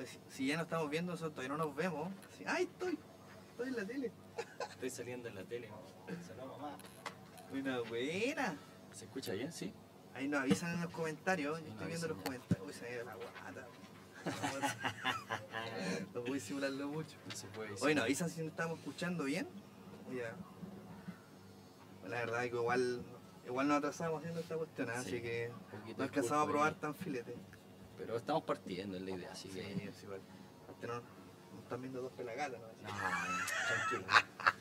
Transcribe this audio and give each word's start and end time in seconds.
Pues, 0.00 0.18
si 0.30 0.46
ya 0.46 0.56
nos 0.56 0.64
estamos 0.64 0.88
viendo, 0.88 1.12
nosotros 1.12 1.34
todavía 1.34 1.58
no 1.58 1.62
nos 1.62 1.76
vemos. 1.76 2.08
Así, 2.32 2.42
¡Ay, 2.46 2.64
estoy! 2.64 2.98
Estoy 3.50 3.68
en 3.68 3.76
la 3.76 3.84
tele. 3.84 4.12
Estoy 4.70 4.88
saliendo 4.88 5.28
en 5.28 5.34
la 5.34 5.44
tele. 5.44 5.68
Saludos, 6.26 6.58
mamá. 6.58 6.78
Buena, 7.50 7.80
buena. 7.80 8.56
¿Se 8.94 9.04
escucha 9.04 9.34
bien? 9.34 9.52
Sí. 9.52 9.74
Ahí 10.14 10.26
nos 10.26 10.40
avisan 10.40 10.72
en 10.72 10.80
los 10.80 10.90
comentarios. 10.90 11.58
Sí, 11.58 11.64
Yo 11.66 11.72
estoy 11.72 11.86
viendo 11.88 12.08
los 12.08 12.16
comentarios. 12.22 12.66
Uy, 12.66 12.72
se 12.72 12.82
me 12.82 12.92
dio 12.92 13.04
la 13.04 13.14
guata. 13.14 13.66
No 16.14 16.20
puedo 16.22 16.32
disimularlo 16.32 16.88
mucho. 16.88 17.18
No 17.28 17.36
se 17.36 17.46
puede 17.48 17.72
decir. 17.72 17.86
Hoy 17.86 17.94
nos 17.94 18.04
avisan 18.04 18.30
si 18.30 18.40
nos 18.40 18.48
estamos 18.48 18.78
escuchando 18.78 19.24
bien. 19.24 19.48
Ya. 20.16 20.34
La 22.08 22.20
verdad 22.20 22.46
es 22.46 22.50
que 22.50 22.56
igual, 22.56 23.02
igual 23.44 23.68
nos 23.68 23.76
atrasamos 23.76 24.20
haciendo 24.20 24.40
esta 24.40 24.56
cuestión, 24.56 24.88
¿eh? 24.88 24.92
Sí, 24.94 25.00
así 25.00 25.20
que 25.20 25.52
no 25.98 26.04
alcanzamos 26.04 26.48
a 26.48 26.50
probar 26.50 26.74
tan 26.76 26.94
filete. 26.94 27.36
Pero 28.00 28.16
estamos 28.16 28.44
partiendo 28.44 28.96
en 28.96 29.04
la 29.04 29.10
idea, 29.10 29.32
así 29.32 29.48
que. 29.48 29.60
es 29.60 30.02
igual. 30.02 30.20
No, 30.82 30.94
nos 30.94 31.62
están 31.62 31.82
viendo 31.82 32.00
dos 32.00 32.12
pelagatas, 32.12 32.60
¿no? 32.60 32.66
No, 32.66 32.88
tranquilo. 33.68 34.04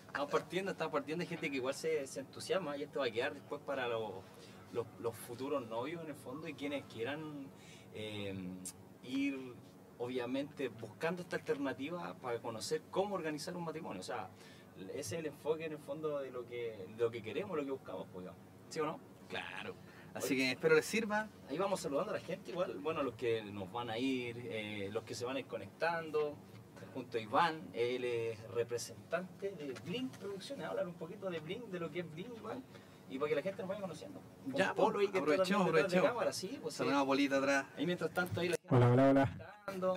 Estamos 0.07 0.31
partiendo, 0.31 0.71
estamos 0.71 0.91
partiendo 0.91 1.23
de 1.23 1.27
gente 1.27 1.49
que 1.49 1.55
igual 1.55 1.73
se, 1.73 2.05
se 2.07 2.19
entusiasma 2.19 2.75
y 2.75 2.83
esto 2.83 2.99
va 2.99 3.05
a 3.05 3.11
quedar 3.11 3.33
después 3.33 3.61
para 3.61 3.87
los, 3.87 4.11
los, 4.73 4.85
los 4.99 5.15
futuros 5.15 5.65
novios 5.67 6.03
en 6.03 6.09
el 6.09 6.15
fondo 6.15 6.47
y 6.47 6.55
quienes 6.55 6.83
quieran 6.85 7.47
eh, 7.93 8.35
ir 9.03 9.53
obviamente 9.97 10.69
buscando 10.69 11.21
esta 11.21 11.37
alternativa 11.37 12.15
para 12.15 12.41
conocer 12.41 12.81
cómo 12.91 13.15
organizar 13.15 13.55
un 13.55 13.63
matrimonio. 13.63 14.01
O 14.01 14.03
sea, 14.03 14.29
ese 14.93 14.99
es 14.99 15.11
el 15.13 15.25
enfoque 15.27 15.65
en 15.65 15.73
el 15.73 15.79
fondo 15.79 16.19
de 16.19 16.31
lo 16.31 16.45
que, 16.45 16.87
de 16.89 17.03
lo 17.03 17.11
que 17.11 17.21
queremos, 17.21 17.55
lo 17.55 17.63
que 17.63 17.71
buscamos, 17.71 18.07
pues, 18.11 18.23
digamos. 18.23 18.41
¿sí 18.69 18.79
o 18.79 18.85
no? 18.85 18.99
Claro. 19.29 19.75
Así 20.13 20.35
que 20.35 20.51
espero 20.51 20.75
les 20.75 20.85
sirva. 20.85 21.27
Ahí 21.49 21.57
vamos 21.57 21.79
saludando 21.79 22.11
a 22.11 22.15
la 22.15 22.19
gente, 22.21 22.51
igual, 22.51 22.77
bueno, 22.79 23.03
los 23.03 23.13
que 23.15 23.43
nos 23.43 23.71
van 23.71 23.89
a 23.89 23.97
ir, 23.97 24.35
eh, 24.49 24.89
los 24.91 25.03
que 25.03 25.13
se 25.15 25.25
van 25.25 25.35
a 25.37 25.39
ir 25.39 25.45
conectando, 25.45 26.35
junto 26.93 27.17
a 27.17 27.21
Iván, 27.21 27.61
él 27.73 28.03
es 28.03 28.39
representante 28.49 29.51
de 29.51 29.73
Blink 29.85 30.11
Producciones, 30.17 30.65
hablar 30.65 30.87
un 30.87 30.95
poquito 30.95 31.29
de 31.29 31.39
Blink, 31.39 31.65
de 31.65 31.79
lo 31.79 31.91
que 31.91 31.99
es 31.99 32.11
Blink, 32.11 32.35
Iván, 32.37 32.63
y 33.09 33.17
para 33.19 33.29
que 33.29 33.35
la 33.35 33.41
gente 33.41 33.61
nos 33.61 33.69
vaya 33.69 33.81
conociendo. 33.81 34.21
Con 34.45 34.53
Ya, 34.55 34.73
Polo 34.73 34.99
ahí 34.99 35.07
que 35.09 35.19
aprovechemos, 35.19 35.65
detrás 35.67 35.91
de 35.91 35.97
aprovechemos. 35.97 36.09
cámara, 36.09 36.33
sí, 36.33 36.59
pues 36.61 36.73
sí. 36.73 36.77
Saludamos 36.79 37.01
a 37.03 37.05
bolita 37.05 37.37
atrás. 37.37 37.65
Ahí 37.77 37.85
mientras 37.85 38.11
tanto 38.11 38.39
ahí 38.41 38.49
la 38.49 38.55
gente 38.61 38.75
Hola, 38.75 38.91
hola, 38.91 39.09
hola. 39.09 39.95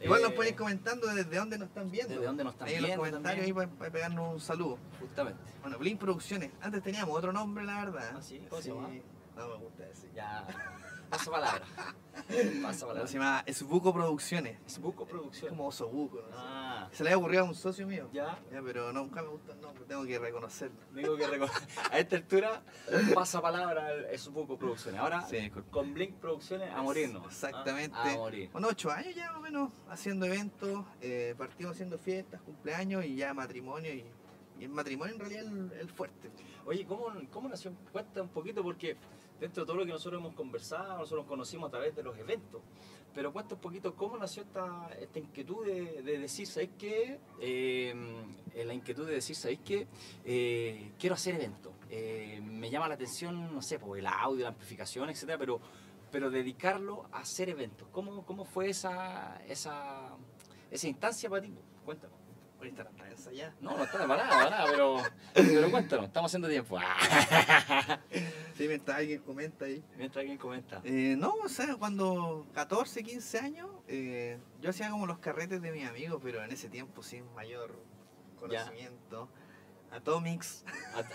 Igual 0.00 0.22
nos 0.22 0.30
Eh, 0.30 0.34
pueden 0.34 0.52
ir 0.54 0.58
comentando 0.58 1.06
desde 1.08 1.36
dónde 1.36 1.58
nos 1.58 1.68
están 1.68 1.90
viendo. 1.90 2.14
Desde 2.14 2.24
dónde 2.26 2.44
nos 2.44 2.52
están 2.54 2.68
ahí 2.68 2.74
en 2.74 2.82
los 2.82 2.88
viendo 2.88 3.00
comentarios 3.04 3.46
ahí 3.46 3.52
también. 3.52 3.68
para, 3.68 3.78
para 3.78 3.90
pegarnos 3.90 4.32
un 4.34 4.40
saludo. 4.40 4.78
Justamente. 5.00 5.40
Bueno, 5.60 5.78
Blink 5.78 5.98
Producciones. 5.98 6.52
Antes 6.60 6.82
teníamos 6.84 7.16
otro 7.18 7.32
nombre, 7.32 7.64
la 7.64 7.84
verdad. 7.84 8.12
¿Ah, 8.16 8.22
sí? 8.22 8.40
¿Cómo 8.48 8.62
se 8.62 8.68
llama? 8.72 8.90
No 9.38 9.48
me 9.48 9.56
gusta 9.64 9.84
decir. 9.84 10.10
Ya. 10.14 10.46
Pasa 11.10 11.30
palabra. 11.30 11.64
Pasa 12.62 12.86
palabra. 12.86 13.06
Se 13.08 13.14
llama 13.14 13.42
Esbuco 13.46 13.94
Producciones. 13.94 14.58
Es 14.66 14.78
Buco 14.78 15.04
Es 15.04 15.08
Producción. 15.10 15.48
como 15.50 15.68
Osobuco, 15.68 16.20
no. 16.20 16.36
Ah, 16.36 16.88
Se 16.92 17.02
le 17.02 17.10
había 17.10 17.18
ocurrido 17.18 17.44
a 17.44 17.46
un 17.46 17.54
socio 17.54 17.86
mío. 17.86 18.10
ya. 18.12 18.38
Ya, 18.52 18.60
pero 18.62 18.92
nunca 18.92 19.22
me 19.22 19.28
gusta 19.28 19.52
el 19.54 19.60
nombre, 19.62 19.84
tengo 19.86 20.04
que 20.04 20.18
reconocerlo. 20.18 20.76
Digo 20.92 21.16
que 21.16 21.26
reco- 21.26 21.50
a 21.92 21.98
esta 21.98 22.16
altura 22.16 22.62
pasa 23.14 23.40
palabra 23.40 24.10
es 24.10 24.26
un 24.26 24.34
poco 24.34 24.58
producciones. 24.58 25.00
Ahora 25.00 25.22
Sí, 25.22 25.50
con 25.70 25.94
Blink 25.94 26.16
Producciones 26.16 26.70
a 26.74 26.82
morirnos. 26.82 27.24
Exactamente. 27.26 27.96
Ah, 27.98 28.12
A 28.12 28.16
morir. 28.16 28.50
Bueno, 28.52 28.68
ocho 28.68 28.90
años 28.90 29.14
ya 29.14 29.28
más 29.28 29.38
o 29.38 29.40
menos 29.40 29.72
haciendo 29.88 30.26
eventos, 30.26 30.84
eh, 31.00 31.34
partimos 31.38 31.72
haciendo 31.72 31.96
fiestas, 31.96 32.42
cumpleaños 32.42 33.06
y 33.06 33.16
ya 33.16 33.32
matrimonio 33.32 33.94
y, 33.94 34.04
y 34.60 34.64
el 34.64 34.70
matrimonio 34.70 35.14
en 35.14 35.20
realidad 35.20 35.44
es 35.44 35.48
el, 35.50 35.72
el 35.80 35.88
fuerte. 35.88 36.30
Oye, 36.66 36.84
¿cómo, 36.84 37.06
¿cómo 37.32 37.48
nació? 37.48 37.72
Cuenta 37.92 38.20
un 38.20 38.28
poquito 38.28 38.62
porque 38.62 38.94
dentro 39.40 39.62
de 39.62 39.66
todo 39.66 39.76
lo 39.76 39.86
que 39.86 39.92
nosotros 39.92 40.20
hemos 40.20 40.34
conversado, 40.34 40.98
nosotros 40.98 41.20
nos 41.20 41.28
conocimos 41.28 41.68
a 41.68 41.70
través 41.70 41.94
de 41.94 42.02
los 42.02 42.16
eventos. 42.18 42.62
Pero 43.14 43.32
cuenta 43.32 43.54
un 43.54 43.60
poquito 43.60 43.94
cómo 43.96 44.16
nació 44.16 44.42
esta, 44.42 44.90
esta 45.00 45.18
inquietud 45.18 45.64
de, 45.64 46.02
de 46.02 46.18
decir, 46.18 46.46
¿sabéis 46.46 46.70
qué? 46.78 47.18
Eh, 47.40 47.94
la 48.64 48.74
inquietud 48.74 49.06
de 49.06 49.14
decir, 49.14 49.34
¿sabéis 49.34 49.60
qué? 49.64 49.88
Eh, 50.24 50.92
quiero 50.98 51.14
hacer 51.14 51.34
eventos. 51.34 51.72
Eh, 51.90 52.40
me 52.42 52.70
llama 52.70 52.86
la 52.86 52.94
atención, 52.94 53.52
no 53.54 53.62
sé, 53.62 53.78
pues, 53.78 54.00
el 54.00 54.06
audio, 54.06 54.42
la 54.42 54.50
amplificación, 54.50 55.08
etcétera, 55.08 55.38
pero, 55.38 55.60
pero 56.12 56.30
dedicarlo 56.30 57.06
a 57.10 57.20
hacer 57.20 57.48
eventos. 57.48 57.88
¿Cómo, 57.90 58.24
cómo 58.24 58.44
fue 58.44 58.68
esa, 58.68 59.42
esa, 59.48 60.16
esa 60.70 60.86
instancia 60.86 61.30
para 61.30 61.42
ti? 61.42 61.52
Cuéntanos. 61.84 62.27
La. 62.60 63.54
No, 63.60 63.76
no 63.76 63.84
está 63.84 63.98
para 64.06 64.24
nada, 64.24 64.30
para 64.30 64.50
nada, 64.50 64.66
pero, 64.70 64.96
pero 65.34 65.70
cuéntanos, 65.70 66.06
estamos 66.06 66.30
haciendo 66.30 66.48
tiempo. 66.48 66.76
Ah. 66.80 68.00
Sí, 68.56 68.66
mientras 68.66 68.98
alguien 68.98 69.22
comenta 69.22 69.66
ahí. 69.66 69.84
Mientras 69.96 70.20
alguien 70.22 70.36
comenta. 70.36 70.80
Eh, 70.82 71.14
no, 71.16 71.32
o 71.44 71.48
sea, 71.48 71.76
cuando 71.76 72.44
14, 72.54 73.04
15 73.04 73.38
años, 73.38 73.70
eh, 73.86 74.38
yo 74.60 74.70
hacía 74.70 74.90
como 74.90 75.06
los 75.06 75.18
carretes 75.20 75.62
de 75.62 75.70
mis 75.70 75.86
amigos, 75.86 76.20
pero 76.20 76.42
en 76.42 76.50
ese 76.50 76.68
tiempo 76.68 77.04
sin 77.04 77.32
mayor 77.34 77.70
Ya. 78.50 78.64
conocimiento. 78.64 79.28
Atomics, 79.92 80.64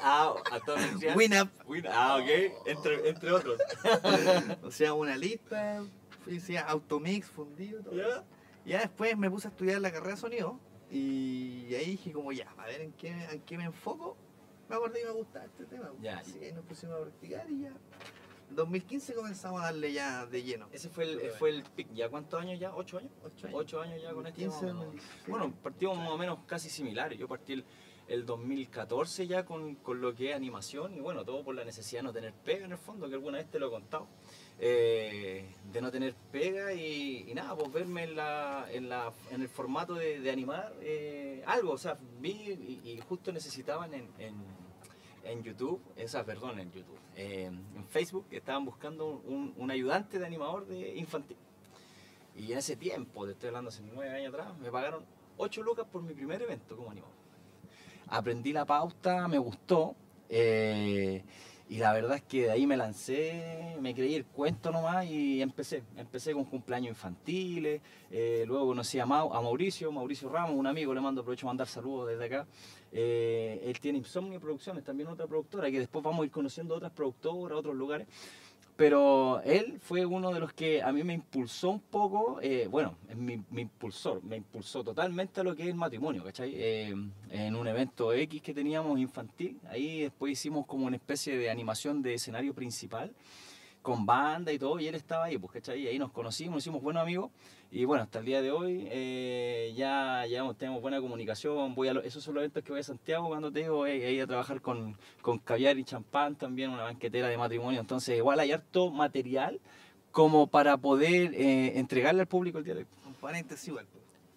Ah, 0.02 0.34
Atomic 0.52 1.02
Real. 1.02 1.18
Winup, 1.18 1.50
Win- 1.68 1.88
Ah, 1.92 2.16
ok, 2.16 2.68
entre, 2.68 3.10
entre 3.10 3.32
otros. 3.34 3.60
o 4.64 4.72
sea, 4.72 4.94
una 4.94 5.18
lista, 5.18 5.84
decía 6.26 6.62
Automix, 6.62 7.28
fundido, 7.28 7.84
todo 7.84 7.96
¿Ya? 7.96 8.24
Ya 8.66 8.80
después 8.80 9.18
me 9.18 9.30
puse 9.30 9.50
a 9.50 9.52
estudiar 9.52 9.82
la 9.82 9.92
carrera 9.92 10.16
de 10.16 10.22
sonido 10.22 10.60
y 10.94 11.74
ahí 11.74 11.86
dije 11.92 12.12
como 12.12 12.32
ya, 12.32 12.54
a 12.58 12.68
ver 12.68 12.82
en 12.82 12.94
qué, 12.94 13.10
en 13.10 13.42
qué 13.42 13.58
me 13.58 13.66
enfoco. 13.66 14.16
Me 14.70 14.76
acordé 14.76 15.00
que 15.00 15.06
me 15.06 15.12
gustaba 15.12 15.46
este 15.46 15.66
tema. 15.66 15.92
Ya. 16.02 16.20
Así 16.20 16.40
que 16.40 16.46
ahí 16.46 16.54
nos 16.54 16.66
pusimos 16.66 16.96
a 16.96 17.02
practicar 17.02 17.50
y 17.50 17.62
ya. 17.62 17.74
En 18.50 18.56
2015 18.56 19.16
comenzamos 19.16 19.62
a 19.62 19.66
darle 19.66 19.92
ya 19.92 20.26
de 20.28 20.44
lleno. 20.44 20.68
Ese 20.72 20.90
fue 20.90 21.06
el, 21.06 21.32
fue 21.32 21.50
el 21.50 21.64
pic. 21.64 21.92
¿Ya 21.94 22.10
cuántos 22.10 22.40
años 22.40 22.60
ya? 22.60 22.76
¿Ocho 22.76 23.00
años? 23.00 23.12
Ocho 23.24 23.48
años. 23.48 23.60
Ocho 23.60 23.82
años 23.82 24.02
ya 24.02 24.14
con 24.14 24.28
este. 24.28 24.42
15, 24.42 24.56
más 24.56 24.62
o 24.62 24.66
menos. 24.66 24.86
2016. 24.86 25.28
Bueno, 25.28 25.54
partimos 25.64 25.98
más 25.98 26.10
o 26.10 26.18
menos 26.18 26.40
casi 26.46 26.70
similares. 26.70 27.18
Yo 27.18 27.28
partí 27.28 27.54
el, 27.54 27.66
el 28.08 28.26
2014 28.26 29.26
ya 29.26 29.46
con, 29.46 29.76
con 29.76 30.02
lo 30.02 30.14
que 30.14 30.30
es 30.30 30.36
animación 30.36 30.94
y 30.94 31.00
bueno, 31.00 31.26
todo 31.26 31.44
por 31.44 31.56
la 31.56 31.64
necesidad 31.64 32.02
de 32.02 32.04
no 32.04 32.14
tener 32.14 32.34
pega 32.34 32.66
en 32.66 32.72
el 32.72 32.78
fondo, 32.78 33.08
que 33.08 33.16
alguna 33.16 33.40
vez 33.40 33.50
te 33.50 33.58
lo 33.58 33.68
he 33.68 33.72
contado. 33.72 34.08
Eh, 34.60 35.46
de 35.72 35.82
no 35.82 35.92
tener 35.92 36.14
pega 36.32 36.74
y, 36.74 37.32
nada, 37.34 37.56
pues 37.56 37.72
verme 37.74 38.04
en, 38.04 38.16
la, 38.16 38.68
en, 38.72 38.88
la, 38.88 39.12
en 39.32 39.42
el 39.42 39.50
formato 39.50 39.96
de, 39.96 40.30
animar 40.32 40.74
eh, 40.82 41.44
algo. 41.46 41.72
O 41.72 41.78
sea, 41.78 41.98
vi 42.20 42.32
y, 42.84 43.00
justo 43.08 43.32
necesitaban 43.32 43.94
en, 43.94 44.08
en, 45.24 45.44
YouTube, 45.44 45.82
esa, 45.96 46.24
perdón, 46.24 46.60
en 46.60 46.72
YouTube, 46.72 47.00
eh, 47.16 47.46
en 47.46 47.88
Facebook, 47.90 48.28
estaban 48.32 48.66
buscando 48.66 49.22
un, 49.26 49.54
un 49.58 49.72
ayudante 49.72 50.20
de 50.20 50.26
animador 50.26 50.66
de 50.68 50.96
infantil. 50.96 51.38
Y 52.36 52.52
en 52.52 52.60
ese 52.60 52.76
tiempo, 52.76 53.26
te 53.26 53.32
estoy 53.34 53.48
hablando 53.48 53.70
hace 53.70 53.82
nueve 53.84 54.16
años 54.16 54.34
atrás, 54.34 54.58
me 54.60 54.72
pagaron 54.72 55.06
8 55.38 55.64
lucas 55.64 55.86
por 55.92 56.02
mi 56.04 56.14
primer 56.14 56.42
evento 56.42 56.76
como 56.76 56.92
animador. 56.92 57.16
Aprendí 58.08 58.54
la 58.54 58.66
pauta, 58.66 59.28
me 59.28 59.38
gustó. 59.38 59.96
Y 61.70 61.78
la 61.78 61.94
verdad 61.94 62.18
es 62.18 62.22
que 62.24 62.44
de 62.44 62.52
ahí 62.52 62.68
me 62.68 62.78
lancé, 62.78 63.76
me 63.80 63.96
creí 63.96 64.16
el 64.16 64.26
cuento 64.26 64.72
nomás 64.72 65.06
y 65.06 65.42
empecé. 65.42 65.84
Empecé 65.98 66.34
con 66.34 66.46
cumpleaños 66.46 66.90
infantiles, 66.90 67.82
eh, 68.12 68.44
luego 68.46 68.68
conocí 68.68 69.00
a, 69.00 69.06
Mau- 69.06 69.34
a 69.36 69.42
Mauricio, 69.42 69.92
Mauricio 69.92 70.30
Ramos, 70.30 70.56
un 70.56 70.68
amigo, 70.68 70.94
le 70.94 71.02
mando, 71.02 71.22
aprovecho 71.22 71.48
mandar 71.48 71.68
saludos 71.68 72.10
desde 72.10 72.26
acá. 72.26 72.48
Eh, 72.92 73.62
él 73.66 73.80
tiene 73.80 73.98
Insomnio 73.98 74.40
Producciones, 74.40 74.84
también 74.84 75.10
otra 75.10 75.26
productora, 75.26 75.72
que 75.72 75.80
después 75.80 76.04
vamos 76.04 76.22
a 76.22 76.26
ir 76.26 76.32
conociendo 76.32 76.76
otras 76.76 76.92
productoras, 76.92 77.58
otros 77.58 77.76
lugares. 77.76 78.08
Pero 78.76 79.42
él 79.44 79.80
fue 79.80 80.04
uno 80.06 80.32
de 80.34 80.40
los 80.40 80.52
que 80.54 80.82
a 80.82 80.92
mí 80.92 81.04
me 81.04 81.14
impulsó 81.14 81.70
un 81.70 81.80
poco, 81.80 82.40
eh, 82.42 82.68
bueno, 82.70 82.98
mi, 83.16 83.44
mi 83.52 83.62
impulsor, 83.62 84.24
me 84.24 84.38
impulsó 84.38 84.84
totalmente 84.84 85.44
lo 85.44 85.56
que 85.56 85.64
es 85.64 85.70
el 85.70 85.76
matrimonio, 85.76 86.24
¿cachai? 86.24 86.54
Eh, 86.56 86.96
en 87.30 87.56
un 87.56 87.68
evento 87.68 88.12
X 88.14 88.42
que 88.42 88.54
teníamos 88.54 89.00
infantil, 89.00 89.60
ahí 89.70 90.02
después 90.02 90.32
hicimos 90.32 90.66
como 90.66 90.88
una 90.88 90.96
especie 90.96 91.38
de 91.38 91.52
animación 91.52 92.02
de 92.02 92.16
escenario 92.16 92.56
principal, 92.56 93.14
con 93.84 94.06
banda 94.06 94.52
y 94.52 94.58
todo, 94.58 94.80
y 94.80 94.88
él 94.88 94.96
estaba 94.96 95.26
ahí, 95.26 95.38
pues, 95.38 95.54
¿cachai? 95.54 95.88
Ahí 95.88 96.00
nos 96.00 96.12
conocimos, 96.12 96.56
nos 96.56 96.64
hicimos 96.64 96.82
buenos 96.82 97.04
amigos, 97.04 97.30
y 97.76 97.86
bueno, 97.86 98.04
hasta 98.04 98.20
el 98.20 98.26
día 98.26 98.42
de 98.42 98.52
hoy 98.52 98.88
eh, 98.92 99.74
ya, 99.76 100.26
ya 100.28 100.44
tenemos 100.54 100.82
buena 100.82 101.02
comunicación, 101.02 101.74
voy 101.76 101.88
a 101.88 101.94
lo- 101.94 102.02
esos 102.04 102.24
son 102.24 102.36
los 102.36 102.42
eventos 102.42 102.64
que 102.64 102.72
voy 102.72 102.82
a 102.82 102.84
Santiago 102.84 103.28
cuando 103.28 103.52
te 103.52 103.60
digo, 103.60 103.86
eh, 103.88 104.22
a 104.22 104.28
trabajar 104.28 104.62
con, 104.62 104.98
con 105.22 105.40
caviar 105.40 105.78
y 105.78 105.84
champán 105.84 106.36
también, 106.36 106.70
una 106.70 106.84
banquetera 106.84 107.28
de 107.28 107.38
matrimonio, 107.38 107.80
entonces 107.80 108.18
igual 108.18 108.40
hay 108.40 108.52
harto 108.52 108.92
material 108.92 109.60
como 110.12 110.48
para 110.48 110.78
poder 110.78 111.34
eh, 111.34 111.80
entregarle 111.80 112.22
al 112.22 112.28
público 112.28 112.60
el 112.60 112.64
día 112.64 112.76
de 112.76 112.80
hoy. 112.82 112.88
Un 113.08 113.14
paréntesis 113.16 113.68
igual. 113.70 113.88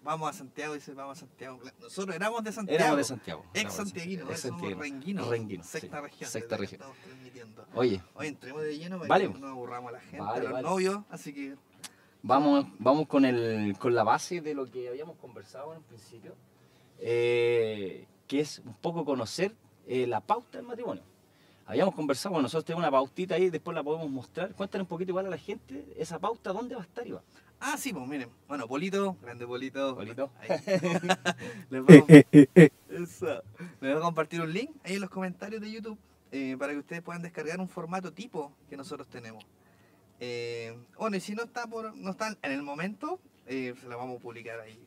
Vamos 0.03 0.29
a 0.29 0.33
Santiago, 0.33 0.73
dice 0.73 0.93
vamos 0.93 1.17
a 1.17 1.19
Santiago. 1.19 1.59
Nosotros 1.81 2.15
éramos 2.15 2.41
de 2.43 2.51
Santiago. 2.53 2.79
Éramos 2.79 2.97
de 2.97 3.03
Santiago. 3.03 3.45
Ex 3.53 3.73
santiaguinos, 3.73 4.29
Ex 4.29 4.39
somos 4.39 4.61
santiaguinos. 4.61 4.81
renguinos. 4.81 5.27
Renguinos, 5.27 5.67
Sexta 5.67 5.97
sí. 5.97 6.03
región. 6.03 6.29
Sexta 6.31 6.57
región. 6.57 6.81
Estamos 6.81 6.97
transmitiendo. 7.03 7.65
Oye, 7.75 8.01
Hoy 8.15 8.27
entremos 8.27 8.61
de 8.63 8.77
lleno 8.77 8.97
para 8.99 9.09
Vale. 9.09 9.33
que 9.33 9.37
no 9.39 9.47
aburramos 9.47 9.89
a 9.89 9.91
la 9.91 9.99
gente, 9.99 10.19
Vale, 10.21 10.39
a 10.39 10.43
los 10.43 10.51
vale. 10.53 10.67
novios, 10.67 10.99
así 11.09 11.33
que 11.33 11.55
Vamos, 12.27 12.65
vamos 12.79 13.07
con, 13.07 13.23
el, 13.23 13.77
con 13.79 13.95
la 13.95 14.03
base 14.03 14.41
de 14.41 14.53
lo 14.53 14.69
que 14.69 14.89
habíamos 14.89 15.15
conversado 15.15 15.71
en 15.71 15.77
un 15.77 15.83
principio, 15.85 16.35
eh, 16.99 18.05
que 18.27 18.41
es 18.41 18.59
un 18.59 18.73
poco 18.73 19.05
conocer 19.05 19.55
eh, 19.87 20.05
la 20.07 20.19
pauta 20.19 20.57
del 20.57 20.67
matrimonio. 20.67 21.03
Habíamos 21.65 21.95
conversado, 21.95 22.33
bueno, 22.33 22.43
nosotros 22.43 22.65
tenemos 22.65 22.81
una 22.83 22.91
pautita 22.91 23.35
ahí, 23.35 23.49
después 23.49 23.73
la 23.75 23.81
podemos 23.81 24.09
mostrar. 24.09 24.53
Cuéntanos 24.55 24.83
un 24.83 24.89
poquito 24.89 25.11
igual 25.11 25.27
a 25.27 25.29
la 25.29 25.37
gente, 25.37 25.85
esa 25.97 26.19
pauta, 26.19 26.51
¿dónde 26.51 26.75
va 26.75 26.81
a 26.81 26.83
estar, 26.83 27.07
Iván? 27.07 27.23
Ah, 27.61 27.77
sí, 27.77 27.93
pues 27.93 28.05
miren. 28.05 28.29
Bueno, 28.49 28.67
Polito, 28.67 29.15
grande 29.21 29.47
Polito. 29.47 29.95
Polito. 29.95 30.29
Ahí. 30.41 30.49
Les 31.69 31.81
voy 31.81 32.03
a- 32.09 32.93
Eso. 32.93 33.41
Les 33.79 33.93
voy 33.93 33.99
a 33.99 33.99
compartir 34.01 34.41
un 34.41 34.51
link 34.51 34.71
ahí 34.83 34.95
en 34.95 35.01
los 35.01 35.09
comentarios 35.09 35.61
de 35.61 35.71
YouTube 35.71 35.97
eh, 36.33 36.57
para 36.59 36.73
que 36.73 36.79
ustedes 36.79 37.01
puedan 37.01 37.21
descargar 37.21 37.57
un 37.61 37.69
formato 37.69 38.11
tipo 38.11 38.51
que 38.69 38.75
nosotros 38.75 39.07
tenemos. 39.07 39.45
Eh, 40.19 40.77
bueno, 40.97 41.17
y 41.17 41.19
si 41.19 41.35
no 41.35 41.43
está 41.43 41.67
por 41.67 41.95
no 41.95 42.11
está 42.11 42.35
en 42.41 42.51
el 42.51 42.63
momento, 42.63 43.19
eh, 43.45 43.73
se 43.79 43.87
la 43.87 43.95
vamos 43.95 44.17
a 44.17 44.21
publicar 44.21 44.59
ahí. 44.59 44.79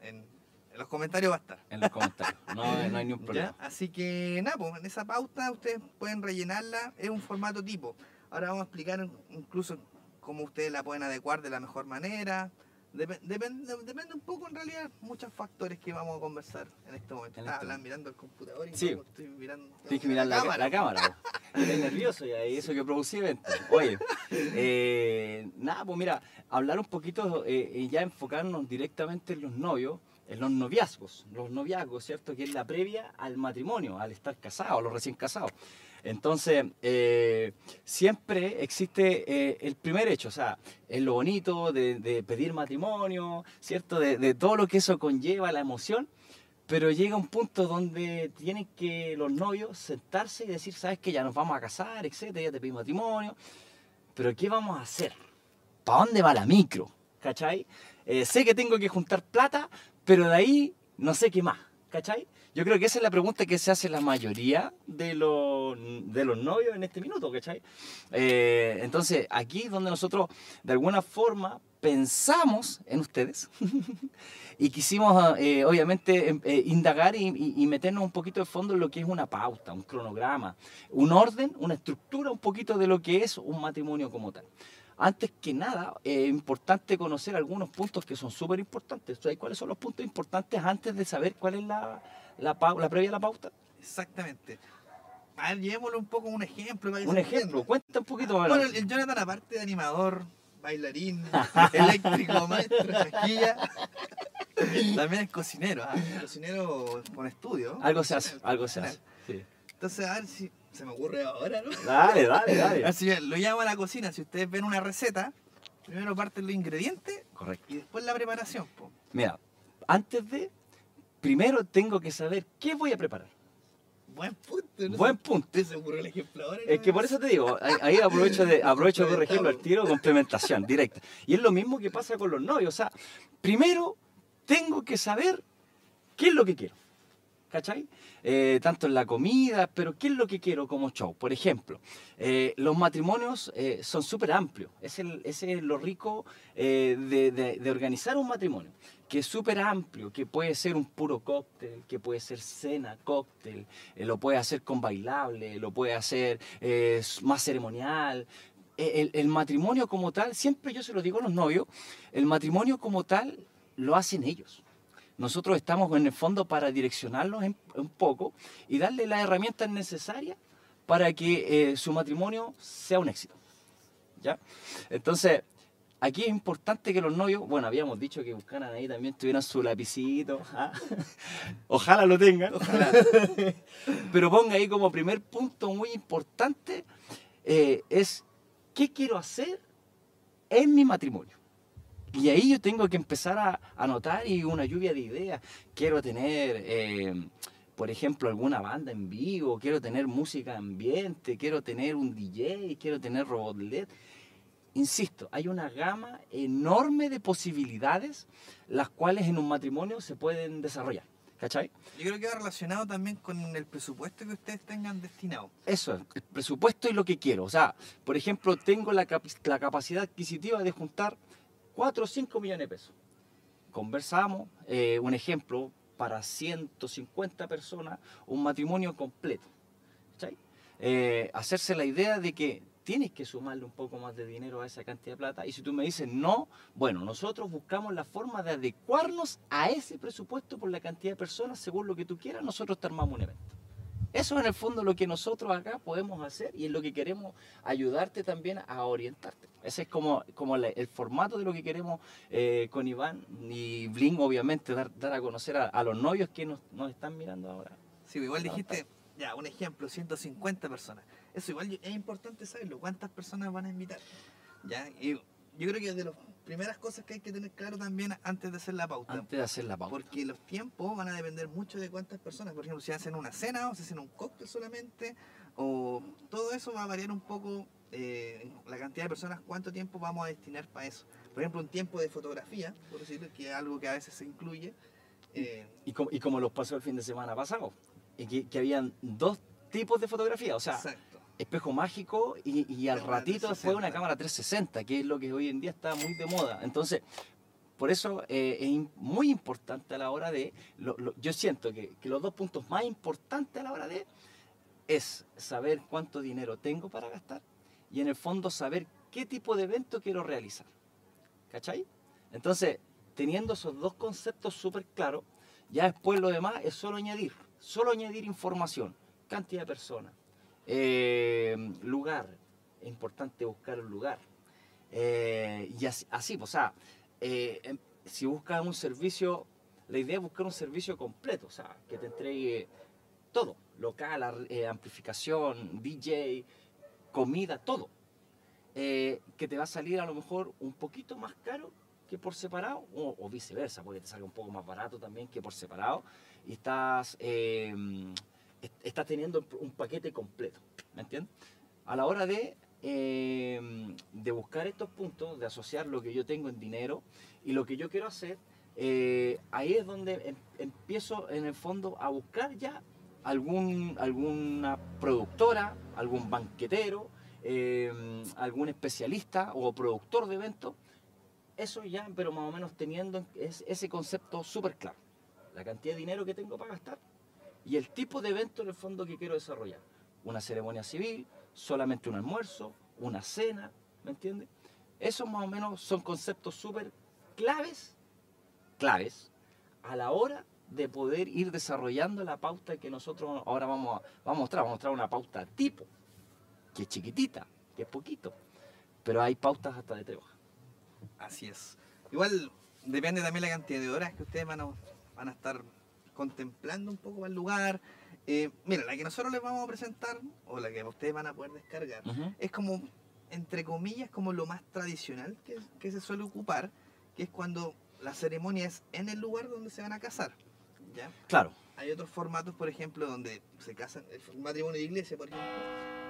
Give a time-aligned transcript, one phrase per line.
[0.00, 0.24] En,
[0.72, 1.58] en los comentarios va a estar.
[1.68, 2.40] En los comentarios.
[2.54, 3.26] No, no hay ningún ¿ya?
[3.26, 3.56] problema.
[3.58, 7.94] Así que nada, pues en esa pauta ustedes pueden rellenarla, es un formato tipo.
[8.30, 9.78] Ahora vamos a explicar incluso
[10.20, 12.50] cómo ustedes la pueden adecuar de la mejor manera.
[12.92, 17.14] Dep- depende, depende un poco en realidad, muchos factores que vamos a conversar en este
[17.14, 17.38] momento.
[17.40, 18.94] En Estaba este mirando el computador y Sí.
[18.96, 21.16] no, estoy mirando Tienes que mirar la, la cámara.
[21.54, 23.20] Estoy nervioso ya, y eso que producí.
[23.70, 23.96] Oye,
[24.30, 30.00] eh, nada, pues mira, hablar un poquito eh, y ya enfocarnos directamente en los novios,
[30.28, 31.26] en los noviazgos.
[31.32, 32.34] Los noviazgos, ¿cierto?
[32.34, 35.50] Que es la previa al matrimonio, al estar casado, los recién casados.
[36.04, 37.52] Entonces, eh,
[37.84, 40.58] siempre existe eh, el primer hecho, o sea,
[40.88, 43.98] es lo bonito de, pedir matrimonio, ¿cierto?
[43.98, 46.08] De, todo lo que eso conlleva, la emoción,
[46.66, 51.24] pero llega un punto donde tienen que los novios sentarse y decir, sabes que ya
[51.24, 53.36] nos vamos a casar, etcétera, ya te pedí matrimonio,
[54.14, 55.12] pero ¿qué vamos a hacer?
[55.84, 56.90] ¿Para dónde va la micro?
[57.20, 57.66] ¿Cachai?
[58.06, 59.68] Eh, sé que tengo que juntar plata,
[60.04, 61.58] pero de ahí no sé qué más,
[61.90, 62.26] ¿cachai?
[62.52, 66.74] Yo creo que esa es la pregunta que se hace la mayoría de los, novios
[66.74, 67.62] en este minuto, ¿cachai?
[68.10, 70.26] Eh, entonces, aquí es donde nosotros,
[70.64, 73.48] de alguna forma, pensamos en ustedes
[74.58, 78.90] y quisimos, eh, obviamente, em- eh, indagar y, meternos un poquito de fondo en lo
[78.90, 80.56] que es una pauta, un cronograma,
[80.90, 84.44] un orden, una estructura un poquito de lo que es un matrimonio como tal.
[84.98, 89.18] Antes que nada, es importante conocer algunos puntos que son súper importantes.
[89.22, 92.02] ¿Sabes ¿Cuáles son los puntos importantes antes de saber cuál es la,
[92.40, 93.50] la, la previa a la pauta?
[93.78, 94.58] Exactamente.
[95.36, 96.92] A ver, llevémosle un poco un ejemplo.
[97.06, 98.48] Un ejemplo, cuenta un poquito más.
[98.48, 100.24] Bueno, el, Jonathan, aparte de animador,
[100.60, 101.24] bailarín,
[101.72, 103.56] eléctrico, maestro, de chasquilla,
[104.96, 105.94] también es cocinero, ¿ah?
[106.20, 107.78] cocinero con estudio.
[107.82, 108.98] algo se hace, algo se hace.
[109.26, 109.42] Sí.
[109.72, 111.70] Entonces, a ver si se me ocurre ahora, ¿no?
[111.84, 112.84] Dale, dale, dale.
[112.84, 114.12] Así que lo llamo a la cocina.
[114.12, 115.32] Si ustedes ven una receta,
[115.86, 117.64] primero parten los ingredientes Correcto.
[117.68, 118.66] y después la preparación.
[118.76, 118.90] po.
[119.12, 119.38] Mira,
[119.88, 120.50] antes de,
[121.20, 123.28] primero tengo que saber qué voy a preparar.
[124.14, 124.66] Buen punto.
[124.88, 124.96] ¿no?
[124.96, 125.48] Buen punto.
[125.50, 126.60] ¿Te se ocurrió el ejemplo ahora?
[126.66, 129.86] Es que por eso te digo, ahí- ahí aprovecho de, aprovecho de corregirlo al tiro,
[129.86, 131.00] complementación directa.
[131.26, 132.74] Y es lo mismo que pasa con los novios.
[132.74, 132.90] O sea,
[133.40, 133.96] primero
[134.46, 135.42] tengo que saber
[136.16, 136.74] qué es lo que quiero.
[137.50, 137.86] ¿Cachai?
[138.22, 141.14] Eh, tanto en la comida, pero ¿qué es lo que quiero como show?
[141.14, 141.80] Por ejemplo,
[142.18, 144.70] eh, los matrimonios eh, son súper amplios.
[144.82, 148.70] Es el- Ese es lo rico eh, de, de- de organizar un matrimonio,
[149.08, 153.66] que es súper amplio, que puede ser un puro cóctel, que puede ser cena, cóctel,
[153.96, 158.26] eh, lo puede hacer con bailable, lo puede hacer eh, más ceremonial.
[158.76, 161.66] Eh, El, el matrimonio como tal, siempre yo se lo digo a los novios,
[162.12, 163.38] el matrimonio como tal
[163.76, 164.62] lo hacen ellos.
[165.20, 167.44] Nosotros estamos en el fondo para direccionarlos
[167.74, 168.32] un poco
[168.68, 170.38] y darle las herramientas necesarias
[170.86, 173.34] para que eh, su matrimonio sea un éxito.
[174.22, 174.38] ¿Ya?
[174.88, 175.42] Entonces,
[176.00, 179.62] aquí es importante que los novios, bueno, habíamos dicho que buscaran ahí también, tuvieran su
[179.62, 180.40] lapicito.
[180.54, 180.72] ¿ah?
[181.68, 182.54] Ojalá lo tengan.
[184.12, 186.82] Pero ponga ahí como primer punto muy importante,
[187.44, 188.24] eh, es
[188.72, 189.60] qué quiero hacer
[190.48, 191.39] en mi matrimonio.
[192.12, 195.40] Y ahí yo tengo que empezar a anotar y una lluvia de ideas.
[195.74, 197.28] Quiero tener, eh,
[197.76, 203.00] por ejemplo, alguna banda en vivo, quiero tener música ambiente, quiero tener un DJ, quiero
[203.00, 203.88] tener robot LED.
[204.74, 208.26] Insisto, hay una gama enorme de posibilidades
[208.68, 211.04] las cuales en un matrimonio se pueden desarrollar.
[211.38, 211.70] ¿Cachai?
[211.98, 215.50] Yo creo que va relacionado también con el presupuesto que ustedes tengan destinado.
[215.64, 217.44] Eso, es, el presupuesto y lo que quiero.
[217.44, 221.16] O sea, por ejemplo, tengo la, capi- la capacidad adquisitiva de juntar
[221.74, 222.94] 4 o 5 millones de pesos.
[223.70, 229.48] Conversamos, eh, un ejemplo, para 150 personas, un matrimonio completo.
[230.82, 234.66] Eh, hacerse la idea de que tienes que sumarle un poco más de dinero a
[234.66, 235.46] esa cantidad de plata.
[235.46, 239.98] Y si tú me dices no, bueno, nosotros buscamos la forma de adecuarnos a ese
[239.98, 243.22] presupuesto por la cantidad de personas, según lo que tú quieras, nosotros te armamos un
[243.22, 243.59] evento.
[244.12, 246.92] Eso es en el fondo lo que nosotros acá podemos hacer y es lo que
[246.92, 249.48] queremos ayudarte también a orientarte.
[249.62, 252.00] Ese es como, como la- el formato de lo que queremos
[252.30, 256.44] eh, con Iván y Bling, obviamente, dar, dar a conocer a, a los novios que
[256.46, 257.70] nos, nos están mirando ahora.
[258.06, 258.86] Sí, igual No, dijiste,
[259.18, 261.04] ya, un ejemplo, 150 personas.
[261.34, 263.98] Eso igual es importante saberlo, cuántas personas van a invitar.
[264.64, 266.14] Ya, y yo creo que de las
[266.44, 269.12] primeras cosas que hay que tener claro también antes de hacer la pauta.
[269.12, 269.90] Antes de hacer la pauta.
[269.90, 272.54] Porque los tiempos van a depender mucho de cuántas personas.
[272.54, 275.14] Por ejemplo, si hacen una cena o si hacen un cóctel solamente,
[275.56, 279.98] o todo eso va a variar un poco eh, la cantidad de personas, cuánto tiempo
[279.98, 281.06] vamos a destinar para eso.
[281.32, 284.24] por ejemplo, un tiempo de fotografía, por decirlo, que es algo que a veces se
[284.24, 284.74] incluye.
[285.34, 287.72] Eh, Y como, y como los pasó el fin de semana pasado,
[288.16, 289.38] y que, que habían dos
[289.70, 291.09] tipos de fotografía, o sea, exacto.
[291.40, 293.78] Espejo mágico y, y al ratito después 360.
[293.78, 296.60] una cámara 360, que es lo que hoy en día está muy de moda.
[296.62, 297.02] Entonces,
[297.78, 301.92] por eso eh, es muy importante a la hora de, lo- lo- yo siento que,
[302.00, 304.06] que los dos puntos más importantes a la hora de
[304.86, 307.40] es saber cuánto dinero tengo para gastar
[307.90, 310.66] y en el fondo saber qué tipo de evento quiero realizar.
[311.50, 311.86] ¿Cachai?
[312.32, 312.78] Entonces,
[313.14, 315.24] teniendo esos dos conceptos súper claros,
[315.70, 318.94] ya después lo demás es solo añadir, solo añadir información,
[319.28, 320.12] cantidad de personas,
[320.72, 322.28] eh, lugar,
[322.80, 324.18] es importante buscar un lugar.
[324.92, 326.72] Eh, y así, pues, o sea,
[327.20, 329.46] eh, em- si buscas un servicio,
[329.88, 332.68] la idea es buscar un servicio completo, o sea, que te entregue
[333.32, 336.44] todo, local, eh, amplificación, DJ,
[337.12, 337.88] comida, todo.
[338.72, 341.72] Que te va a salir a lo mejor un poquito más caro
[342.08, 345.42] que por separado, o, o viceversa, porque te salga un poco más barato también que
[345.42, 346.02] por separado,
[346.46, 347.74] y estás, est-
[348.82, 350.58] estás teniendo un paquete completo,
[350.94, 351.32] ¿me entiendes?
[351.86, 353.60] A la hora de, eh,
[354.12, 357.02] de buscar estos puntos, de asociar lo que yo tengo en dinero
[357.44, 358.38] y lo que yo quiero hacer,
[358.76, 362.82] eh, ahí es donde em- empiezo en el fondo a buscar ya
[363.24, 367.08] algún, alguna productora, algún banquetero,
[367.42, 370.74] eh, algún especialista o productor de eventos,
[371.56, 374.96] eso ya, pero más o menos teniendo es- ese concepto súper claro.
[375.54, 376.98] La cantidad de dinero que tengo para gastar
[377.70, 379.78] y el tipo de evento en el fondo que quiero desarrollar.
[380.24, 383.70] Una ceremonia civil, solamente un almuerzo, una cena,
[384.02, 384.48] ¿me entiendes?
[384.98, 386.90] Esos más o menos son conceptos súper
[387.36, 387.94] claves,
[388.76, 389.30] claves,
[389.84, 394.12] a la hora de poder ir desarrollando la pauta que nosotros ahora vamos a, mostrar.
[394.24, 395.84] Vamos a mostrar una pauta tipo,
[396.74, 397.46] que es chiquitita,
[397.76, 398.32] que es poquito,
[399.04, 400.18] pero hay pautas hasta de tres.
[401.20, 401.78] Así es.
[402.10, 402.50] Igual
[402.84, 404.74] depende también la cantidad de horas que ustedes van a,
[405.14, 405.62] van a estar
[406.20, 407.80] contemplando un poco el lugar.
[408.26, 411.32] Eh, mira, la que nosotros les vamos a presentar, o la que ustedes van a
[411.32, 412.02] poder descargar,
[412.38, 412.82] es como,
[413.30, 416.70] entre comillas, como lo más tradicional que, que se suele ocupar,
[417.16, 420.34] que es cuando la ceremonia es en el lugar donde se van a casar.
[420.94, 421.10] ¿ya?
[421.26, 425.48] Claro, Hay otros formatos, por ejemplo, donde se casan, el matrimonio de iglesia, por ejemplo,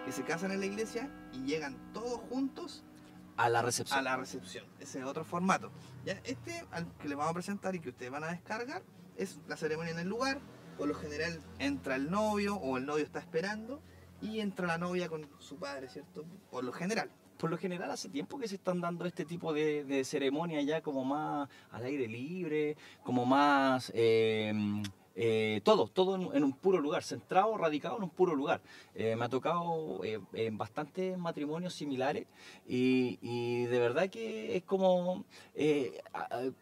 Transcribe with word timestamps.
que 0.04 0.10
se 0.10 0.24
casan 0.24 0.50
en 0.50 0.58
la 0.58 0.66
iglesia 0.66 1.08
y 1.32 1.44
llegan 1.44 1.92
todos 1.92 2.18
juntos 2.28 2.82
a 3.36 3.48
la 3.48 3.62
recepción. 3.62 3.96
a 3.96 4.02
la 4.02 4.16
recepción. 4.16 4.64
Ese 4.80 4.98
es 4.98 5.04
otro 5.04 5.24
formato. 5.24 5.70
¿ya? 6.04 6.20
Este 6.24 6.64
al 6.72 6.92
que 6.96 7.06
les 7.06 7.16
vamos 7.16 7.30
a 7.30 7.34
presentar 7.34 7.76
y 7.76 7.78
que 7.78 7.90
ustedes 7.90 8.10
van 8.10 8.24
a 8.24 8.32
descargar 8.32 8.82
es 9.22 9.38
la 9.48 9.56
ceremonia 9.56 9.92
en 9.92 9.98
el 10.00 10.08
lugar. 10.08 10.40
Por 10.76 10.88
lo 10.88 10.94
general 10.94 11.40
entra 11.58 11.96
el 11.96 12.10
novio 12.10 12.56
o 12.56 12.78
el 12.78 12.86
novio 12.86 13.04
está 13.04 13.18
esperando 13.18 13.82
y 14.22 14.40
entra 14.40 14.66
la 14.66 14.78
novia 14.78 15.08
con 15.08 15.28
su 15.38 15.56
padre, 15.56 15.88
¿cierto? 15.88 16.24
Por 16.50 16.64
lo 16.64 16.72
general. 16.72 17.10
Por 17.38 17.50
lo 17.50 17.56
general 17.56 17.90
hace 17.90 18.08
tiempo 18.08 18.38
que 18.38 18.48
se 18.48 18.56
están 18.56 18.80
dando 18.80 19.06
este 19.06 19.24
tipo 19.24 19.52
de, 19.52 19.84
de 19.84 20.04
ceremonias 20.04 20.64
ya 20.66 20.82
como 20.82 21.04
más 21.04 21.48
al 21.70 21.84
aire 21.84 22.06
libre, 22.06 22.76
como 23.02 23.24
más... 23.24 23.90
eh, 23.94 24.52
eh, 25.22 25.60
todo, 25.62 25.88
todo 25.88 26.14
en, 26.14 26.34
en 26.34 26.44
un 26.44 26.54
puro 26.54 26.80
lugar, 26.80 27.02
centrado, 27.02 27.54
radicado 27.58 27.98
en 27.98 28.04
un 28.04 28.10
puro 28.10 28.34
lugar. 28.34 28.62
Eh, 28.94 29.16
me 29.16 29.26
ha 29.26 29.28
tocado 29.28 30.02
eh, 30.02 30.18
en 30.32 30.56
bastantes 30.56 31.18
matrimonios 31.18 31.74
similares 31.74 32.26
y, 32.66 33.18
y 33.20 33.66
de 33.66 33.78
verdad 33.78 34.08
que 34.08 34.56
es 34.56 34.62
como 34.62 35.26
eh, 35.54 36.00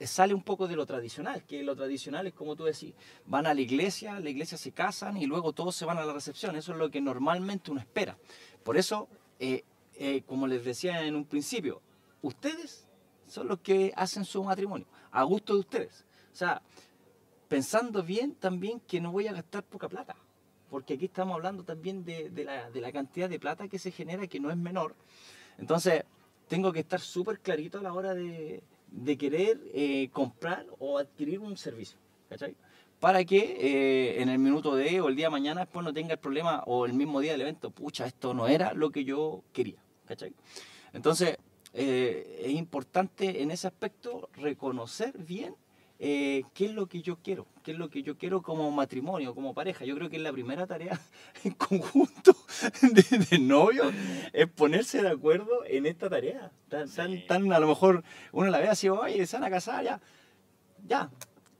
sale 0.00 0.34
un 0.34 0.42
poco 0.42 0.66
de 0.66 0.74
lo 0.74 0.86
tradicional, 0.86 1.44
que 1.44 1.62
lo 1.62 1.76
tradicional 1.76 2.26
es 2.26 2.34
como 2.34 2.56
tú 2.56 2.64
decís, 2.64 2.94
van 3.26 3.46
a 3.46 3.54
la 3.54 3.60
iglesia, 3.60 4.18
la 4.18 4.28
iglesia 4.28 4.58
se 4.58 4.72
casan 4.72 5.16
y 5.16 5.26
luego 5.26 5.52
todos 5.52 5.76
se 5.76 5.84
van 5.84 5.98
a 5.98 6.04
la 6.04 6.12
recepción, 6.12 6.56
eso 6.56 6.72
es 6.72 6.78
lo 6.78 6.90
que 6.90 7.00
normalmente 7.00 7.70
uno 7.70 7.78
espera. 7.78 8.18
Por 8.64 8.76
eso, 8.76 9.08
eh, 9.38 9.62
eh, 9.94 10.22
como 10.26 10.48
les 10.48 10.64
decía 10.64 11.06
en 11.06 11.14
un 11.14 11.26
principio, 11.26 11.80
ustedes 12.22 12.88
son 13.28 13.46
los 13.46 13.60
que 13.60 13.92
hacen 13.94 14.24
su 14.24 14.42
matrimonio, 14.42 14.88
a 15.12 15.22
gusto 15.22 15.54
de 15.54 15.60
ustedes. 15.60 16.04
O 16.32 16.36
sea, 16.38 16.60
pensando 17.48 18.02
bien 18.02 18.34
también 18.34 18.80
que 18.80 19.00
no 19.00 19.10
voy 19.10 19.26
a 19.26 19.32
gastar 19.32 19.64
poca 19.64 19.88
plata, 19.88 20.14
porque 20.70 20.94
aquí 20.94 21.06
estamos 21.06 21.34
hablando 21.34 21.64
también 21.64 22.04
de, 22.04 22.30
la, 22.44 22.92
cantidad 22.92 23.28
de 23.28 23.40
plata 23.40 23.68
que 23.68 23.78
se 23.78 23.90
genera, 23.90 24.26
que 24.26 24.38
no 24.38 24.50
es 24.50 24.56
menor. 24.56 24.94
Entonces, 25.58 26.04
tengo 26.46 26.72
que 26.72 26.80
estar 26.80 27.00
súper 27.00 27.40
clarito 27.40 27.78
a 27.78 27.82
la 27.82 27.92
hora 27.92 28.14
de, 28.14 28.62
de 28.90 29.18
querer 29.18 29.60
eh, 29.72 30.08
comprar 30.12 30.66
o 30.78 30.98
adquirir 30.98 31.40
un 31.40 31.56
servicio, 31.56 31.98
¿cachai? 32.28 32.54
Para 33.00 33.24
que 33.24 33.38
eh, 33.38 34.22
en 34.22 34.28
el 34.28 34.38
minuto 34.38 34.74
de 34.74 35.00
o 35.00 35.08
el 35.08 35.16
día 35.16 35.26
de 35.26 35.30
mañana 35.30 35.60
después 35.62 35.84
no 35.84 35.92
tenga 35.92 36.14
el 36.14 36.18
problema 36.18 36.62
o 36.66 36.84
el 36.84 36.92
mismo 36.92 37.20
día 37.20 37.32
del 37.32 37.42
evento, 37.42 37.70
pucha, 37.70 38.06
esto 38.06 38.34
no 38.34 38.48
era 38.48 38.74
lo 38.74 38.90
que 38.90 39.04
yo 39.04 39.42
quería, 39.52 39.78
¿cachai? 40.06 40.32
Entonces, 40.92 41.38
eh, 41.74 42.42
es 42.44 42.52
importante 42.52 43.42
en 43.42 43.50
ese 43.50 43.68
aspecto 43.68 44.28
reconocer 44.34 45.16
bien 45.16 45.54
eh, 46.00 46.44
qué 46.54 46.66
es 46.66 46.72
lo 46.72 46.86
que 46.86 47.02
yo 47.02 47.18
quiero, 47.22 47.46
qué 47.64 47.72
es 47.72 47.78
lo 47.78 47.90
que 47.90 48.02
yo 48.02 48.16
quiero 48.16 48.40
como 48.42 48.70
matrimonio, 48.70 49.34
como 49.34 49.54
pareja. 49.54 49.84
Yo 49.84 49.96
creo 49.96 50.08
que 50.08 50.16
es 50.16 50.22
la 50.22 50.32
primera 50.32 50.66
tarea 50.66 51.00
en 51.44 51.52
conjunto 51.52 52.36
de, 52.82 53.18
de 53.18 53.38
novio, 53.38 53.90
es 54.32 54.48
ponerse 54.48 55.02
de 55.02 55.08
acuerdo 55.08 55.64
en 55.66 55.86
esta 55.86 56.08
tarea. 56.08 56.52
Tan, 56.68 56.88
tan, 56.90 57.26
tan, 57.26 57.52
a 57.52 57.58
lo 57.58 57.66
mejor 57.66 58.04
uno 58.32 58.50
la 58.50 58.58
ve 58.58 58.68
así, 58.68 58.88
oye, 58.88 59.26
se 59.26 59.36
van 59.36 59.44
a 59.44 59.50
casar, 59.50 59.84
ya, 59.84 60.00
ya, 60.86 61.10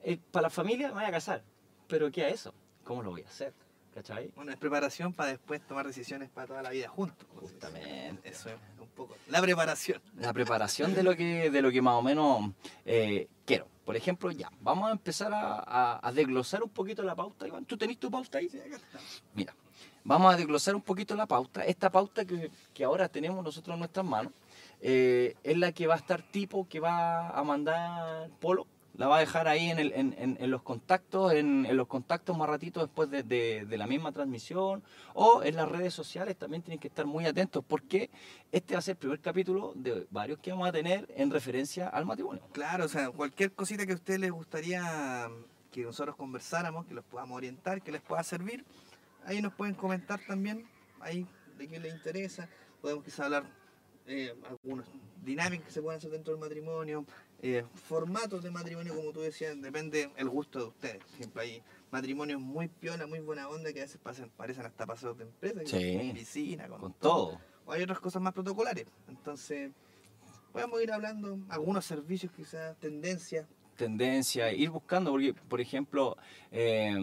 eh, 0.03 0.19
para 0.31 0.45
la 0.45 0.51
familia 0.51 0.89
me 0.89 0.95
voy 0.95 1.05
a 1.05 1.11
casar, 1.11 1.43
pero 1.89 2.11
¿qué 2.11 2.25
a 2.25 2.29
eso? 2.29 2.55
¿Cómo 2.85 3.03
lo 3.03 3.11
voy 3.11 3.23
a 3.23 3.29
hacer? 3.29 3.53
¿Cachai? 3.99 4.31
Bueno, 4.37 4.53
es 4.53 4.57
preparación 4.59 5.13
para 5.13 5.31
después 5.31 5.61
tomar 5.67 5.85
decisiones 5.85 6.29
para 6.31 6.47
toda 6.47 6.63
la 6.63 6.71
vida 6.71 6.89
juntos. 6.89 7.27
Justamente. 7.41 8.29
Eso 8.29 8.49
es 8.49 8.55
un 8.81 8.87
poco. 8.91 9.17
La 9.27 9.41
preparación. 9.43 10.01
la 10.21 10.33
preparación 10.33 10.95
de 10.95 11.03
lo 11.03 11.17
que, 11.17 11.51
de 11.51 11.63
lo 11.63 11.73
que 11.73 11.83
más 11.83 11.95
o 11.95 12.03
menos 12.03 12.53
eh, 12.87 13.27
quiero. 13.45 13.67
Por 13.85 13.97
ejemplo, 13.97 14.31
ya, 14.31 14.53
vamos 14.61 14.89
a 14.89 14.93
empezar 14.93 15.33
a, 15.35 15.55
a- 15.67 16.07
a 16.07 16.13
desglosar 16.13 16.63
un 16.63 16.69
poquito 16.71 17.03
la 17.03 17.17
pauta. 17.17 17.49
Iván, 17.49 17.65
¿tú 17.65 17.77
tenés 17.77 17.99
tu 17.99 18.09
pauta 18.09 18.39
ahí? 18.39 18.49
Mira, 19.35 19.53
vamos 20.05 20.33
a 20.33 20.37
desglosar 20.37 20.77
un 20.77 20.83
poquito 20.83 21.17
la 21.17 21.27
pauta. 21.27 21.65
Esta 21.65 21.91
pauta 21.91 22.25
que, 22.25 22.53
que 22.73 22.85
ahora 22.85 23.09
tenemos 23.09 23.43
nosotros 23.43 23.75
en 23.75 23.81
nuestras 23.81 24.07
manos 24.07 24.33
eh, 24.81 25.35
es 25.43 25.59
la 25.59 25.73
que 25.73 25.89
va 25.89 25.95
a 25.95 25.99
estar 25.99 26.23
tipo 26.23 26.69
que 26.69 26.79
va 26.79 27.31
a 27.31 27.43
mandar 27.43 28.29
Polo. 28.39 28.65
La 28.99 29.07
va 29.07 29.19
a 29.19 29.21
dejar 29.21 29.47
ahí 29.47 29.71
en, 29.71 30.51
los 30.51 30.63
contactos, 30.63 31.33
en, 31.33 31.77
los 31.77 31.87
contactos 31.87 32.37
más 32.37 32.49
ratito 32.49 32.81
después 32.81 33.09
de, 33.09 33.67
la 33.71 33.87
misma 33.87 34.11
transmisión 34.11 34.83
o 35.15 35.45
en 35.45 35.55
las 35.55 35.69
redes 35.69 35.95
sociales 35.95 36.37
también 36.37 36.63
tienen 36.63 36.81
que 36.81 36.89
estar 36.89 37.07
muy 37.07 37.25
atentos 37.25 37.65
porque 37.67 38.11
este 38.51 38.75
va 38.75 38.81
a 38.81 38.83
ser 38.83 38.95
el 38.95 38.99
primer 38.99 39.21
capítulo 39.21 39.73
de 39.77 40.09
varios 40.11 40.41
que 40.41 40.51
vamos 40.51 40.69
a 40.69 40.73
tener 40.73 41.07
en 41.17 41.31
referencia 41.31 41.89
al 41.89 42.07
matrimonio. 42.07 42.43
Claro, 42.51 42.87
o 42.87 42.89
sea, 42.89 43.11
cualquier 43.11 43.53
cosita 43.53 43.87
que 43.87 43.93
a 43.93 43.95
ustedes 43.95 44.19
les 44.19 44.33
gustaría 44.33 45.31
que 45.71 45.85
nosotros 45.85 46.17
conversáramos, 46.17 46.85
que 46.85 46.95
los 46.95 47.05
podamos 47.05 47.37
orientar, 47.37 47.81
que 47.83 47.93
les 47.93 48.03
pueda 48.03 48.25
servir, 48.25 48.65
ahí 49.25 49.41
nos 49.41 49.55
pueden 49.55 49.77
comentar 49.77 50.19
también, 50.27 50.67
ahí 50.99 51.25
de 51.57 51.69
qué 51.69 51.79
les 51.79 51.95
interesa. 51.95 52.49
Podemos 52.83 53.05
quizá 53.05 53.27
hablar 53.27 53.45
eh, 54.09 54.35
algunas 54.49 54.89
dinámicas 55.23 55.67
que 55.67 55.73
se 55.73 55.83
pueden 55.83 55.99
hacer 55.99 56.11
dentro 56.11 56.33
del 56.33 56.41
matrimonio, 56.41 57.05
eh, 57.41 57.65
formatos 57.75 58.43
de 58.43 58.51
matrimonio, 58.51 58.95
como 58.97 59.13
tú 59.13 59.21
decías, 59.21 59.61
depende 59.61 60.11
el 60.17 60.29
gusto 60.29 60.59
de 60.59 60.65
ustedes. 60.67 60.99
Por 61.05 61.15
ejemplo, 61.15 61.41
hay 61.43 61.63
matrimonios 61.91 62.41
muy 62.41 62.69
piola, 62.69 63.07
muy 63.07 63.21
buena 63.21 63.49
onda, 63.49 63.73
que 63.73 63.81
a 63.81 63.85
veces 63.85 64.01
pasan, 64.03 64.31
parecen 64.37 64.67
hasta 64.67 64.87
paseos 64.87 65.17
de 65.17 65.25
empresa, 65.25 65.61
Sí. 65.67 65.97
con 65.97 66.13
piscina, 66.13 66.69
con, 66.69 66.81
Con 66.81 66.93
todo. 66.95 67.41
O 67.67 67.73
hay 67.73 67.83
otras 67.83 68.01
cosas 68.01 68.21
más 68.23 68.33
protocolares. 68.35 68.87
Entonces, 69.09 69.71
podemos 70.53 70.83
ir 70.83 70.91
hablando 70.93 71.39
algunos 71.49 71.85
servicios, 71.85 72.33
quizás, 72.33 72.77
tendencias. 72.79 73.47
tendencia, 73.77 74.53
ir 74.53 74.71
buscando, 74.71 75.13
porque, 75.13 75.35
por 75.35 75.61
ejemplo, 75.61 76.17
eh, 76.51 76.99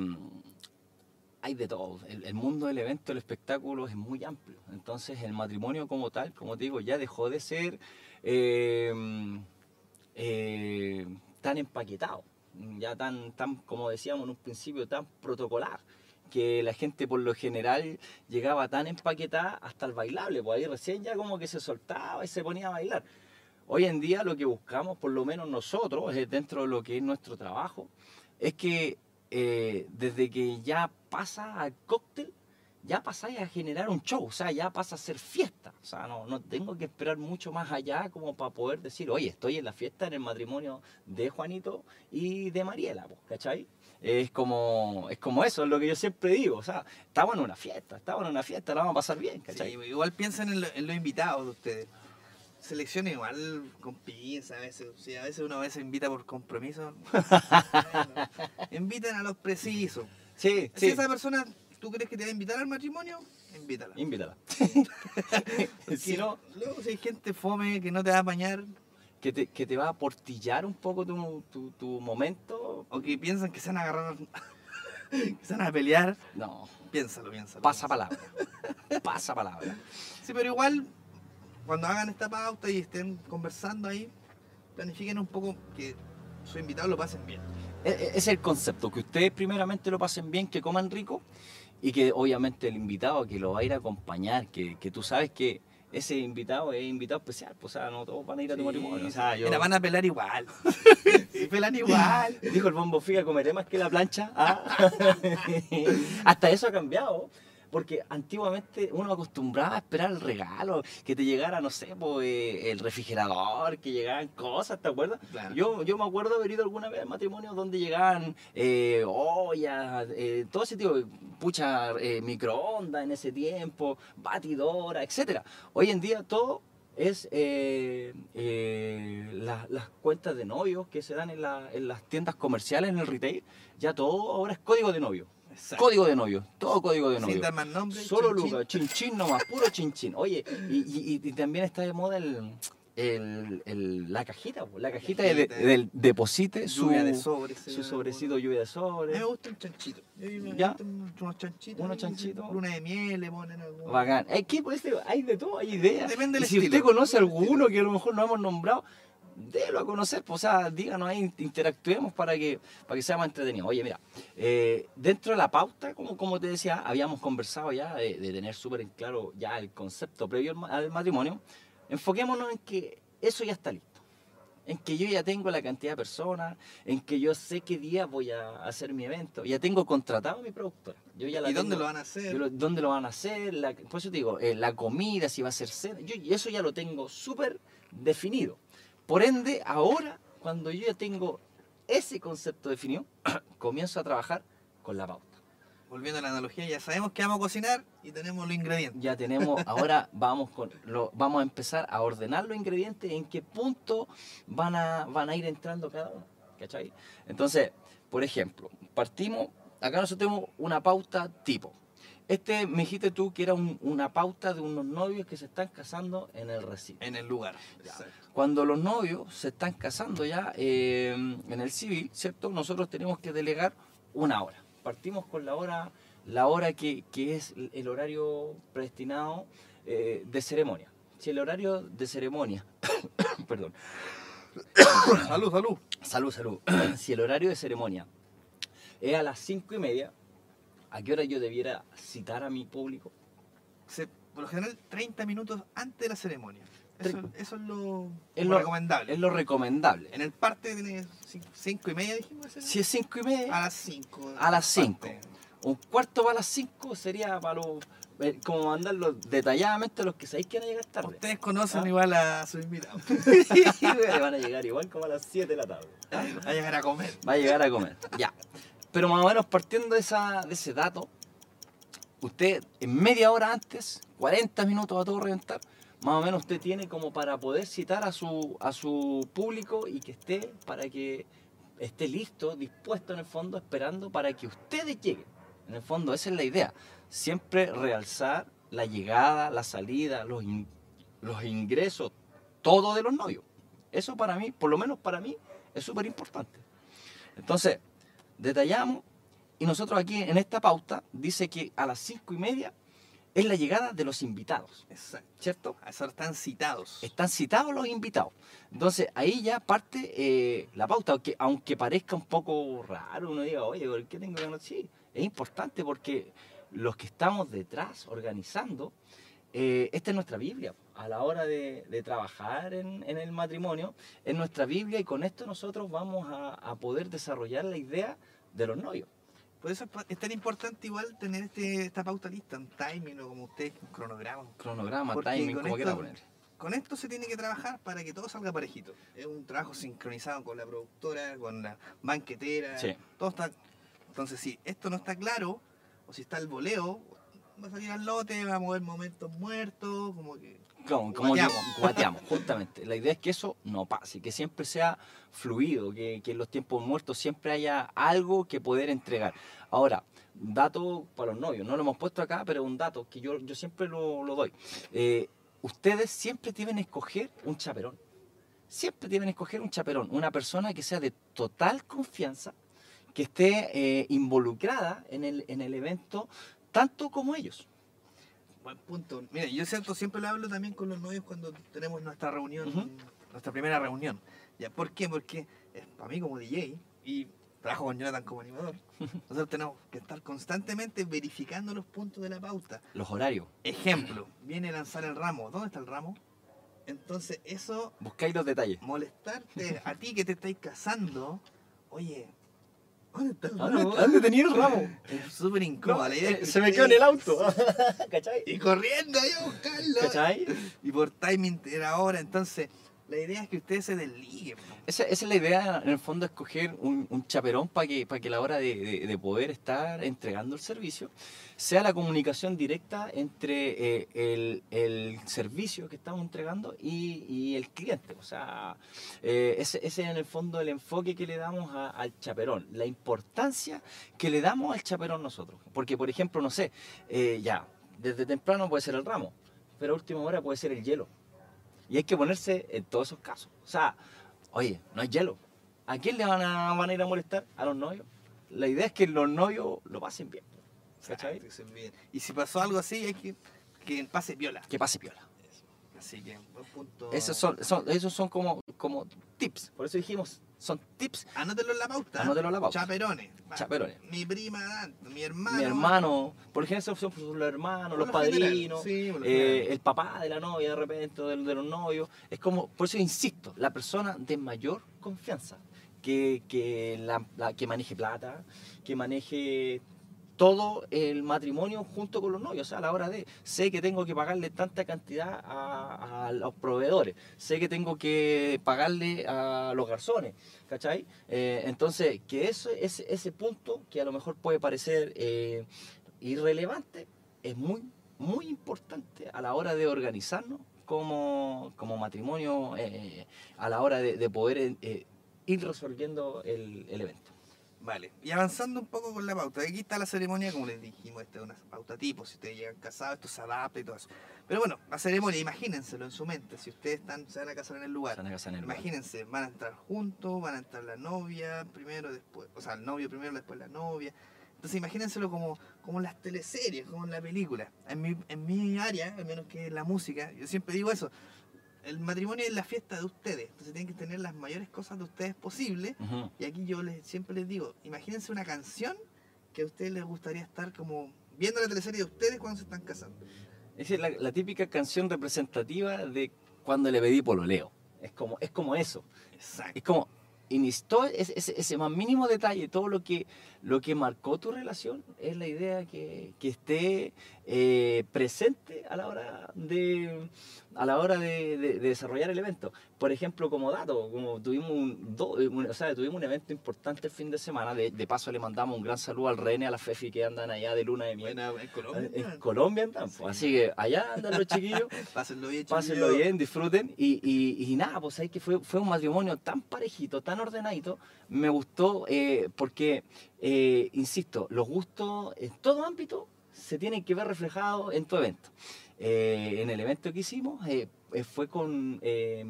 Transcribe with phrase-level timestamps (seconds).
[1.41, 1.99] hay de todo.
[2.07, 4.57] El, el mundo del evento, el espectáculo es muy amplio.
[4.73, 7.79] Entonces, el matrimonio como tal, como te digo, ya dejó de ser
[8.23, 8.91] eh,
[10.15, 11.05] eh,
[11.41, 12.23] tan empaquetado,
[12.79, 15.79] ya tan, tan, como decíamos en un principio, tan protocolar
[16.29, 21.03] que la gente por lo general llegaba tan empaquetada hasta el bailable, pues ahí recién
[21.03, 23.03] ya como que se soltaba y se ponía a bailar.
[23.67, 26.97] Hoy en día lo que buscamos, por lo menos nosotros, eh, dentro de lo que
[26.97, 27.87] es nuestro trabajo,
[28.39, 28.97] es que
[29.31, 32.31] eh, desde que ya pasa al cóctel,
[32.85, 35.73] ya pasáis a generar un show, o sea, ya pasa a ser fiesta.
[35.81, 39.27] O sea, no, no tengo que esperar mucho más allá como para poder decir, oye,
[39.29, 43.67] estoy en la fiesta, en el matrimonio de Juanito y de Mariela, pues, ¿cachai?
[44.01, 47.41] Es como, es como eso, es lo que yo siempre digo, o sea, estamos en
[47.41, 49.71] una fiesta, estamos en una fiesta, la vamos a pasar bien, ¿cachai?
[49.71, 51.87] Sí, igual piensen en, lo- en los invitados de ustedes.
[52.59, 54.87] Selecciona igual con pinza a veces.
[54.93, 56.93] O sea, a veces uno a veces invita por compromiso.
[57.11, 58.29] Bueno,
[58.71, 60.05] inviten a los precisos.
[60.35, 61.45] Sí, Si sí, esa persona,
[61.85, 63.19] ¿tú crees que te va a invitar al matrimonio?
[63.55, 63.93] Invítala.
[63.95, 64.35] invítala.
[65.97, 68.63] Si no, Luego si hay gente fome que no te va a apañar
[69.21, 73.19] que te, que te va a portillar un poco tu, tu, tu momento, o que
[73.19, 74.17] piensan que se van a agarrar,
[75.11, 77.61] que se van a pelear, no, piénsalo, piénsalo.
[77.61, 78.17] pasa palabra,
[79.03, 79.75] pasa palabra.
[80.23, 80.87] Sí, pero igual,
[81.67, 84.09] cuando hagan esta pauta y estén conversando ahí,
[84.75, 85.95] planifiquen un poco que
[86.43, 87.41] sus invitados lo pasen bien.
[87.83, 91.21] E- e- es el concepto, que ustedes primeramente lo pasen bien, que coman rico
[91.81, 95.03] y que obviamente el invitado que lo va a ir a acompañar, que, que tú
[95.03, 98.51] sabes que ese invitado es invitado especial, pues, o sea, no todos van a ir
[98.51, 99.07] a tu Sí, matrimonio.
[99.07, 99.45] O sea, yo...
[99.45, 100.45] Mira, van a pelar igual.
[101.31, 102.37] Sí, pelan igual.
[102.41, 104.31] Dijo el bombo figa, comeré más que la plancha.
[104.35, 104.63] Ah.
[106.25, 107.29] Hasta eso ha cambiado.
[107.71, 112.79] Porque antiguamente uno acostumbraba a esperar el regalo, que te llegara, no sé, eh, el
[112.79, 115.19] refrigerador, que llegaban cosas, ¿te acuerdas?
[115.31, 115.55] Claro.
[115.55, 120.45] Yo, yo me acuerdo haber ido alguna vez a matrimonios donde llegaban eh, ollas, eh,
[120.51, 120.93] todo ese tipo
[121.39, 125.43] pucha, microondas en ese tiempo, batidora, etcétera.
[125.73, 126.61] Hoy en día todo
[126.95, 132.03] es eh, eh, la- las cuentas de novios que se dan en, la- en las
[132.03, 133.43] tiendas comerciales, en el retail.
[133.79, 135.27] Ya todo ahora es código de novio.
[135.55, 135.83] Exacto.
[135.85, 137.33] Código de novio, todo código de novio.
[137.33, 138.05] Sin dar más nombres.
[138.05, 138.51] Solo chin.
[138.51, 140.13] Lucas, chin chin nomás, puro chin chin.
[140.15, 142.51] Oye, y, y- y también está de moda el,
[142.97, 145.67] el- el- la cajita, po, la cajita de, Cajita.
[145.67, 147.57] del deposite su, Lluvia de sobres.
[147.59, 149.13] se su llama, sobrecito lluvia de A sobre.
[149.13, 150.01] mí me gusta el chanchito.
[150.17, 150.69] Me Ya.
[150.69, 151.85] gustan unos- chanchitos.
[151.85, 152.51] Unos chanchitos.
[152.53, 153.85] Luna de miel, le ponen algo.
[153.91, 154.25] Bacán.
[154.29, 156.09] Es que pues, hay de todo, hay ideas.
[156.09, 156.75] Depende Y del si estilo.
[156.77, 158.83] usted conoce alguno que a lo mejor no hemos nombrado,
[159.35, 163.27] délo a conocer, pues, o sea, díganos ahí, interactuemos para que, para que sea más
[163.27, 163.67] entretenido.
[163.67, 163.99] Oye, mira,
[164.37, 168.55] eh, dentro de la pauta, como, como te decía, habíamos conversado ya de, de tener
[168.55, 171.39] súper en claro ya el concepto previo al, ma- al matrimonio.
[171.89, 173.87] Enfoquémonos en que eso ya está listo.
[174.67, 178.07] En que yo ya tengo la cantidad de personas, en que yo sé qué día
[178.07, 179.43] voy a hacer mi evento.
[179.45, 180.97] Ya tengo contratado a mi productora.
[181.15, 182.33] Yo ya la ¿Y dónde tengo- lo van a hacer?
[182.35, 185.43] lo- dónde lo van a hacer, la, por eso te digo, eh, la comida, si
[185.43, 187.59] va a ser cena, yo eso ya lo tengo súper
[187.91, 188.57] definido.
[189.05, 191.39] Por ende, ahora, cuando yo ya tengo
[191.87, 193.05] ese concepto definido,
[193.57, 194.43] comienzo a trabajar
[194.81, 195.25] con la pauta.
[195.89, 199.01] Volviendo a la analogía, ya sabemos que vamos a cocinar y tenemos los ingredientes.
[199.01, 203.41] Ya tenemos, ahora vamos con lo, vamos a empezar a ordenar los ingredientes, en qué
[203.41, 204.07] punto
[204.47, 206.25] van a, van a ir entrando cada uno.
[206.59, 206.91] ¿Cachai?
[207.27, 207.71] Entonces,
[208.09, 209.49] por ejemplo, partimos,
[209.81, 211.71] acá nosotros tenemos una pauta tipo.
[212.27, 215.67] Este me dijiste tú que era un- una pauta de unos novios que se están
[215.67, 217.05] casando en el recinto.
[217.05, 217.55] En el lugar.
[217.83, 217.91] Ya.
[217.91, 218.24] Exacto.
[218.35, 221.13] Cuando los novios se están casando ya eh,
[221.47, 222.49] en el civil, ¿cierto?
[222.49, 223.73] Nosotros tenemos que delegar
[224.13, 224.61] una hora.
[224.83, 225.89] Partimos con la hora,
[226.25, 229.45] la hora que, que es el horario predestinado
[229.85, 230.91] eh, de ceremonia.
[231.17, 232.65] Si el horario de ceremonia,
[233.47, 233.71] perdón,
[235.29, 235.77] salud, salud.
[236.01, 236.59] salud, salud,
[236.97, 238.05] si el horario de ceremonia
[238.99, 240.11] es a las cinco y media,
[240.91, 243.13] ¿a qué hora yo debiera citar a mi público?
[243.87, 246.61] Se- por lo general, 30 minutos antes de la ceremonia.
[246.99, 249.13] Eso, es lo, Es lo- recomendable.
[249.13, 250.09] Es lo recomendable.
[250.13, 251.05] En el parte tiene
[251.53, 252.47] 5 y media, dijimos.
[252.59, 254.33] Si es cinco y media, A las 5.
[254.39, 255.07] A las cinco.
[255.63, 257.79] Un cuarto para las 5 sería para los.
[258.19, 261.09] eh, como mandarlo detalladamente a los que sabéis que van a llegar tarde.
[261.09, 261.87] Ustedes conocen Ah.
[261.89, 263.01] igual a sus invitados.
[264.21, 265.87] van a llegar igual como a las 7 de la tarde.
[266.13, 267.13] Va a llegar a comer.
[267.27, 267.97] Va a llegar a comer.
[268.17, 268.33] Ya.
[268.93, 271.09] Pero más o menos partiendo de, esa, de ese dato,
[272.21, 275.59] usted en media hora antes, 40 minutos a todo reventar,
[276.05, 279.99] más o menos usted tiene como para poder citar a su, a su público y
[279.99, 281.25] que esté para que
[281.79, 285.25] esté listo, dispuesto en el fondo, esperando para que ustedes lleguen.
[285.67, 286.75] En el fondo, esa es la idea.
[287.09, 290.43] Siempre realzar la llegada, la salida, los,
[291.21, 292.11] los ingresos,
[292.61, 293.43] todo de los novios.
[293.91, 295.35] Eso para mí, por lo menos para mí,
[295.73, 296.59] es súper importante.
[297.35, 297.79] Entonces,
[298.37, 299.03] detallamos
[299.57, 302.75] y nosotros aquí en esta pauta dice que a las cinco y media
[303.35, 305.27] es la llegada de los invitados, Exacto.
[305.39, 305.75] ¿cierto?
[305.81, 307.03] A eso están citados.
[307.03, 308.31] Están citados los invitados.
[308.71, 313.63] Entonces ahí ya parte eh, la pauta, aunque, aunque parezca un poco raro, uno diga,
[313.63, 314.57] oye, ¿por qué tengo que no?
[314.57, 316.31] Sí, es importante porque
[316.71, 318.93] los que estamos detrás organizando,
[319.51, 320.73] eh, esta es nuestra Biblia.
[320.95, 325.25] A la hora de, de trabajar en, en el matrimonio, es nuestra Biblia y con
[325.25, 328.17] esto nosotros vamos a, a poder desarrollar la idea
[328.53, 329.09] de los novios.
[329.65, 333.45] Por eso es tan importante igual tener este, esta pauta lista, un timing o como
[333.45, 334.47] ustedes, un cronograma.
[334.57, 336.19] Cronograma, Porque timing, como quiera poner.
[336.55, 338.93] Con esto se tiene que trabajar para que todo salga parejito.
[339.15, 342.77] Es un trabajo sincronizado con la productora, con la banquetera.
[342.77, 342.95] Sí.
[343.17, 343.49] Todo está.
[344.07, 345.59] Entonces, si esto no está claro,
[346.05, 347.01] o si está el voleo,
[347.63, 350.59] va a salir al lote, va a mover momentos muertos, como que.
[350.87, 351.55] Como, como Guateamos.
[351.75, 352.85] que- guateamos, justamente.
[352.85, 354.97] La idea es que eso no pase, que siempre sea
[355.31, 359.33] fluido, que, que en los tiempos muertos siempre haya algo que poder entregar.
[359.71, 363.37] Ahora, dato para los novios, no lo hemos puesto acá, pero un dato que yo,
[363.39, 364.51] yo siempre lo, lo doy.
[364.93, 365.27] Eh,
[365.61, 367.97] ustedes siempre deben escoger un chaperón.
[368.67, 372.53] Siempre deben escoger un chaperón, una persona que sea de total confianza,
[373.13, 373.71] que esté
[374.01, 376.27] eh, involucrada en el, en el evento
[376.71, 377.67] tanto como ellos.
[378.65, 379.23] Buen punto.
[379.31, 382.97] Mira, yo cierto, siempre lo hablo también con los novios cuando tenemos nuestra reunión,
[383.31, 384.19] nuestra primera reunión.
[384.57, 384.71] ¿Ya?
[384.71, 385.07] ¿Por qué?
[385.07, 387.27] Porque es para mí como DJ y
[387.61, 388.73] trabajo con Jonathan como animador,
[389.29, 392.81] nosotros tenemos que estar constantemente verificando los puntos de la pauta.
[392.95, 393.45] Los horarios.
[393.63, 395.51] Ejemplo, viene a lanzar el ramo.
[395.51, 396.15] ¿Dónde está el ramo?
[396.87, 398.81] Entonces, eso, Buscáis los detalles.
[398.81, 401.39] molestarte a ti que te estáis casando,
[401.91, 402.33] oye,
[403.17, 403.95] ¿dónde está el ¿Dónde, ramo?
[403.95, 404.97] dónde tenía el ramo?
[405.09, 406.29] Es súper incómoda la idea.
[406.31, 407.37] es que se me quedó en el auto.
[408.11, 408.43] ¿Cachai?
[408.45, 409.99] Y corriendo ahí a buscarlo.
[410.01, 410.45] ¿Cachai?
[410.83, 412.19] Y por timing era ahora.
[412.19, 412.69] Entonces,
[413.07, 414.57] la idea es que ustedes se desliguen.
[414.87, 418.29] Esa, es la idea, en el fondo, escoger un, un chaperón para que, para que
[418.29, 421.11] la hora de, de- de poder estar entregando el servicio
[421.55, 428.15] sea la comunicación directa entre eh, el, servicio que estamos entregando y, el cliente.
[428.19, 428.75] O sea,
[429.21, 433.81] eh, ese, es en el fondo el enfoque que le damos al chaperón, la importancia
[434.17, 435.59] que le damos al chaperón nosotros.
[435.73, 436.71] Porque, por ejemplo, no sé,
[437.07, 437.67] eh, ya,
[437.99, 439.31] desde temprano puede ser el ramo,
[439.79, 441.07] pero a última hora puede ser el hielo.
[441.89, 443.49] Y hay que ponerse en todos esos casos.
[443.63, 443.95] O sea,
[444.51, 445.37] oye, no hay hielo.
[445.85, 447.45] ¿A quién le van a, van a ir a molestar?
[447.57, 448.05] A los novios.
[448.49, 450.43] La idea es que los novios lo pasen bien.
[452.11, 453.35] Y si pasó algo así, hay que
[453.85, 454.61] que pase viola.
[454.67, 455.21] Que pase piola.
[456.05, 457.09] Así que, buen punto.
[457.11, 459.71] Esos son, son- esos son como, como tips.
[459.75, 461.25] Por eso dijimos, son tips.
[461.33, 462.21] Anótelo en la pauta.
[462.21, 462.79] Anótelo en la pauta.
[462.79, 463.31] Chaperones.
[463.55, 463.97] Chaperones.
[464.11, 464.59] Mi prima,
[465.01, 465.57] mi hermano.
[465.57, 470.29] Mi hermano, por ejemplo, son los hermanos, Por los padrinos, sí, eh, el papá de
[470.29, 472.07] la novia de repente, de, los novios.
[472.29, 475.57] Es como, por eso insisto, la persona de mayor confianza,
[476.03, 478.43] que, que, la, la- que maneje plata,
[478.83, 479.81] que maneje
[480.35, 482.67] todo el matrimonio junto con los novios.
[482.67, 486.31] O sea, a la hora de, sé que tengo que pagarle tanta cantidad a, a
[486.31, 490.33] los proveedores, sé que tengo que pagarle a los garzones,
[490.67, 491.05] ¿cachai?
[491.27, 495.65] Eh, entonces, que eso, ese, ese punto, que a lo mejor puede parecer eh,
[496.19, 497.07] irrelevante,
[497.43, 497.83] es muy,
[498.17, 503.25] muy importante a la hora de organizarnos como, como matrimonio, eh,
[503.57, 504.75] a la hora de, de poder
[505.45, 507.34] ir resolviendo el, el evento.
[507.85, 509.61] Vale, y avanzando un poco con la pauta.
[509.61, 512.25] Aquí está la ceremonia, como les dijimos, esta es una pauta tipo.
[512.25, 514.09] Si ustedes llegan casados, esto se adapta y todo eso.
[514.47, 516.57] Pero bueno, la ceremonia, imagínenselo en su mente.
[516.57, 518.15] Si ustedes están, se van a casar en el lugar.
[518.15, 518.77] Se van a casar en el lugar.
[518.77, 522.83] Imagínense, van a entrar juntos, van a entrar la novia primero, después, o sea, el
[522.83, 524.11] novio primero, después la novia.
[524.55, 527.71] Entonces imagínenselo como, como las teleseries, como en la película.
[527.87, 531.11] En mi, en mi área, al menos que la música, yo siempre digo eso.
[531.85, 535.03] El matrimonio es la fiesta de ustedes, entonces tienen que tener las mayores cosas de
[535.03, 535.95] ustedes posibles.
[535.99, 536.31] Ujú.
[536.39, 538.97] Y aquí yo les, siempre les digo, imagínense una canción
[539.53, 542.81] que a ustedes les gustaría estar como viendo la teleserie de ustedes cuando se están
[542.81, 543.15] casando.
[543.77, 546.31] Esa es la, la típica canción representativa de
[546.63, 547.71] cuando le pedí pololeo.
[548.01, 549.03] Es como, es como eso.
[549.33, 549.73] Exacto.
[549.75, 550.07] Es como,
[550.49, 553.25] instó ese, ese, ese más mínimo detalle, todo lo que,
[553.61, 557.13] lo que marcó tu relación, es la idea que, que esté
[557.47, 560.29] eh, presente a la hora de,
[560.75, 562.73] a la hora de, de- de desarrollar el evento.
[562.97, 567.05] Por ejemplo, como dato, como tuvimos un, do- un- o sea, tuvimos un evento importante
[567.07, 569.71] el fin de semana, de, de paso le mandamos un gran saludo al René, a
[569.71, 571.35] la Fefi que andan allá de luna de miel.
[571.35, 572.09] Buena, en Colombia.
[572.13, 574.83] En Colombia andan, pues, así que allá andan los chiquillos.
[575.13, 576.93] Pásenlo bien, Pásenlo bien, disfruten.
[576.97, 580.97] Y, y, y nada, pues ahí que fue, fue un matrimonio tan parejito, tan ordenadito.
[581.29, 583.03] Me gustó eh, porque,
[583.39, 588.49] eh, insisto, los gustos en todo ámbito se tienen que ver reflejados en tu evento.
[588.97, 592.45] Eh, en el evento que hicimos eh, eh, fue con eh,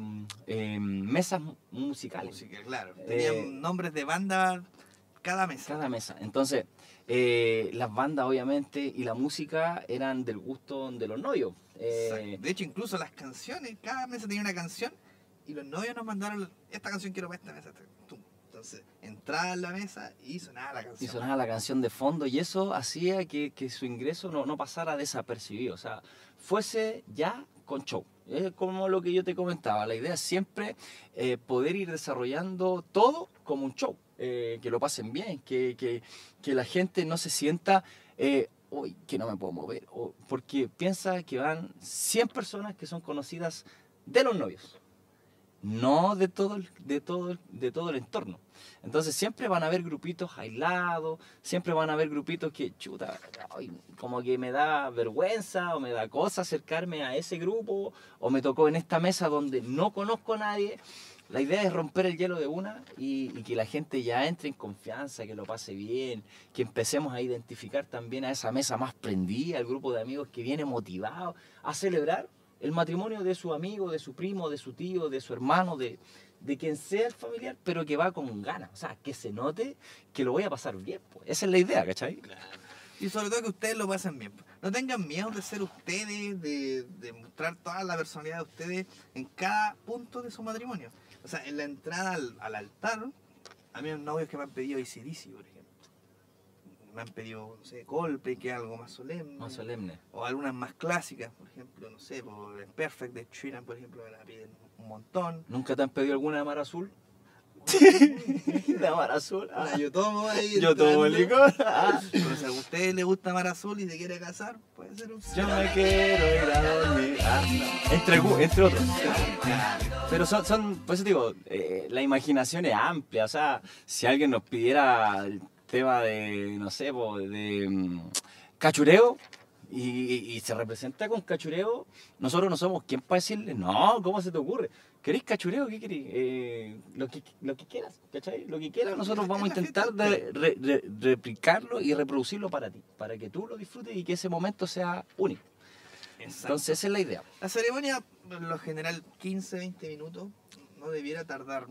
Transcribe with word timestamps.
eh, 0.46 0.78
mesas 0.80 1.40
musicales. 1.70 2.32
Música, 2.32 2.62
claro. 2.64 2.94
Tenían 3.06 3.60
nombres 3.60 3.92
de 3.92 4.04
banda 4.04 4.62
cada 5.22 5.46
mesa. 5.46 5.74
Cada 5.74 5.88
mesa. 5.88 6.16
Entonces, 6.20 6.66
las 7.06 7.94
bandas 7.94 8.26
obviamente 8.26 8.80
y 8.80 9.04
la 9.04 9.14
música 9.14 9.84
eran 9.88 10.24
del 10.24 10.38
gusto 10.38 10.90
de 10.90 11.06
los 11.08 11.20
novios. 11.20 11.52
De 11.78 12.38
hecho, 12.44 12.64
incluso 12.64 12.96
las 12.98 13.10
canciones, 13.10 13.76
cada 13.82 14.06
mesa 14.06 14.26
tenía 14.26 14.40
una 14.40 14.54
canción 14.54 14.92
y 15.46 15.54
los 15.54 15.64
novios 15.64 15.94
nos 15.94 16.04
mandaron 16.04 16.50
esta 16.70 16.90
canción 16.90 17.12
quiero 17.12 17.28
para 17.28 17.40
esta 17.40 17.52
mesa. 17.52 17.70
Entonces, 18.56 18.84
entraba 19.02 19.52
en 19.52 19.60
la 19.60 19.68
mesa 19.68 20.14
y 20.24 20.38
sonaba 20.38 20.72
la 20.72 20.80
y 20.80 20.84
canción. 20.86 21.10
sonaba 21.12 21.36
la 21.36 21.46
canción 21.46 21.82
de 21.82 21.90
fondo 21.90 22.24
y 22.26 22.38
eso 22.38 22.72
hacía 22.72 23.26
que, 23.26 23.50
que 23.50 23.68
su 23.68 23.84
ingreso 23.84 24.30
no, 24.32 24.46
no 24.46 24.56
pasara 24.56 24.96
desapercibido, 24.96 25.74
o 25.74 25.76
sea, 25.76 26.00
fuese 26.38 27.04
ya 27.14 27.44
con 27.66 27.84
show. 27.84 28.06
Es 28.26 28.52
como 28.52 28.88
lo 28.88 29.02
que 29.02 29.12
yo 29.12 29.22
te 29.24 29.34
comentaba, 29.34 29.86
la 29.86 29.94
idea 29.94 30.14
es 30.14 30.20
siempre 30.20 30.74
eh, 31.14 31.36
poder 31.36 31.76
ir 31.76 31.90
desarrollando 31.90 32.82
todo 32.92 33.28
como 33.44 33.66
un 33.66 33.74
show, 33.74 33.94
eh, 34.16 34.58
que 34.62 34.70
lo 34.70 34.80
pasen 34.80 35.12
bien, 35.12 35.40
que, 35.40 35.76
que- 35.76 36.02
que 36.40 36.54
la 36.54 36.64
gente 36.64 37.04
no 37.04 37.18
se 37.18 37.28
sienta, 37.28 37.84
eh, 38.16 38.48
uy, 38.70 38.96
que 39.06 39.18
no 39.18 39.30
me 39.30 39.36
puedo 39.36 39.52
mover, 39.52 39.86
o- 39.92 40.14
porque 40.28 40.70
piensa 40.74 41.22
que 41.24 41.36
van 41.36 41.74
100 41.82 42.28
personas 42.28 42.74
que 42.74 42.86
son 42.86 43.02
conocidas 43.02 43.66
de 44.06 44.24
los 44.24 44.34
novios 44.34 44.80
no 45.62 46.14
de 46.16 46.28
todo 46.28 46.56
el, 46.56 46.68
de 46.78 47.00
todo 47.00 47.36
de 47.48 47.72
todo 47.72 47.90
el 47.90 47.96
entorno. 47.96 48.38
Entonces 48.82 49.14
siempre 49.14 49.48
van 49.48 49.62
a 49.62 49.66
haber 49.66 49.82
grupitos 49.82 50.38
aislados, 50.38 51.18
siempre 51.42 51.72
van 51.72 51.90
a 51.90 51.94
haber 51.94 52.08
grupitos 52.08 52.52
que, 52.52 52.76
chuta, 52.76 53.18
ay, 53.50 53.70
como 53.98 54.22
que 54.22 54.38
me 54.38 54.52
da 54.52 54.90
vergüenza 54.90 55.74
o 55.74 55.80
me 55.80 55.90
da 55.90 56.08
cosa 56.08 56.42
acercarme 56.42 57.02
a 57.04 57.16
ese 57.16 57.38
grupo 57.38 57.92
o 58.20 58.30
me 58.30 58.42
tocó 58.42 58.68
en 58.68 58.76
esta 58.76 59.00
mesa 59.00 59.28
donde 59.28 59.60
no 59.60 59.92
conozco 59.92 60.34
a 60.34 60.38
nadie. 60.38 60.78
La 61.28 61.40
idea 61.40 61.62
es 61.62 61.72
romper 61.72 62.06
el 62.06 62.16
hielo 62.16 62.38
de 62.38 62.46
una 62.46 62.84
y, 62.96 63.36
y 63.36 63.42
que 63.42 63.56
la 63.56 63.66
gente 63.66 64.04
ya 64.04 64.28
entre 64.28 64.48
en 64.48 64.54
confianza, 64.54 65.26
que 65.26 65.34
lo 65.34 65.44
pase 65.44 65.74
bien, 65.74 66.22
que 66.54 66.62
empecemos 66.62 67.12
a 67.12 67.20
identificar 67.20 67.84
también 67.84 68.24
a 68.24 68.30
esa 68.30 68.52
mesa 68.52 68.76
más 68.76 68.94
prendida, 68.94 69.58
al 69.58 69.66
grupo 69.66 69.92
de 69.92 70.00
amigos 70.00 70.28
que 70.28 70.44
viene 70.44 70.64
motivado 70.64 71.34
a 71.64 71.74
celebrar 71.74 72.28
el 72.66 72.72
matrimonio 72.72 73.22
de 73.22 73.34
su 73.34 73.54
amigo, 73.54 73.90
de 73.90 73.98
su 73.98 74.14
primo, 74.14 74.50
de 74.50 74.58
su 74.58 74.72
tío, 74.72 75.08
de 75.08 75.20
su 75.20 75.32
hermano, 75.32 75.76
de, 75.76 75.98
de 76.40 76.58
quien 76.58 76.76
sea 76.76 77.06
el 77.06 77.12
familiar, 77.12 77.56
pero 77.62 77.86
que 77.86 77.96
va 77.96 78.10
con 78.10 78.42
ganas. 78.42 78.70
O 78.72 78.76
sea, 78.76 78.96
que 79.02 79.14
se 79.14 79.32
note 79.32 79.76
que 80.12 80.24
lo 80.24 80.32
voy 80.32 80.42
a 80.42 80.50
pasar 80.50 80.76
bien. 80.76 81.00
Pues. 81.12 81.28
Esa 81.28 81.46
es 81.46 81.52
la 81.52 81.58
idea, 81.58 81.86
¿cachai? 81.86 82.20
Y 82.98 83.08
sobre 83.08 83.30
todo 83.30 83.42
que 83.42 83.50
ustedes 83.50 83.76
lo 83.76 83.86
pasen 83.86 84.18
bien. 84.18 84.32
No 84.62 84.72
tengan 84.72 85.06
miedo 85.06 85.30
de 85.30 85.42
ser 85.42 85.62
ustedes, 85.62 86.40
de, 86.40 86.82
de 86.82 87.12
mostrar 87.12 87.54
toda 87.56 87.84
la 87.84 87.96
personalidad 87.96 88.38
de 88.38 88.42
ustedes 88.42 88.86
en 89.14 89.26
cada 89.26 89.76
punto 89.86 90.22
de 90.22 90.30
su 90.30 90.42
matrimonio. 90.42 90.90
O 91.22 91.28
sea, 91.28 91.44
en 91.46 91.56
la 91.56 91.64
entrada 91.64 92.14
al, 92.14 92.36
al 92.40 92.54
altar, 92.56 93.10
a 93.74 93.82
mí 93.82 93.90
hay 93.90 93.98
novios 93.98 94.28
que 94.28 94.36
me 94.36 94.42
han 94.42 94.50
pedido 94.50 94.80
ACDC, 94.80 95.30
por 95.30 95.42
ejemplo. 95.42 95.55
Me 96.96 97.02
han 97.02 97.08
pedido, 97.08 97.56
no 97.58 97.62
sé, 97.64 97.84
Coldplay, 97.84 98.36
que 98.36 98.48
es 98.48 98.54
algo 98.54 98.78
más 98.78 98.90
solemne. 98.90 99.36
Más 99.36 99.52
solemne. 99.52 99.98
O 100.12 100.24
algunas 100.24 100.54
más 100.54 100.72
clásicas, 100.74 101.30
por 101.38 101.46
ejemplo, 101.48 101.90
no 101.90 101.98
sé, 101.98 102.22
por 102.22 102.58
el 102.58 102.66
Perfect 102.68 103.12
de 103.12 103.26
Sheeran, 103.30 103.64
por 103.64 103.76
ejemplo, 103.76 104.02
me 104.02 104.10
la 104.10 104.18
piden 104.24 104.48
un 104.78 104.88
montón. 104.88 105.44
¿Nunca 105.48 105.76
te 105.76 105.82
han 105.82 105.90
pedido 105.90 106.14
alguna 106.14 106.38
de 106.38 106.44
mar 106.44 106.58
azul? 106.58 106.90
de 107.70 108.90
mar 108.96 109.10
azul. 109.10 109.50
ah. 109.54 109.76
Yo 109.76 109.90
tomo 109.92 110.28
ahí. 110.28 110.60
Yo 110.60 110.74
tomo 110.74 111.04
entrando. 111.06 111.18
licor. 111.18 111.54
ah. 111.66 112.00
Pero 112.12 112.36
si 112.36 112.44
a 112.46 112.50
usted 112.52 112.94
le 112.94 113.02
gusta 113.04 113.32
Mar 113.34 113.46
Azul 113.48 113.80
y 113.80 113.88
se 113.88 113.98
quiere 113.98 114.18
casar, 114.18 114.56
puede 114.76 114.94
ser 114.96 115.12
un 115.12 115.20
Yo 115.20 115.46
me 115.48 115.72
quiero 115.74 116.24
ir 116.44 116.50
a 116.50 116.62
dormir. 116.62 117.18
Ah, 117.22 117.42
entre, 117.92 118.20
gu- 118.22 118.40
entre 118.40 118.62
otros. 118.62 118.82
Pero 120.08 120.24
son, 120.26 120.44
son 120.46 120.76
por 120.76 120.94
eso 120.94 121.02
te 121.04 121.10
digo, 121.10 121.34
eh, 121.46 121.88
la 121.90 122.00
imaginación 122.02 122.64
es 122.66 122.74
amplia. 122.74 123.24
O 123.24 123.28
sea, 123.28 123.60
si 123.84 124.06
alguien 124.06 124.30
nos 124.30 124.42
pidiera 124.44 125.26
tema 125.66 126.00
de, 126.02 126.56
no 126.58 126.70
sé, 126.70 126.92
po, 126.92 127.18
de 127.18 127.66
mm, 127.68 128.00
cachureo 128.58 129.16
y, 129.70 129.80
y- 129.82 130.32
y 130.36 130.40
se 130.40 130.54
representa 130.54 131.08
con 131.08 131.20
cachureo, 131.22 131.86
nosotros 132.18 132.48
no 132.48 132.56
somos 132.56 132.84
quien 132.84 133.00
para 133.00 133.16
decirle, 133.18 133.54
no, 133.54 134.00
¿cómo 134.02 134.22
se 134.22 134.30
te 134.30 134.38
ocurre? 134.38 134.70
¿Queréis 135.02 135.24
cachureo? 135.24 135.66
¿Qué 135.68 135.78
queréis? 135.78 136.06
Eh, 136.10 136.76
lo, 136.96 137.08
que, 137.08 137.22
lo 137.40 137.56
que 137.56 137.64
quieras, 137.66 138.00
¿cachai? 138.12 138.44
Lo 138.46 138.58
que 138.58 138.70
quieras, 138.72 138.96
nosotros 138.96 139.26
vamos 139.28 139.44
a 139.44 139.48
intentar 139.48 139.92
de 139.92 140.32
re- 140.32 140.56
re- 140.60 140.82
replicarlo 141.00 141.80
y 141.80 141.94
reproducirlo 141.94 142.48
para 142.50 142.70
ti, 142.70 142.82
para 142.98 143.16
que 143.16 143.30
tú 143.30 143.46
lo 143.46 143.56
disfrutes 143.56 143.96
y 143.96 144.02
que 144.02 144.14
ese 144.14 144.28
momento 144.28 144.66
sea 144.66 145.04
único. 145.16 145.42
Exacto. 146.18 146.46
Entonces 146.48 146.78
esa 146.78 146.86
es 146.88 146.92
la 146.92 147.00
idea. 147.00 147.22
La 147.40 147.48
ceremonia, 147.48 148.02
en 148.30 148.48
lo 148.48 148.58
general, 148.58 149.04
15, 149.18 149.58
20 149.58 149.88
minutos, 149.88 150.28
no 150.78 150.90
debiera 150.90 151.24
tardar 151.24 151.66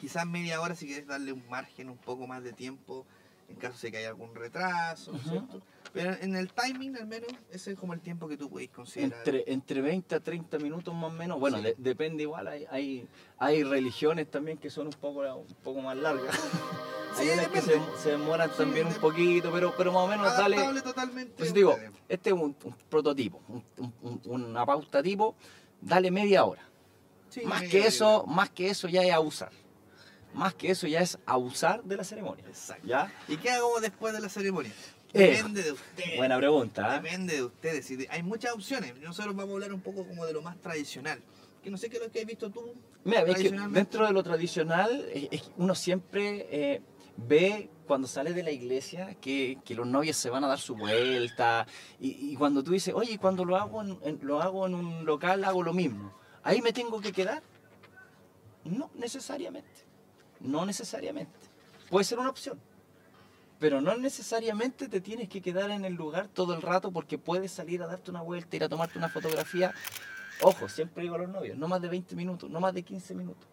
quizás 0.00 0.26
media 0.26 0.60
hora 0.60 0.74
si 0.74 0.86
quieres 0.86 1.06
darle 1.06 1.32
un 1.32 1.46
margen, 1.48 1.88
un 1.88 1.98
poco 1.98 2.26
más 2.26 2.42
de 2.42 2.52
tiempo, 2.52 3.06
en 3.52 3.58
caso 3.58 3.78
de 3.82 3.92
que 3.92 3.98
haya 3.98 4.08
algún 4.08 4.34
retraso, 4.34 5.12
¿no 5.12 5.18
es 5.18 5.26
Ujú. 5.26 5.30
cierto? 5.38 5.62
Pero 5.92 6.14
en 6.20 6.36
el 6.36 6.50
timing, 6.52 6.96
al 6.96 7.06
menos, 7.06 7.28
ese 7.50 7.72
es 7.72 7.78
como 7.78 7.92
el 7.92 8.00
tiempo 8.00 8.26
que 8.26 8.36
tú 8.38 8.48
puedes 8.48 8.70
considerar. 8.70 9.18
Entre, 9.18 9.44
entre 9.52 9.80
20 9.82 10.14
a 10.14 10.20
30 10.20 10.58
minutos 10.58 10.94
más 10.94 11.10
o 11.12 11.14
menos. 11.14 11.38
Bueno, 11.38 11.58
Sí. 11.58 11.64
de- 11.64 11.74
depende 11.76 12.22
igual. 12.22 12.48
Hay, 12.48 12.66
hay, 12.70 13.06
hay 13.38 13.62
religiones 13.62 14.30
también 14.30 14.56
que 14.58 14.70
son 14.70 14.86
un 14.86 14.92
poco, 14.94 15.20
un 15.36 15.54
poco 15.62 15.80
más 15.82 15.96
largas. 15.96 16.34
Sí, 17.14 17.28
hay 17.28 17.46
que 17.48 17.60
se, 17.60 17.72
depende. 17.72 17.98
se 18.02 18.10
demoran 18.12 18.48
Sí, 18.48 18.54
también 18.56 18.86
un 18.86 18.94
dep- 18.94 18.98
poquito, 19.00 19.52
pero, 19.52 19.74
pero 19.76 19.92
más 19.92 20.02
o 20.04 20.06
menos 20.08 20.34
dale... 20.34 20.56
Adaptable 20.56 20.80
totalmente. 20.80 21.34
Pues 21.36 21.52
digo, 21.52 21.76
este 22.08 22.30
es 22.30 22.34
un, 22.34 22.56
un 22.64 22.74
prototipo, 22.88 23.38
un- 23.48 23.62
un- 23.76 23.92
un- 24.24 24.46
una 24.46 24.64
pauta 24.64 25.02
tipo, 25.02 25.36
dale 25.78 26.10
media 26.10 26.42
hora. 26.46 26.62
Sí, 27.28 27.42
más 27.42 27.60
media 27.60 27.70
que 27.70 27.78
hora. 27.80 27.88
eso, 27.88 28.24
más 28.26 28.48
que 28.48 28.70
eso 28.70 28.88
ya 28.88 29.02
es 29.02 29.12
abusar. 29.12 29.50
Más 30.34 30.54
que 30.54 30.70
eso 30.70 30.86
ya 30.86 31.00
es 31.00 31.18
abusar 31.26 31.82
de 31.84 31.96
la 31.96 32.04
ceremonia. 32.04 32.44
Exacto. 32.48 32.86
¿Ya? 32.86 33.12
¿Y 33.28 33.36
qué 33.36 33.50
hago 33.50 33.80
después 33.80 34.12
de 34.14 34.20
la 34.20 34.28
ceremonia? 34.28 34.72
Eh, 35.14 35.36
Depende 35.36 35.62
de 35.62 35.72
ustedes. 35.72 36.16
Buena 36.16 36.38
pregunta. 36.38 36.96
¿eh? 36.96 37.00
Depende 37.02 37.34
de 37.36 37.42
ustedes. 37.44 37.90
Y 37.90 37.96
de- 37.96 38.08
hay 38.10 38.22
muchas 38.22 38.52
opciones. 38.54 38.98
Nosotros 39.00 39.36
vamos 39.36 39.50
a 39.50 39.54
hablar 39.54 39.72
un 39.74 39.82
poco 39.82 40.06
como 40.06 40.24
de 40.24 40.32
lo 40.32 40.40
más 40.40 40.58
tradicional. 40.60 41.20
Que 41.62 41.70
no 41.70 41.76
sé 41.76 41.90
qué 41.90 41.98
es 41.98 42.02
lo 42.02 42.10
que 42.10 42.20
has 42.20 42.26
visto 42.26 42.50
tú. 42.50 42.74
Mira, 43.04 43.20
es 43.22 43.36
que 43.36 43.50
dentro 43.50 44.06
de 44.06 44.12
lo 44.12 44.22
tradicional, 44.22 45.06
es- 45.12 45.50
uno 45.58 45.74
siempre 45.74 46.46
eh, 46.50 46.82
ve 47.18 47.68
cuando 47.86 48.08
sale 48.08 48.32
de 48.32 48.42
la 48.42 48.50
iglesia 48.50 49.14
que, 49.20 49.58
que 49.64 49.74
los 49.74 49.86
novios 49.86 50.16
se 50.16 50.30
van 50.30 50.44
a 50.44 50.48
dar 50.48 50.58
su 50.58 50.74
vuelta. 50.76 51.66
Y, 52.00 52.32
y 52.32 52.36
cuando 52.36 52.62
tú 52.64 52.72
dices, 52.72 52.94
oye, 52.94 53.18
cuando 53.18 53.44
lo 53.44 53.56
hago 53.58 53.82
en, 53.82 53.98
en- 54.02 54.18
lo 54.22 54.40
hago 54.40 54.66
en 54.66 54.74
un 54.74 55.04
local, 55.04 55.44
hago 55.44 55.62
lo 55.62 55.74
mismo. 55.74 56.14
¿Ahí 56.42 56.62
me 56.62 56.72
tengo 56.72 57.00
que 57.02 57.12
quedar? 57.12 57.42
No 58.64 58.90
necesariamente. 58.94 59.68
No 60.42 60.66
necesariamente. 60.66 61.32
Puede 61.90 62.04
ser 62.04 62.18
una 62.18 62.30
opción. 62.30 62.58
Pero 63.58 63.80
no 63.80 63.96
necesariamente 63.96 64.88
te 64.88 65.00
tienes 65.00 65.28
que 65.28 65.40
quedar 65.40 65.70
en 65.70 65.84
el 65.84 65.94
lugar 65.94 66.26
todo 66.28 66.54
el 66.54 66.62
rato 66.62 66.90
porque 66.90 67.16
puedes 67.16 67.52
salir 67.52 67.82
a 67.82 67.86
darte 67.86 68.10
una 68.10 68.20
vuelta, 68.22 68.56
ir 68.56 68.64
a 68.64 68.68
tomarte 68.68 68.98
una 68.98 69.08
fotografía. 69.08 69.72
Ojo, 70.42 70.68
siempre 70.68 71.04
digo 71.04 71.14
a 71.14 71.18
los 71.18 71.28
novios, 71.28 71.56
no 71.56 71.68
más 71.68 71.80
de 71.80 71.88
20 71.88 72.16
minutos, 72.16 72.50
no 72.50 72.58
más 72.58 72.74
de 72.74 72.82
15 72.82 73.14
minutos. 73.14 73.46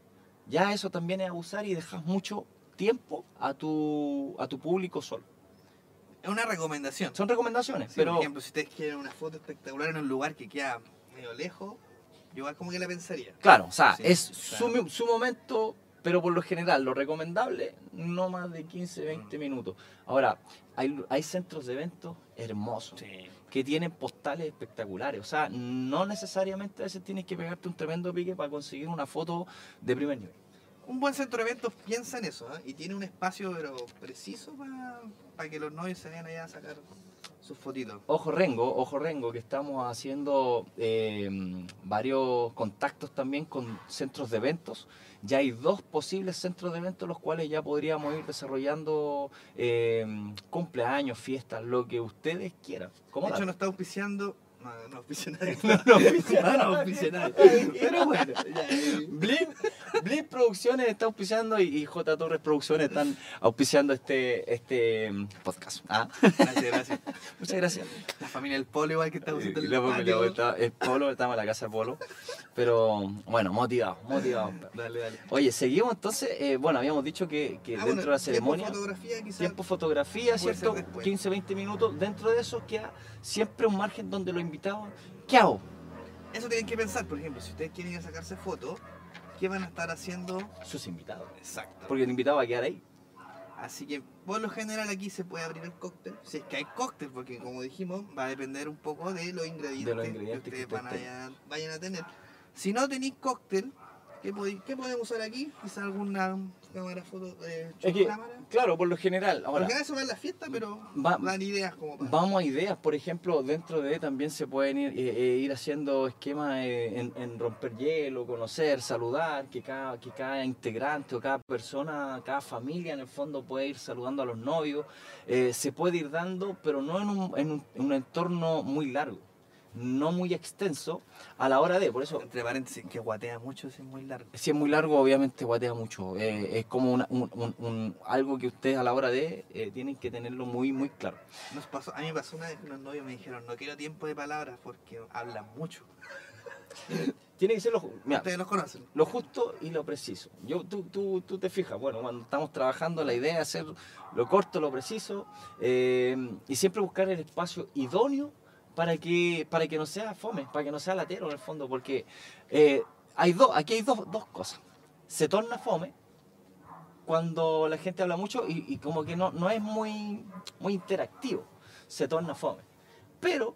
Ya 0.48 0.74
eso 0.74 0.90
también 0.90 1.22
es 1.22 1.30
abusar 1.30 1.66
y 1.68 1.76
dejas 1.76 2.04
mucho 2.06 2.46
tiempo 2.76 3.24
a 3.40 3.54
tu, 3.54 4.36
a 4.40 4.48
tu 4.48 4.58
público 4.58 5.00
solo. 5.02 5.24
Es 6.24 6.30
una 6.30 6.44
recomendación. 6.46 7.14
Son 7.16 7.30
recomendaciones, 7.30 7.90
Sí, 7.90 7.94
pero 7.98 8.14
Por 8.14 8.22
ejemplo, 8.22 8.42
si 8.42 8.48
ustedes 8.48 8.70
quieren 8.70 8.96
una 8.98 9.12
foto 9.12 9.38
espectacular 9.38 9.90
en 9.90 9.98
un 9.98 10.08
lugar 10.08 10.36
que 10.36 10.50
queda 10.50 10.82
medio 11.14 11.34
lejos, 11.34 11.76
yo 12.34 12.40
igual 12.40 12.56
como 12.56 12.72
que 12.72 12.80
la 12.80 12.88
pensaría. 12.88 13.34
claro, 13.34 13.66
o 13.68 13.72
sea, 13.72 13.96
Sí, 13.96 14.04
es 14.06 14.32
claro. 14.58 14.84
su, 14.84 14.90
su 14.90 15.06
momento, 15.06 15.76
pero 16.04 16.22
por 16.22 16.34
lo 16.34 16.42
general, 16.42 16.84
lo 16.84 16.94
recomendable, 16.94 17.76
no 17.94 18.30
más 18.30 18.52
de 18.52 18.64
15, 18.66 19.04
20 19.06 19.38
Mm. 19.38 19.40
minutos. 19.40 19.76
Ahora, 20.06 20.38
hay, 20.76 21.04
hay 21.10 21.24
centros 21.24 21.66
de 21.66 21.74
eventos 21.74 22.16
hermosos. 22.36 23.02
que 23.50 23.64
tienen 23.64 23.90
postales 23.92 24.46
espectaculares. 24.46 25.20
O 25.20 25.24
sea, 25.24 25.50
no 25.50 26.06
necesariamente 26.06 26.84
a 26.84 26.86
veces 26.86 27.04
tienes 27.04 27.26
que 27.26 27.36
pegarte 27.36 27.68
un 27.68 27.74
tremendo 27.74 28.14
pique 28.14 28.36
para 28.36 28.48
conseguir 28.48 28.88
una 28.88 29.08
foto 29.08 29.48
de 29.82 29.96
primer 29.96 30.20
nivel. 30.20 30.34
Un 30.86 31.00
buen 31.00 31.16
centro 31.16 31.44
de 31.44 31.50
eventos 31.50 31.74
piensa 31.84 32.20
en 32.20 32.26
eso, 32.26 32.48
¿eh? 32.56 32.62
y 32.66 32.74
tiene 32.76 32.94
un 32.94 33.02
espacio 33.02 33.52
pero 33.56 33.76
preciso 34.00 34.56
para 35.36 35.50
que 35.50 35.60
los 35.60 35.72
novios 35.72 35.98
se 35.98 36.10
vayan 36.10 36.28
allá 36.28 36.44
a 36.44 36.48
sacar 36.48 36.76
sus 37.50 37.58
fotitos. 37.58 38.00
Ojo 38.06 38.32
Rengo, 38.32 38.76
ojo 38.76 39.00
Rengo, 39.00 39.32
que 39.32 39.40
estamos 39.40 39.90
haciendo 39.90 40.68
eh, 40.78 41.28
varios 41.84 42.54
contactos 42.54 43.12
también 43.12 43.46
con 43.46 43.80
centros 43.88 44.30
de 44.30 44.38
eventos. 44.38 44.88
Ya 45.24 45.40
hay 45.40 45.50
dos 45.50 45.82
posibles 45.82 46.38
centros 46.38 46.72
de 46.72 46.78
eventos 46.78 47.10
los 47.10 47.18
cuales 47.18 47.50
ya 47.50 47.64
podríamos 47.64 48.14
ir 48.14 48.24
desarrollando 48.26 49.32
eh, 49.58 50.06
cumpleaños, 50.52 51.18
fiestas, 51.18 51.64
lo 51.64 51.88
que 51.88 52.00
ustedes 52.00 52.54
quieran. 52.64 52.92
¿Cómo 53.10 53.28
De 53.28 53.34
hecho, 53.34 53.46
nos 53.46 53.56
está 53.56 53.66
auspiciando. 53.66 54.36
No, 54.64 54.72
no 54.90 55.04
nadie. 55.40 55.58
No, 55.64 55.82
no 55.86 55.94
auspicia 55.96 56.42
No, 56.42 56.58
no 56.58 56.64
nadie. 57.12 57.72
Pero 57.80 58.06
bueno, 58.06 58.34
Blin 60.04 60.26
Producciones 60.30 60.88
está 60.88 61.06
auspiciando 61.06 61.60
y, 61.60 61.78
y 61.78 61.86
J 61.86 62.18
Torres 62.18 62.40
Producciones 62.42 62.90
están 62.90 63.16
auspiciando 63.42 63.94
este, 63.94 64.54
este 64.54 65.12
mm, 65.12 65.28
podcast. 65.44 65.84
Ah, 65.90 66.08
Gracias, 66.22 66.64
gracias. 66.66 67.00
muchas 67.40 67.58
gracias. 67.58 67.88
La 68.20 68.28
familia 68.28 68.58
del 68.58 68.66
Polo, 68.66 68.94
igual 68.94 69.12
que 69.12 69.18
estamos 69.20 69.44
Y 69.44 69.50
haciendo 69.50 69.62
el 69.96 70.16
vuelta- 70.18 70.56
es 70.58 70.72
Polo, 70.72 71.10
estamos 71.10 71.34
en 71.36 71.38
la 71.38 71.46
casa 71.46 71.66
de 71.66 71.72
Polo. 71.72 71.98
Pero 72.56 73.08
bueno, 73.26 73.54
motivado, 73.54 73.98
motivado. 74.08 74.52
Dale, 74.74 75.00
dale. 75.00 75.20
Oye, 75.30 75.52
seguimos 75.52 75.94
entonces. 75.94 76.30
eh, 76.40 76.58
bueno, 76.58 76.80
habíamos 76.80 77.04
dicho 77.04 77.28
que, 77.28 77.60
que 77.64 77.76
Ah, 77.76 77.86
dentro 77.86 77.96
bueno, 77.96 78.02
de 78.04 78.08
la 78.12 78.20
ceremonia. 78.20 78.66
Tiempo 78.66 78.80
fotografía, 78.80 79.24
quizás. 79.24 79.38
Tiempo 79.40 79.64
fotografía, 79.64 80.38
¿cierto? 80.38 80.74
ser 80.76 80.84
después. 80.86 81.04
15, 81.04 81.30
20 81.30 81.56
minutos. 81.56 82.00
Dentro 82.00 82.30
de 82.32 82.42
eso 82.42 82.62
queda 82.68 82.92
siempre 83.22 83.68
un 83.68 83.78
margen 83.78 84.10
donde 84.10 84.34
los 84.34 84.42
invitados. 84.42 84.88
¿Qué 85.28 85.38
hago? 85.38 85.60
Eso 86.34 86.48
tienen 86.48 86.66
que 86.66 86.78
pensar, 86.78 87.08
por 87.08 87.20
ejemplo, 87.20 87.42
si 87.42 87.52
ustedes 87.52 87.72
quieren 87.72 87.94
ir 87.94 88.00
a 88.00 88.02
sacarse 88.02 88.36
fotos, 88.36 88.80
¿qué 89.40 89.48
van 89.48 89.64
a 89.64 89.68
estar 89.68 89.90
haciendo? 89.90 90.38
Sus 90.64 90.88
invitados. 90.88 91.28
Exacto. 91.38 91.86
Porque 91.88 92.04
el 92.04 92.10
invitado 92.10 92.38
va 92.38 92.44
a 92.44 92.48
quedar 92.48 92.64
ahí. 92.64 92.84
Así 93.58 93.86
que 93.86 94.02
por 94.26 94.40
lo 94.40 94.50
general 94.50 94.90
aquí 94.90 95.10
se 95.10 95.26
puede 95.26 95.44
abrir 95.44 95.64
el 95.64 95.74
cóctel, 95.74 96.16
si 96.24 96.38
es 96.38 96.44
que 96.44 96.58
hay 96.58 96.66
cóctel, 96.66 97.10
porque 97.10 97.40
como 97.40 97.62
dijimos, 97.62 98.06
va 98.18 98.26
a 98.26 98.28
depender 98.30 98.70
un 98.70 98.78
poco 98.78 99.12
de 99.12 99.34
los 99.34 99.46
ingredientes, 99.46 99.86
De 99.86 99.96
los 99.96 100.08
ingredientes 100.08 100.44
que 100.46 100.52
que 100.52 100.64
ustedes 100.64 100.84
van 100.84 100.86
ustedes 100.86 101.10
a, 101.10 101.32
vayan 101.50 101.72
a 101.72 101.80
tener. 101.80 102.06
Si 102.54 102.72
no 102.72 102.88
tenéis 102.88 103.16
cóctel, 103.20 103.74
¿qué, 104.22 104.34
podemos 104.76 105.02
usar 105.10 105.22
aquí? 105.22 105.52
Quizá 105.64 105.84
alguna 105.84 106.38
cámara 106.74 107.04
foto, 107.04 107.36
eh, 107.48 107.72
Es 107.82 107.94
que, 107.94 108.06
cámara. 108.06 108.34
claro, 108.50 108.78
por 108.78 108.88
lo 108.88 108.96
general. 108.98 109.44
Ahora, 109.46 109.66
Porque 109.66 109.82
eso 109.82 109.96
va 109.96 110.02
en 110.02 110.08
la 110.08 110.16
fiesta, 110.16 110.48
pero 110.52 110.80
Va- 111.04 111.18
dan 111.20 111.42
ideas 111.42 111.74
como 111.76 111.98
para... 111.98 112.12
Vamos 112.12 112.42
a 112.42 112.44
ideas, 112.46 112.78
por 112.78 112.94
ejemplo, 112.94 113.42
dentro 113.44 113.82
de 113.82 113.98
también 114.00 114.30
se 114.30 114.46
pueden 114.46 114.78
ir, 114.78 114.90
eh, 115.00 115.10
eh, 115.10 115.38
ir 115.38 115.52
haciendo 115.52 116.08
esquemas 116.08 116.64
eh, 116.66 117.00
en, 117.00 117.14
en 117.16 117.40
romper 117.40 117.76
hielo, 117.78 118.26
conocer, 118.28 118.82
saludar, 118.82 119.50
que 119.50 119.62
cada, 119.62 120.00
que 120.00 120.12
cada 120.12 120.44
integrante 120.46 121.16
o 121.16 121.20
cada 121.22 121.40
persona, 121.40 122.22
cada 122.26 122.42
familia 122.42 122.94
en 122.94 123.00
el 123.00 123.08
fondo 123.08 123.44
puede 123.44 123.68
ir 123.68 123.78
saludando 123.78 124.22
a 124.22 124.26
los 124.26 124.38
novios. 124.38 124.86
Se 125.52 125.72
puede 125.72 125.98
ir 125.98 126.10
dando, 126.10 126.58
pero 126.64 126.82
no 126.82 127.00
en 127.02 127.10
un, 127.10 127.38
en 127.40 127.52
un- 127.52 127.64
en 127.76 127.86
un 127.86 127.94
entorno 127.94 128.64
muy 128.64 128.92
largo, 128.92 129.20
no 129.74 130.12
muy 130.12 130.34
extenso 130.34 131.02
a 131.38 131.48
la 131.50 131.60
hora 131.62 131.80
de, 131.80 131.92
por 131.92 132.04
eso 132.04 132.22
Entre 132.22 132.44
paréntesis, 132.44 132.84
que 132.90 133.00
guatea 133.00 133.40
mucho, 133.40 133.70
si 133.70 133.82
es 133.82 133.88
muy 133.88 134.04
largo. 134.04 134.30
si 134.34 134.50
es 134.50 134.56
muy 134.56 134.70
largo, 134.70 135.00
obviamente 135.00 135.46
guatea 135.46 135.74
mucho. 135.74 136.18
Eh, 136.18 136.60
es 136.60 136.66
como 136.66 136.92
una- 136.92 137.08
un, 137.10 137.30
un- 137.34 137.56
un- 137.60 137.96
algo 138.06 138.38
que 138.38 138.48
ustedes 138.48 138.78
a 138.78 138.84
la 138.84 138.94
hora 138.94 139.10
de 139.10 139.46
eh, 139.54 139.72
tienen 139.74 139.96
que 139.96 140.10
tenerlo 140.12 140.46
muy, 140.46 140.72
muy 140.72 140.90
claro. 140.90 141.18
Nos 141.54 141.66
pasó, 141.68 141.94
a 141.96 142.00
mí 142.00 142.08
me 142.08 142.14
pasó 142.14 142.36
una 142.38 142.48
vez 142.48 142.58
que 142.58 142.66
unos 142.66 142.80
novios 142.80 143.06
me 143.06 143.12
dijeron, 143.12 143.46
no 143.48 143.56
quiero 143.56 143.78
tiempo 143.78 144.08
de 144.08 144.16
palabras 144.16 144.58
porque 144.64 145.00
hablan 145.12 145.46
mucho. 145.56 145.84
Tiene 147.38 147.54
que 147.54 147.62
ser 147.62 147.72
lo, 147.72 147.82
mira, 148.04 148.18
Ustedes 148.20 148.38
los 148.38 148.48
conocen. 148.48 148.86
lo 148.94 149.06
justo 149.06 149.56
y 149.62 149.70
lo 149.70 149.86
preciso. 149.86 150.30
Yo, 150.44 150.64
tú, 150.66 150.84
tú, 150.84 151.22
tú 151.22 151.40
te 151.40 151.50
fijas, 151.50 151.80
bueno, 151.80 152.02
cuando 152.02 152.24
estamos 152.24 152.52
trabajando 152.52 153.04
la 153.06 153.14
idea 153.14 153.36
es 153.36 153.40
hacer 153.40 153.66
lo 154.14 154.28
corto, 154.28 154.60
lo 154.60 154.70
preciso 154.70 155.26
eh, 155.62 156.18
y 156.50 156.56
siempre 156.58 156.82
buscar 156.82 157.08
el 157.10 157.20
espacio 157.22 157.70
idóneo 157.76 158.34
para 158.80 158.96
que, 158.96 159.46
para 159.50 159.68
que 159.68 159.78
no 159.78 159.86
sea 159.86 160.16
fome, 160.16 160.48
para 160.54 160.64
que 160.64 160.72
no 160.72 160.80
sea 160.80 160.96
latero 160.96 161.26
en 161.26 161.34
el 161.34 161.38
fondo, 161.38 161.68
porque 161.68 162.06
eh, 162.50 162.82
hay 163.14 163.34
dos, 163.34 163.50
aquí 163.54 163.74
hay 163.74 163.82
dos, 163.82 164.10
dos 164.10 164.26
cosas. 164.28 164.62
Se 165.06 165.28
torna 165.28 165.58
fome 165.58 165.94
cuando 167.06 167.68
la 167.68 167.78
gente 167.78 168.04
habla 168.04 168.16
mucho 168.16 168.46
y, 168.48 168.78
como 168.78 169.04
que 169.04 169.18
no, 169.18 169.34
no 169.34 169.50
es 169.50 169.60
muy, 169.60 170.24
muy 170.62 170.76
interactivo, 170.76 171.44
se 171.88 172.08
torna 172.08 172.36
fome. 172.36 172.64
Pero 173.20 173.54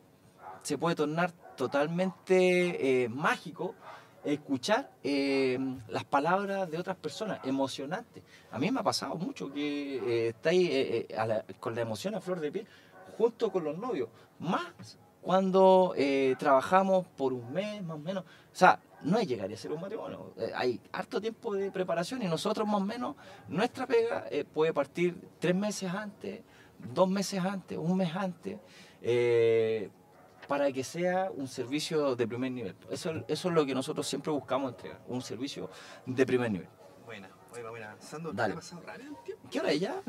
se 0.61 0.77
puede 0.77 0.97
tornar 0.97 1.31
totalmente 1.55 3.03
eh, 3.03 3.07
mágico 3.07 3.75
escuchar 4.25 4.91
eh, 5.05 5.57
las 5.87 6.03
palabras 6.03 6.69
de 6.69 6.77
otras 6.77 6.97
personas, 6.97 7.39
emocionante. 7.45 8.23
A 8.51 8.59
mí 8.59 8.69
me 8.71 8.81
ha 8.81 8.83
pasado 8.83 9.15
mucho 9.15 9.53
que 9.53 9.99
eh, 9.99 10.27
estáis 10.31 11.07
con 11.61 11.75
la 11.75 11.79
emoción 11.79 12.13
a 12.13 12.19
flor 12.19 12.41
de 12.41 12.51
piel 12.51 12.67
junto 13.17 13.53
con 13.53 13.63
los 13.63 13.77
novios, 13.77 14.09
más 14.39 14.97
cuando 15.23 15.93
eh, 15.95 16.35
trabajamos 16.37 17.07
por 17.17 17.33
un 17.33 17.51
mes 17.53 17.81
más 17.81 17.95
o 17.95 17.99
menos. 17.99 18.23
O 18.25 18.55
sea, 18.55 18.79
no 19.01 19.17
es 19.17 19.27
llegar 19.27 19.51
a 19.51 19.57
ser 19.57 19.71
un 19.71 19.81
matrimonio, 19.81 20.33
eh, 20.37 20.51
hay 20.55 20.79
harto 20.91 21.19
tiempo 21.19 21.53
de 21.55 21.71
preparación 21.71 22.21
y 22.21 22.25
nosotros 22.25 22.67
más 22.67 22.81
o 22.81 22.85
menos, 22.85 23.15
nuestra 23.47 23.87
pega 23.87 24.25
eh, 24.29 24.45
puede 24.45 24.73
partir 24.73 25.15
tres 25.39 25.55
meses 25.55 25.91
antes, 25.93 26.41
dos 26.93 27.09
meses 27.09 27.43
antes, 27.43 27.77
un 27.77 27.97
mes 27.97 28.15
antes. 28.15 28.57
para 30.47 30.71
que 30.71 30.83
sea 30.83 31.31
un 31.31 31.47
servicio 31.47 32.15
de 32.15 32.27
primer 32.27 32.51
nivel. 32.51 32.75
Eso, 32.91 33.11
eso 33.27 33.47
es 33.47 33.55
lo 33.55 33.65
que 33.65 33.73
nosotros 33.73 34.05
siempre 34.05 34.31
buscamos 34.31 34.71
entregar, 34.73 35.01
un 35.07 35.21
servicio 35.21 35.69
de 36.05 36.25
primer 36.25 36.51
nivel. 36.51 36.69
Buena, 37.05 37.29
oye, 37.51 37.63
vamos 37.63 37.77
a 37.77 37.79
ir 37.79 37.85
avanzando. 37.85 38.33
Dale. 38.33 38.53
¿Qué 38.53 38.57
ha 38.57 38.61
pasado 38.61 38.81
rápido 38.85 39.09
el 39.09 39.23
tiempo? 39.23 39.49
¿Qué 39.49 39.59
hora 39.59 39.71
es 39.71 39.79
ya? 39.79 40.01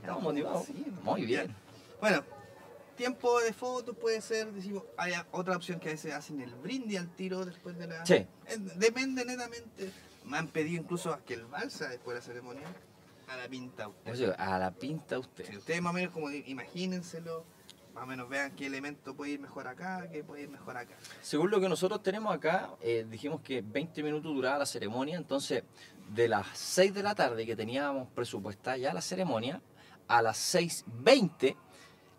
Estamos 0.00 0.22
motivados. 0.22 0.64
Sí, 0.66 0.86
Muy 1.02 1.26
bien. 1.26 1.54
Bueno, 2.00 2.22
tiempo 2.96 3.40
de 3.40 3.52
fotos 3.52 3.96
puede 3.96 4.20
ser, 4.20 4.52
decimos, 4.52 4.82
hay 4.96 5.12
otra 5.30 5.56
opción 5.56 5.78
que 5.78 5.88
a 5.88 5.92
veces 5.92 6.12
hacen 6.12 6.40
el 6.40 6.54
brindis 6.54 6.98
al 6.98 7.14
tiro 7.14 7.44
después 7.44 7.78
de 7.78 7.86
la... 7.86 8.04
Sí. 8.04 8.26
Depende 8.76 9.24
netamente. 9.24 9.90
Me 10.24 10.38
han 10.38 10.48
pedido 10.48 10.82
incluso 10.82 11.16
que 11.24 11.34
el 11.34 11.44
balsa 11.44 11.88
después 11.88 12.14
de 12.14 12.20
la 12.20 12.26
ceremonia 12.26 12.66
a 13.28 13.36
la 13.36 13.48
pinta 13.48 13.88
usted. 13.88 14.12
Oye, 14.12 14.32
a 14.32 14.58
la 14.58 14.70
pinta 14.72 15.18
usted. 15.18 15.44
Si 15.46 15.56
ustedes 15.56 15.82
más 15.82 15.90
o 15.90 15.94
menos 15.94 16.12
como 16.12 16.30
imagínenselo, 16.30 17.44
más 17.94 18.04
o 18.04 18.06
menos 18.06 18.28
vean 18.28 18.54
qué 18.54 18.66
elemento 18.66 19.14
puede 19.14 19.32
ir 19.32 19.40
mejor 19.40 19.68
acá, 19.68 20.08
qué 20.10 20.22
puede 20.22 20.42
ir 20.42 20.48
mejor 20.48 20.76
acá. 20.76 20.96
Según 21.22 21.50
lo 21.50 21.60
que 21.60 21.68
nosotros 21.68 22.02
tenemos 22.02 22.34
acá, 22.34 22.70
eh, 22.80 23.06
dijimos 23.08 23.40
que 23.40 23.62
20 23.62 24.02
minutos 24.02 24.34
duraba 24.34 24.58
la 24.58 24.66
ceremonia, 24.66 25.16
entonces 25.16 25.64
de 26.08 26.28
las 26.28 26.46
6 26.56 26.94
de 26.94 27.02
la 27.02 27.14
tarde 27.14 27.46
que 27.46 27.56
teníamos 27.56 28.08
presupuestada 28.08 28.76
ya 28.76 28.94
la 28.94 29.00
ceremonia, 29.00 29.60
a 30.08 30.22
las 30.22 30.54
6.20 30.54 31.56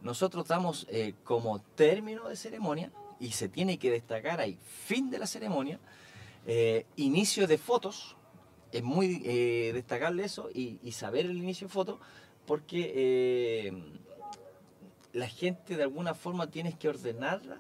nosotros 0.02 0.48
damos 0.48 0.86
eh, 0.90 1.14
como 1.24 1.60
término 1.60 2.28
de 2.30 2.36
ceremonia 2.36 2.92
y 3.20 3.32
se 3.32 3.50
tiene 3.50 3.78
que 3.80 3.90
destacar 3.92 4.40
ahí 4.40 4.58
fin 4.86 5.10
de 5.10 5.20
la 5.20 5.28
ceremonia, 5.28 5.80
eh, 6.46 6.86
inicio 6.96 7.48
de 7.48 7.58
fotos, 7.58 8.16
es 8.72 8.84
muy 8.84 9.22
eh, 9.26 9.72
destacable 9.74 10.24
eso 10.24 10.50
y, 10.54 10.80
y 10.84 10.92
saber 10.92 11.26
el 11.26 11.38
inicio 11.38 11.68
de 11.68 11.74
fotos 11.74 12.00
porque 12.46 12.92
eh, 12.96 13.84
la 15.14 15.28
gente 15.28 15.76
de 15.76 15.84
alguna 15.84 16.14
forma 16.14 16.48
tienes 16.50 16.76
que 16.76 16.90
ordenarla 16.90 17.58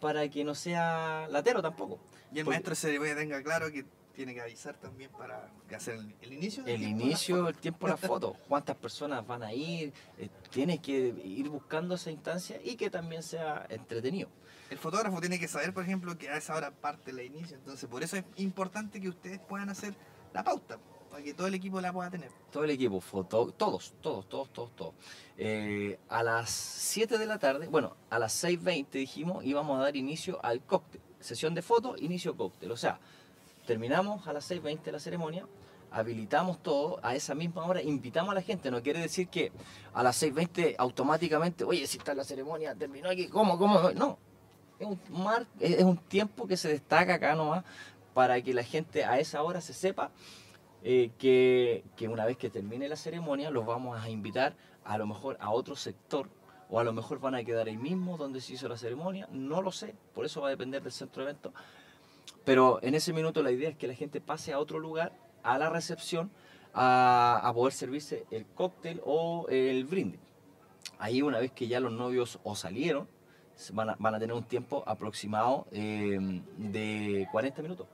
para 0.00 0.28
que 0.28 0.44
no 0.44 0.54
sea 0.54 1.26
latero 1.30 1.62
tampoco. 1.62 1.98
Y 2.32 2.38
el 2.38 2.44
Porque- 2.44 2.56
maestro 2.56 2.70
de 2.70 2.76
ceremonia 2.76 3.16
tenga 3.16 3.42
claro 3.42 3.70
que 3.72 3.84
tiene 4.20 4.34
que 4.34 4.42
avisar 4.42 4.76
también 4.76 5.10
para 5.12 5.50
hacer 5.74 5.94
el, 5.94 6.14
el 6.20 6.34
inicio 6.34 6.62
del 6.62 6.74
El 6.74 6.82
la 6.82 6.88
inicio, 6.88 7.48
el 7.48 7.56
tiempo 7.66 7.86
de 7.86 7.92
la 7.92 7.96
foto, 7.96 8.36
cuántas 8.48 8.76
personas 8.76 9.26
van 9.26 9.42
a 9.42 9.54
ir, 9.54 9.94
eh, 10.18 10.28
tienes 10.50 10.80
que 10.80 10.92
ir 11.24 11.48
buscando 11.48 11.94
esa 11.94 12.10
instancia 12.10 12.60
y 12.62 12.76
que 12.76 12.90
también 12.90 13.22
sea 13.22 13.64
entretenido. 13.70 14.28
El 14.68 14.76
fotógrafo 14.76 15.20
tiene 15.20 15.40
que 15.40 15.48
saber, 15.48 15.72
por 15.72 15.84
ejemplo, 15.84 16.18
que 16.18 16.28
a 16.28 16.36
esa 16.36 16.54
hora 16.54 16.70
parte 16.70 17.12
el 17.12 17.20
inicio. 17.20 17.56
Entonces, 17.56 17.88
por 17.88 18.02
eso 18.02 18.18
es 18.18 18.24
importante 18.36 19.00
que 19.00 19.08
ustedes 19.08 19.40
puedan 19.40 19.70
hacer 19.70 19.94
la 20.34 20.44
pauta, 20.44 20.78
para 21.10 21.22
que 21.22 21.32
todo 21.32 21.46
el 21.46 21.54
equipo 21.54 21.80
la 21.80 21.90
pueda 21.90 22.10
tener. 22.10 22.30
Todo 22.52 22.64
el 22.64 22.72
equipo, 22.72 23.00
foto, 23.00 23.54
todos, 23.56 23.94
todos, 24.02 24.28
todos, 24.28 24.52
todos, 24.52 24.76
todos. 24.76 24.94
Eh, 25.38 25.98
a 26.10 26.22
las 26.22 26.50
7 26.50 27.16
de 27.16 27.24
la 27.24 27.38
tarde, 27.38 27.68
bueno, 27.68 27.96
a 28.10 28.18
las 28.18 28.44
6.20 28.44 28.90
dijimos 28.90 29.46
íbamos 29.46 29.80
a 29.80 29.84
dar 29.84 29.96
inicio 29.96 30.44
al 30.44 30.60
cóctel. 30.60 31.00
Sesión 31.20 31.54
de 31.54 31.62
fotos, 31.62 32.00
inicio 32.02 32.36
cóctel. 32.36 32.70
O 32.70 32.76
sea, 32.76 33.00
terminamos 33.70 34.26
a 34.26 34.32
las 34.32 34.50
6.20 34.50 34.90
la 34.90 34.98
ceremonia, 34.98 35.46
habilitamos 35.92 36.60
todo 36.60 36.98
a 37.04 37.14
esa 37.14 37.36
misma 37.36 37.64
hora, 37.64 37.80
invitamos 37.80 38.32
a 38.32 38.34
la 38.34 38.42
gente. 38.42 38.68
No 38.68 38.82
quiere 38.82 38.98
decir 38.98 39.28
que 39.28 39.52
a 39.94 40.02
las 40.02 40.20
6.20 40.20 40.74
automáticamente, 40.76 41.62
oye, 41.62 41.86
si 41.86 41.98
está 41.98 42.12
la 42.12 42.24
ceremonia, 42.24 42.74
terminó 42.74 43.08
aquí, 43.10 43.28
¿cómo, 43.28 43.56
cómo? 43.58 43.92
No, 43.92 44.18
es 44.80 44.88
un, 44.88 44.98
mar, 45.10 45.46
es 45.60 45.84
un 45.84 45.98
tiempo 45.98 46.48
que 46.48 46.56
se 46.56 46.66
destaca 46.68 47.14
acá 47.14 47.36
nomás 47.36 47.62
para 48.12 48.42
que 48.42 48.52
la 48.54 48.64
gente 48.64 49.04
a 49.04 49.20
esa 49.20 49.40
hora 49.44 49.60
se 49.60 49.72
sepa 49.72 50.10
eh, 50.82 51.12
que, 51.16 51.84
que 51.94 52.08
una 52.08 52.24
vez 52.24 52.38
que 52.38 52.50
termine 52.50 52.88
la 52.88 52.96
ceremonia 52.96 53.50
los 53.50 53.64
vamos 53.64 54.02
a 54.02 54.10
invitar 54.10 54.56
a 54.82 54.98
lo 54.98 55.06
mejor 55.06 55.36
a 55.38 55.50
otro 55.50 55.76
sector 55.76 56.28
o 56.70 56.80
a 56.80 56.82
lo 56.82 56.92
mejor 56.92 57.20
van 57.20 57.36
a 57.36 57.44
quedar 57.44 57.68
ahí 57.68 57.76
mismo 57.76 58.16
donde 58.16 58.40
se 58.40 58.54
hizo 58.54 58.68
la 58.68 58.76
ceremonia, 58.76 59.28
no 59.30 59.62
lo 59.62 59.70
sé, 59.70 59.94
por 60.12 60.24
eso 60.24 60.40
va 60.40 60.48
a 60.48 60.50
depender 60.50 60.82
del 60.82 60.90
centro 60.90 61.22
de 61.22 61.30
evento. 61.30 61.52
Pero 62.44 62.78
en 62.82 62.94
ese 62.94 63.12
minuto 63.12 63.42
la 63.42 63.50
idea 63.50 63.68
es 63.68 63.76
que 63.76 63.86
la 63.86 63.94
gente 63.94 64.20
pase 64.20 64.52
a 64.52 64.58
otro 64.58 64.78
lugar, 64.78 65.12
a 65.42 65.58
la 65.58 65.68
recepción, 65.68 66.30
a, 66.74 67.40
a 67.42 67.52
poder 67.52 67.72
servirse 67.72 68.26
el 68.30 68.46
cóctel 68.46 69.00
o 69.04 69.46
el 69.48 69.84
brindis. 69.84 70.20
ahí 70.98 71.22
una 71.22 71.38
vez 71.38 71.52
que 71.52 71.66
ya 71.68 71.80
los 71.80 71.92
novios 71.92 72.38
o 72.44 72.54
salieron, 72.54 73.08
van 73.72 73.90
a, 73.90 73.96
van 73.98 74.14
a 74.14 74.18
tener 74.18 74.34
un 74.34 74.44
tiempo 74.44 74.82
aproximado 74.86 75.66
eh, 75.72 76.18
de 76.56 77.28
40 77.30 77.62
minutos. 77.62 77.86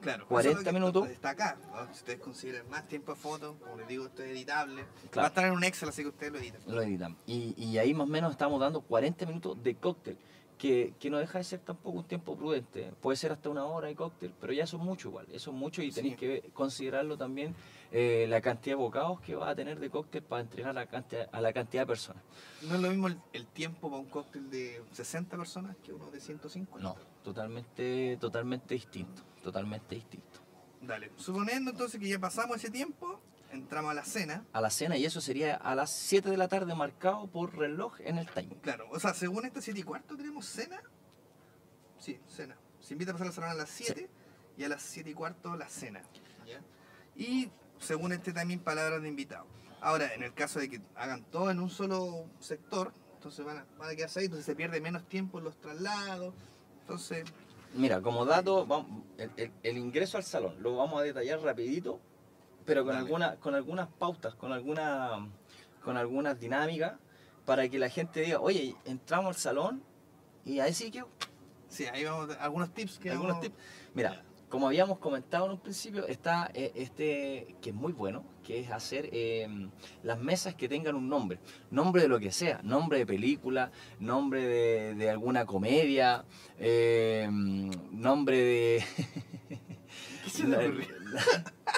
Claro, 0.00 0.26
40 0.28 0.50
eso 0.50 0.58
es 0.60 0.64
lo 0.64 0.70
que 0.70 0.78
minutos. 0.78 1.08
Está 1.08 1.30
acá. 1.30 1.56
¿no? 1.72 1.86
Si 1.86 1.92
ustedes 1.92 2.20
consideran 2.20 2.68
más 2.68 2.86
tiempo 2.86 3.12
de 3.12 3.18
foto, 3.18 3.56
como 3.58 3.76
les 3.76 3.88
digo, 3.88 4.06
esto 4.06 4.22
es 4.22 4.30
editable. 4.30 4.84
Va 5.16 5.24
a 5.24 5.26
estar 5.28 5.44
en 5.44 5.52
un 5.52 5.64
Excel, 5.64 5.88
así 5.88 6.02
que 6.02 6.08
ustedes 6.08 6.32
lo 6.32 6.38
editan. 6.38 6.60
Lo 6.66 6.82
editan. 6.82 7.16
Y, 7.26 7.54
y 7.56 7.78
ahí 7.78 7.94
más 7.94 8.06
o 8.06 8.10
menos 8.10 8.30
estamos 8.32 8.60
dando 8.60 8.82
40 8.82 9.26
minutos 9.26 9.62
de 9.62 9.74
cóctel, 9.74 10.18
que, 10.58 10.94
que 10.98 11.10
no 11.10 11.18
deja 11.18 11.38
de 11.38 11.44
ser 11.44 11.60
tampoco 11.60 11.98
un 11.98 12.04
tiempo 12.04 12.34
prudente. 12.36 12.90
Puede 13.02 13.16
ser 13.16 13.32
hasta 13.32 13.48
una 13.50 13.64
hora 13.66 13.88
de 13.88 13.94
cóctel, 13.94 14.32
pero 14.40 14.52
ya 14.52 14.64
eso 14.64 14.76
es 14.78 14.82
mucho 14.82 15.08
igual. 15.08 15.26
Eso 15.32 15.50
es 15.50 15.56
mucho 15.56 15.82
y 15.82 15.90
tenéis 15.92 16.14
Sí. 16.14 16.18
que 16.20 16.50
considerarlo 16.54 17.16
también 17.18 17.54
eh, 17.92 18.26
la 18.28 18.40
cantidad 18.40 18.76
de 18.76 18.82
bocados 18.82 19.20
que 19.20 19.34
va 19.36 19.50
a 19.50 19.54
tener 19.54 19.78
de 19.78 19.90
cóctel 19.90 20.22
para 20.22 20.42
entregar 20.42 20.70
a 20.70 20.72
la 20.74 20.86
cantidad, 20.86 21.28
a 21.30 21.40
la 21.40 21.52
cantidad 21.52 21.82
de 21.82 21.86
personas. 21.86 22.22
No 22.68 22.74
es 22.74 22.80
lo 22.80 22.88
mismo 22.88 23.06
el, 23.08 23.18
el 23.32 23.46
tiempo 23.46 23.88
para 23.90 24.00
un 24.00 24.08
cóctel 24.08 24.50
de 24.50 24.82
60 24.92 25.36
personas 25.36 25.76
que 25.84 25.92
uno 25.92 26.10
de 26.10 26.20
150. 26.20 26.82
No, 26.82 26.96
totalmente, 27.22 28.16
totalmente 28.20 28.74
distinto. 28.74 29.22
Totalmente 29.42 29.94
distinto. 29.94 30.40
Dale. 30.80 31.10
Suponiendo 31.16 31.70
entonces 31.70 32.00
que 32.00 32.08
ya 32.08 32.18
pasamos 32.18 32.56
ese 32.56 32.70
tiempo, 32.70 33.20
entramos 33.56 33.90
a 33.90 33.94
la 33.94 34.04
cena. 34.04 34.44
A 34.52 34.60
la 34.60 34.70
cena 34.70 34.96
y 34.96 35.04
eso 35.04 35.20
sería 35.20 35.56
a 35.56 35.74
las 35.74 35.90
7 35.90 36.30
de 36.30 36.36
la 36.36 36.48
tarde 36.48 36.74
marcado 36.74 37.26
por 37.26 37.56
reloj 37.56 37.94
en 38.00 38.18
el 38.18 38.30
timing. 38.30 38.58
Claro, 38.60 38.88
o 38.90 39.00
sea, 39.00 39.12
según 39.14 39.44
este 39.46 39.60
7 39.60 39.80
y 39.80 39.82
cuarto 39.82 40.16
tenemos 40.16 40.46
cena. 40.46 40.80
Sí, 41.98 42.18
cena. 42.28 42.56
Se 42.80 42.94
invita 42.94 43.10
a 43.10 43.14
pasar 43.14 43.26
al 43.28 43.32
salón 43.32 43.50
a 43.50 43.54
las 43.54 43.70
7 43.70 44.08
y 44.56 44.64
a 44.64 44.68
las 44.68 44.82
7 44.82 45.10
y 45.10 45.14
cuarto 45.14 45.56
la 45.56 45.68
cena. 45.68 46.02
¿ya? 46.46 46.60
Y 47.16 47.50
según 47.78 48.12
este 48.12 48.32
también 48.32 48.60
palabras 48.60 49.02
de 49.02 49.08
invitado. 49.08 49.46
Ahora, 49.80 50.12
en 50.14 50.22
el 50.22 50.32
caso 50.34 50.58
de 50.58 50.68
que 50.70 50.80
hagan 50.94 51.24
todo 51.24 51.50
en 51.50 51.60
un 51.60 51.70
solo 51.70 52.24
sector, 52.40 52.92
entonces 53.14 53.44
van 53.44 53.58
a, 53.58 53.66
van 53.78 53.90
a 53.90 53.94
quedarse 53.96 54.20
ahí, 54.20 54.24
entonces 54.26 54.46
se 54.46 54.54
pierde 54.54 54.80
menos 54.80 55.06
tiempo 55.08 55.38
en 55.38 55.44
los 55.44 55.56
traslados. 55.60 56.34
Entonces, 56.80 57.24
Mira, 57.74 58.00
como 58.00 58.24
dato, 58.24 58.64
vamos- 58.66 59.02
el, 59.18 59.30
el- 59.36 59.52
el 59.62 59.76
ingreso 59.78 60.16
al 60.16 60.24
salón 60.24 60.54
lo 60.62 60.76
vamos 60.76 61.00
a 61.00 61.02
detallar 61.02 61.40
rapidito, 61.40 62.00
pero 62.66 62.84
con, 62.84 62.94
alguna, 62.96 63.36
con 63.36 63.54
algunas 63.54 63.88
pautas, 63.88 64.34
con, 64.34 64.52
alguna, 64.52 65.26
con 65.82 65.96
algunas 65.96 66.38
dinámicas, 66.38 66.94
para 67.44 67.68
que 67.68 67.78
la 67.78 67.88
gente 67.88 68.20
diga, 68.20 68.40
oye, 68.40 68.74
entramos 68.84 69.28
al 69.28 69.40
salón 69.40 69.82
y 70.44 70.58
ahí 70.60 70.74
sí 70.74 70.90
que 70.90 71.04
sí, 71.68 71.84
ahí 71.86 72.04
vamos, 72.04 72.36
algunos 72.40 72.74
tips 72.74 72.98
que 72.98 73.10
algunos 73.10 73.36
vamos- 73.36 73.44
tips. 73.46 73.56
Mira, 73.94 74.22
como 74.48 74.66
habíamos 74.68 74.98
comentado 74.98 75.46
en 75.46 75.52
un 75.52 75.58
principio, 75.60 76.06
está 76.06 76.50
eh, 76.54 76.72
este 76.74 77.56
que 77.60 77.70
es 77.70 77.74
muy 77.74 77.92
bueno, 77.92 78.24
que 78.44 78.60
es 78.60 78.70
hacer 78.70 79.08
eh, 79.12 79.48
las 80.04 80.18
mesas 80.20 80.54
que 80.54 80.68
tengan 80.68 80.94
un 80.94 81.08
nombre. 81.08 81.38
Nombre 81.70 82.02
de 82.02 82.08
lo 82.08 82.18
que 82.20 82.30
sea, 82.30 82.60
nombre 82.62 82.98
de 82.98 83.06
película, 83.06 83.70
nombre 83.98 84.44
de, 84.46 84.94
de 84.94 85.10
alguna 85.10 85.46
comedia, 85.46 86.24
eh, 86.58 87.28
nombre 87.30 88.36
de... 88.38 88.84
¿Qué 90.24 90.30
se? 90.30 90.44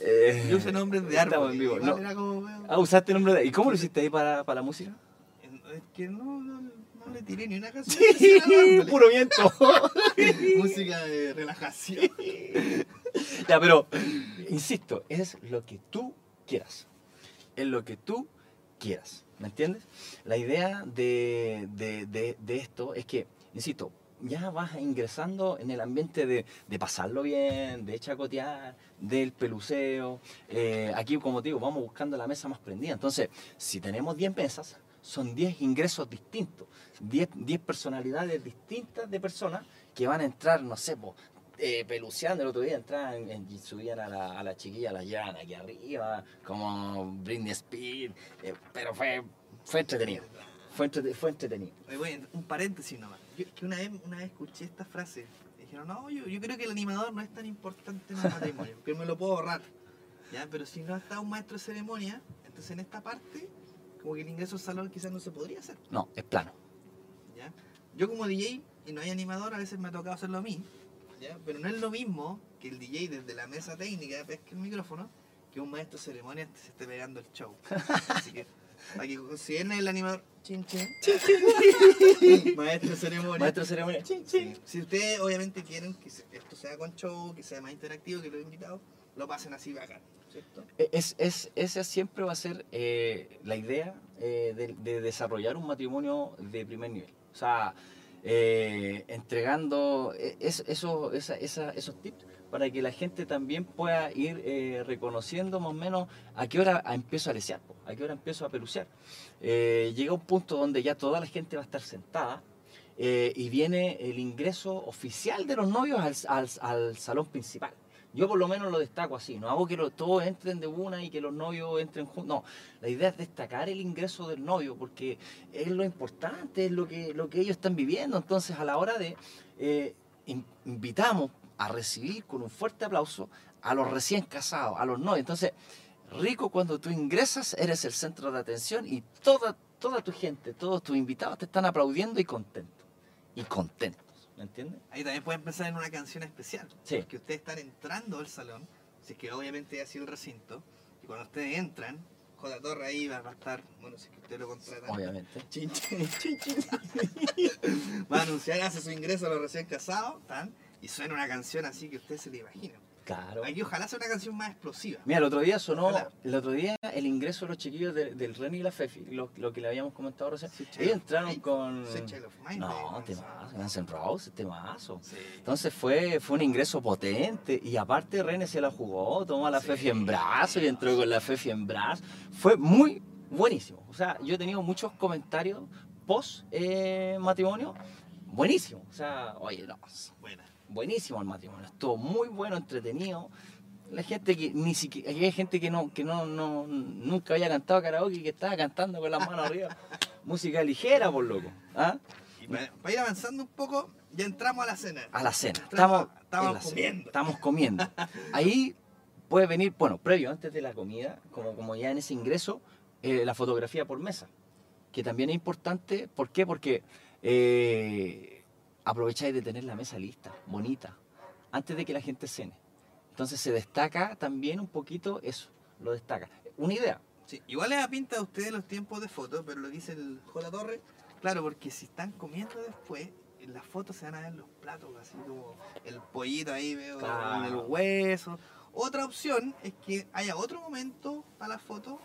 Eh, 0.00 0.46
Yo 0.50 0.56
usé 0.58 0.72
nombres 0.72 1.02
de 1.08 1.14
igual 1.14 1.84
No. 1.84 2.14
como, 2.14 2.48
Ah, 2.68 2.78
usaste 2.78 3.12
nombre 3.12 3.34
de... 3.34 3.44
¿Y 3.46 3.50
cómo 3.52 3.70
lo 3.70 3.76
hiciste 3.76 4.00
ahí 4.00 4.10
para, 4.10 4.44
para 4.44 4.60
la 4.60 4.62
música? 4.62 4.92
Es 5.74 5.82
que 5.94 6.08
no, 6.08 6.40
no, 6.40 6.60
no 6.62 7.12
le 7.12 7.22
tiré 7.22 7.46
ni 7.48 7.56
una 7.58 7.70
canción. 7.70 8.02
árboles. 8.42 8.86
Puro 8.90 9.08
viento. 9.08 9.52
Música 10.58 11.04
de 11.04 11.32
relajación. 11.34 12.10
Ya, 13.48 13.58
pero, 13.58 13.86
insisto, 14.50 15.04
es 15.08 15.38
lo 15.48 15.64
que 15.64 15.78
tú 15.88 16.12
quieras. 16.46 16.86
Es 17.56 17.66
lo 17.66 17.82
que 17.82 17.96
tú 17.96 18.26
quieras. 18.78 19.24
¿Me 19.38 19.46
entiendes? 19.48 19.84
La 20.24 20.36
idea 20.36 20.84
de, 20.84 21.66
de- 21.76 22.04
de- 22.04 22.36
de 22.38 22.56
esto 22.56 22.92
es 22.92 23.06
que, 23.06 23.26
insisto, 23.54 23.90
ya 24.20 24.50
vas 24.50 24.74
ingresando 24.78 25.58
en 25.58 25.70
el 25.70 25.80
ambiente 25.80 26.26
de, 26.26 26.44
de 26.68 26.78
pasarlo 26.78 27.22
bien, 27.22 27.86
de 27.86 27.98
chacotear, 27.98 28.76
del 29.00 29.32
peluceo. 29.32 30.20
Eh, 30.48 30.92
aquí, 30.94 31.16
como 31.18 31.42
digo, 31.42 31.58
vamos 31.60 31.82
buscando 31.82 32.16
la 32.16 32.26
mesa 32.26 32.48
más 32.48 32.58
prendida. 32.58 32.92
Entonces, 32.92 33.28
si 33.56 33.80
tenemos 33.80 34.16
10 34.16 34.34
mesas, 34.36 34.76
son 35.00 35.34
10 35.34 35.60
ingresos 35.62 36.08
distintos, 36.10 36.66
10, 37.00 37.28
10 37.34 37.60
personalidades 37.60 38.42
distintas 38.42 39.08
de 39.10 39.20
personas 39.20 39.64
que 39.94 40.06
van 40.06 40.20
a 40.20 40.24
entrar, 40.24 40.62
no 40.62 40.76
sé, 40.76 40.96
po, 40.96 41.14
eh, 41.58 41.84
peluceando. 41.86 42.42
El 42.42 42.48
otro 42.48 42.62
día 42.62 42.74
entraban 42.76 43.30
en- 43.30 43.58
subían 43.60 44.00
a 44.00 44.08
la, 44.08 44.38
a 44.38 44.42
la 44.42 44.56
chiquilla, 44.56 44.92
la 44.92 45.04
llana, 45.04 45.38
aquí 45.40 45.54
arriba, 45.54 46.24
como 46.44 47.12
Britney 47.22 47.52
Spears, 47.52 48.14
eh, 48.42 48.52
pero 48.72 48.94
fue, 48.94 49.22
fue 49.64 49.80
entretenido. 49.80 50.24
Fue, 50.72 50.90
entrete- 50.90 51.14
fue 51.14 51.30
entretenido. 51.30 51.72
Un 52.34 52.42
paréntesis 52.42 52.98
nomás. 52.98 53.18
Yo, 53.38 53.46
que 53.54 53.64
una 53.64 53.76
vez, 53.76 53.90
una 54.04 54.16
vez 54.18 54.26
escuché 54.26 54.64
esta 54.66 54.84
frase. 54.84 55.26
Dijeron, 55.76 55.88
no, 55.88 56.08
yo, 56.08 56.26
yo 56.26 56.40
creo 56.40 56.56
que 56.56 56.64
el 56.64 56.70
animador 56.70 57.12
no 57.12 57.20
es 57.20 57.28
tan 57.34 57.44
importante 57.44 58.14
en 58.14 58.18
el 58.18 58.30
matrimonio, 58.30 58.82
que 58.82 58.94
me 58.94 59.04
lo 59.04 59.18
puedo 59.18 59.36
ahorrar. 59.36 59.60
¿Ya? 60.32 60.48
Pero 60.50 60.64
si 60.64 60.82
no 60.82 60.96
está 60.96 61.20
un 61.20 61.28
maestro 61.28 61.58
de 61.58 61.62
ceremonia, 61.62 62.22
entonces 62.46 62.70
en 62.70 62.80
esta 62.80 63.02
parte, 63.02 63.46
como 64.02 64.14
que 64.14 64.22
el 64.22 64.28
ingreso 64.28 64.56
al 64.56 64.62
salón 64.62 64.88
quizás 64.88 65.12
no 65.12 65.20
se 65.20 65.30
podría 65.30 65.58
hacer. 65.58 65.76
No, 65.90 66.08
es 66.16 66.24
plano. 66.24 66.52
¿ya? 67.36 67.52
Yo 67.94 68.08
como 68.08 68.26
DJ 68.26 68.62
y 68.86 68.92
no 68.92 69.02
hay 69.02 69.10
animador, 69.10 69.52
a 69.54 69.58
veces 69.58 69.78
me 69.78 69.88
ha 69.88 69.92
tocado 69.92 70.14
hacerlo 70.14 70.38
a 70.38 70.40
mí, 70.40 70.64
¿ya? 71.20 71.38
pero 71.44 71.58
no 71.58 71.68
es 71.68 71.78
lo 71.78 71.90
mismo 71.90 72.40
que 72.58 72.68
el 72.68 72.78
DJ 72.78 73.08
desde 73.08 73.34
la 73.34 73.46
mesa 73.46 73.76
técnica 73.76 74.24
pesque 74.26 74.52
el 74.52 74.58
micrófono 74.58 75.10
que 75.52 75.60
un 75.60 75.70
maestro 75.70 75.98
de 75.98 76.04
ceremonia 76.04 76.48
se 76.54 76.68
esté 76.68 76.86
pegando 76.86 77.20
el 77.20 77.30
show. 77.32 77.54
Así 78.08 78.32
que, 78.32 78.46
para 78.94 79.08
que 79.08 79.16
consideren 79.18 79.72
el 79.72 79.88
animador, 79.88 80.22
chin 80.42 80.64
chin, 80.64 80.88
maestro 82.56 82.96
ceremonia. 82.96 83.38
Maestro 83.38 83.64
ceremonia. 83.64 84.04
Sí. 84.04 84.22
Si 84.64 84.80
ustedes 84.80 85.20
obviamente 85.20 85.62
quieren 85.64 85.94
que 85.94 86.08
esto 86.08 86.56
sea 86.56 86.76
con 86.78 86.94
show, 86.94 87.34
que 87.34 87.42
sea 87.42 87.60
más 87.60 87.72
interactivo, 87.72 88.22
que 88.22 88.30
los 88.30 88.40
invitados 88.42 88.80
lo 89.16 89.26
pasen 89.26 89.54
así 89.54 89.72
bacán, 89.72 90.00
¿cierto? 90.30 90.64
E, 90.78 90.88
Es, 90.92 91.14
es, 91.18 91.50
esa 91.54 91.84
siempre 91.84 92.24
va 92.24 92.32
a 92.32 92.36
ser 92.36 92.66
eh, 92.72 93.40
la 93.44 93.56
idea 93.56 93.94
eh, 94.20 94.52
de, 94.56 94.74
de 94.78 95.00
desarrollar 95.00 95.56
un 95.56 95.66
matrimonio 95.66 96.36
de 96.38 96.66
primer 96.66 96.90
nivel. 96.90 97.12
O 97.32 97.36
sea, 97.36 97.74
eh, 98.24 99.04
entregando 99.08 100.12
eh, 100.18 100.36
es- 100.40 100.64
eso, 100.66 101.12
esa- 101.12 101.36
esa- 101.36 101.70
esos 101.70 102.00
tips 102.02 102.25
para 102.50 102.70
que 102.70 102.80
la 102.82 102.92
gente 102.92 103.26
también 103.26 103.64
pueda 103.64 104.12
ir 104.12 104.40
eh, 104.44 104.82
reconociendo 104.86 105.60
más 105.60 105.70
o 105.70 105.74
menos 105.74 106.08
a 106.34 106.46
qué 106.46 106.60
hora 106.60 106.82
empiezo 106.92 107.30
a 107.30 107.32
lesear, 107.32 107.60
a 107.86 107.94
qué 107.94 108.04
hora 108.04 108.12
empiezo 108.12 108.44
a 108.46 108.48
pelucear. 108.48 108.86
Eh, 109.40 109.92
llega 109.96 110.12
un 110.12 110.20
punto 110.20 110.56
donde 110.56 110.82
ya 110.82 110.94
toda 110.94 111.20
la 111.20 111.26
gente 111.26 111.56
va 111.56 111.62
a 111.62 111.64
estar 111.64 111.80
sentada 111.82 112.42
eh, 112.98 113.32
y 113.36 113.48
viene 113.50 113.98
el 114.00 114.18
ingreso 114.18 114.74
oficial 114.86 115.46
de 115.46 115.56
los 115.56 115.68
novios 115.68 116.00
al, 116.00 116.14
al- 116.28 116.50
al 116.60 116.96
salón 116.96 117.26
principal. 117.26 117.72
Yo 118.14 118.26
por 118.28 118.38
lo 118.38 118.48
menos 118.48 118.72
lo 118.72 118.78
destaco 118.78 119.14
así, 119.16 119.38
no 119.38 119.50
hago 119.50 119.66
que 119.66 119.76
todos 119.94 120.24
entren 120.24 120.58
de 120.58 120.66
una 120.66 121.02
y 121.04 121.10
que 121.10 121.20
los 121.20 121.34
novios 121.34 121.78
entren 121.82 122.06
juntos. 122.06 122.26
No, 122.26 122.44
la 122.80 122.88
idea 122.88 123.10
es 123.10 123.18
destacar 123.18 123.68
el 123.68 123.78
ingreso 123.78 124.26
del 124.26 124.42
novio 124.42 124.74
porque 124.74 125.18
es 125.52 125.68
lo 125.68 125.84
importante, 125.84 126.64
es 126.64 126.70
lo 126.70 126.88
que, 126.88 127.12
lo 127.12 127.28
que 127.28 127.40
ellos 127.40 127.56
están 127.56 127.76
viviendo. 127.76 128.16
Entonces 128.16 128.58
a 128.58 128.64
la 128.64 128.78
hora 128.78 128.96
de 128.96 129.16
in- 130.24 130.46
invitamos 130.64 131.30
a 131.58 131.68
recibir 131.68 132.24
con 132.24 132.42
un 132.42 132.50
fuerte 132.50 132.84
aplauso 132.84 133.28
a 133.62 133.74
los 133.74 133.90
recién 133.90 134.22
casados, 134.22 134.78
a 134.78 134.84
los 134.84 134.98
novios. 134.98 135.20
Entonces, 135.20 135.52
rico 136.12 136.50
cuando 136.50 136.78
tú 136.78 136.90
ingresas, 136.90 137.54
eres 137.54 137.84
el 137.84 137.92
centro 137.92 138.30
de 138.30 138.38
atención 138.38 138.86
y 138.86 139.02
toda, 139.22 139.56
toda 139.78 140.02
tu 140.02 140.12
gente, 140.12 140.54
todos 140.54 140.82
tus 140.82 140.96
invitados 140.96 141.38
te 141.38 141.44
están 141.46 141.64
aplaudiendo 141.64 142.20
y 142.20 142.24
contentos. 142.24 142.86
Y 143.34 143.42
contentos, 143.44 144.30
¿me 144.36 144.44
entiendes? 144.44 144.80
Ahí 144.90 145.04
también 145.04 145.22
pueden 145.22 145.42
pensar 145.42 145.66
en 145.66 145.76
una 145.76 145.90
canción 145.90 146.22
especial. 146.22 146.68
Sí. 146.84 146.98
Porque 146.98 147.16
ustedes 147.16 147.40
están 147.40 147.58
entrando 147.58 148.18
al 148.18 148.28
salón, 148.28 148.66
si 149.02 149.12
es 149.12 149.18
que 149.18 149.32
obviamente 149.32 149.82
ha 149.82 149.86
sido 149.86 150.04
el 150.04 150.10
recinto, 150.10 150.62
y 151.02 151.06
cuando 151.06 151.24
ustedes 151.24 151.58
entran, 151.58 151.98
J. 152.38 152.60
Torre 152.60 152.86
ahí 152.86 153.08
va, 153.08 153.18
a 153.18 153.32
estar, 153.32 153.62
bueno, 153.80 153.96
si 153.98 154.04
es 154.04 154.10
que 154.10 154.18
ustedes 154.18 154.40
lo 154.40 154.48
contratan. 154.48 154.90
Obviamente. 154.90 155.42
Chin, 155.48 155.70
chin, 155.70 156.08
chin. 156.18 156.38
Va 158.12 158.18
a 158.18 158.22
anunciar, 158.22 158.60
hace 158.60 158.80
su 158.80 158.90
ingreso 158.90 159.26
a 159.26 159.30
los 159.30 159.40
recién 159.40 159.66
casados, 159.66 160.24
tan, 160.26 160.54
y 160.80 160.88
suena 160.88 161.14
una 161.14 161.28
canción 161.28 161.64
así 161.64 161.88
que 161.88 161.96
ustedes 161.96 162.20
se 162.22 162.30
la 162.30 162.36
imaginan. 162.38 162.80
Claro. 163.04 163.44
Aquí 163.44 163.62
ojalá 163.62 163.86
sea 163.86 163.98
una 164.00 164.08
canción 164.08 164.36
más 164.36 164.50
explosiva. 164.50 165.00
Mira, 165.04 165.18
el 165.18 165.24
otro 165.24 165.38
día 165.38 165.60
sonó, 165.60 165.86
Ojalá. 165.90 166.08
el 166.24 166.34
otro 166.34 166.50
día 166.50 166.74
el 166.92 167.06
ingreso 167.06 167.44
de 167.44 167.50
los 167.50 167.58
chiquillos 167.58 167.94
de- 167.94 168.16
del 168.16 168.34
Reni 168.34 168.58
y 168.58 168.62
la 168.64 168.72
Fefi, 168.72 169.04
lo, 169.12 169.30
lo 169.36 169.52
que 169.52 169.60
le 169.60 169.68
habíamos 169.68 169.92
comentado 169.92 170.30
recién. 170.30 170.50
Ellos 170.80 170.94
entraron 170.94 171.28
Mind. 171.28 171.40
con... 171.40 171.82
Mind, 171.84 172.58
No, 172.58 173.00
temazo, 173.06 173.56
Guns 173.56 173.76
N' 173.76 173.86
Roses, 173.86 174.32
temazo. 174.34 174.98
Sí. 175.02 175.14
Entonces 175.36 175.72
fue, 175.72 176.18
fue 176.18 176.34
un 176.34 176.42
ingreso 176.42 176.82
potente 176.82 177.60
y 177.62 177.76
aparte 177.76 178.24
René 178.24 178.48
se 178.48 178.60
la 178.60 178.72
jugó, 178.72 179.24
tomó 179.24 179.46
a 179.46 179.52
la 179.52 179.60
Sí. 179.60 179.68
Fefi 179.68 179.88
en 179.88 180.04
brazo 180.04 180.58
y 180.58 180.66
entró 180.66 180.96
con 180.96 181.08
la 181.08 181.20
Fefi 181.20 181.50
en 181.50 181.64
brazo. 181.64 182.02
Fue 182.32 182.56
muy 182.56 183.00
buenísimo. 183.30 183.84
O 183.88 183.94
sea, 183.94 184.18
yo 184.20 184.34
he 184.34 184.38
tenido 184.38 184.62
muchos 184.62 184.90
comentarios 184.94 185.62
post 186.08 186.44
eh, 186.50 187.18
matrimonio, 187.20 187.72
buenísimo. 188.26 188.82
O 188.90 188.92
sea, 188.92 189.36
oye, 189.38 189.64
no, 189.64 189.78
Buena. 190.20 190.44
Buenísimo 190.68 191.20
el 191.20 191.26
matrimonio. 191.26 191.66
Estuvo 191.66 191.96
muy 191.96 192.28
bueno, 192.28 192.56
entretenido. 192.56 193.30
La 193.90 194.02
gente 194.02 194.36
que 194.36 194.52
ni 194.52 194.74
siquiera, 194.74 195.10
hay 195.10 195.30
gente 195.30 195.60
que 195.60 195.70
no, 195.70 195.92
que 195.92 196.02
no, 196.02 196.26
no, 196.26 196.66
nunca 196.66 197.34
había 197.34 197.48
cantado 197.48 197.80
karaoke 197.82 198.16
y 198.16 198.22
que 198.22 198.30
estaba 198.30 198.56
cantando 198.56 199.00
con 199.00 199.10
las 199.10 199.20
manos 199.26 199.46
arriba. 199.46 199.76
Música 200.24 200.62
ligera, 200.64 201.10
por 201.12 201.24
loco. 201.24 201.50
¿Ah? 201.74 201.98
Y 202.40 202.48
para, 202.48 202.72
para 202.82 202.92
ir 202.92 202.98
avanzando 202.98 203.44
un 203.44 203.48
poco, 203.48 203.90
ya 204.12 204.24
entramos 204.24 204.64
a 204.64 204.66
la 204.66 204.76
cena. 204.76 205.02
A 205.12 205.22
la 205.22 205.32
cena. 205.32 205.60
Estamos- 205.70 206.08
cena. 206.64 207.02
Estamos 207.06 207.38
comiendo. 207.38 207.88
Ahí 208.32 208.74
puede 209.28 209.46
venir, 209.46 209.72
bueno, 209.78 209.98
previo, 209.98 210.30
antes 210.30 210.52
de 210.52 210.60
la 210.60 210.72
comida, 210.72 211.20
como, 211.30 211.54
como 211.54 211.76
ya 211.76 211.90
en 211.90 211.98
ese 211.98 212.12
ingreso, 212.12 212.60
eh, 213.02 213.24
la 213.24 213.34
fotografía 213.34 213.84
por 213.84 213.98
mesa. 214.00 214.26
Que 214.90 215.04
también 215.04 215.30
es 215.30 215.34
importante. 215.36 216.08
¿Por 216.08 216.30
qué? 216.30 216.44
Porque 216.44 216.82
eh, 217.22 218.35
aprovecháis 218.86 219.34
de 219.34 219.42
tener 219.42 219.64
la 219.64 219.74
mesa 219.74 219.98
lista, 219.98 220.32
bonita, 220.46 220.96
antes 221.52 221.76
de 221.76 221.84
que 221.84 221.92
la 221.92 222.00
gente 222.00 222.26
cene. 222.26 222.54
Entonces 223.10 223.40
se 223.40 223.52
destaca 223.52 224.16
también 224.16 224.60
un 224.60 224.68
poquito 224.68 225.20
eso, 225.22 225.50
lo 225.80 225.92
destaca. 225.92 226.30
Una 226.56 226.74
idea. 226.74 227.00
Sí, 227.26 227.42
igual 227.48 227.70
les 227.70 227.86
pinta 227.88 228.18
a 228.18 228.22
ustedes 228.22 228.52
los 228.52 228.66
tiempos 228.66 229.00
de 229.00 229.08
fotos, 229.08 229.42
pero 229.44 229.60
lo 229.60 229.68
que 229.68 229.74
dice 229.74 229.92
el 229.92 230.20
Jola 230.32 230.50
Torre, 230.50 230.80
claro, 231.20 231.42
porque 231.42 231.70
si 231.70 231.86
están 231.86 232.12
comiendo 232.12 232.54
después, 232.62 233.08
en 233.40 233.52
las 233.52 233.64
fotos 233.64 233.96
se 233.96 234.04
van 234.04 234.14
a 234.14 234.20
ver 234.20 234.34
los 234.34 234.48
platos, 234.60 234.90
así 235.00 235.16
como 235.26 235.56
el 235.84 236.00
pollito 236.12 236.52
ahí, 236.52 236.74
veo 236.76 236.98
Claro. 236.98 237.44
el 237.44 237.56
hueso. 237.68 238.38
Otra 238.72 239.04
opción 239.04 239.54
es 239.64 239.72
que 239.84 240.06
haya 240.12 240.36
otro 240.36 240.60
momento 240.60 241.24
para 241.38 241.54
la 241.54 241.58
foto 241.58 241.98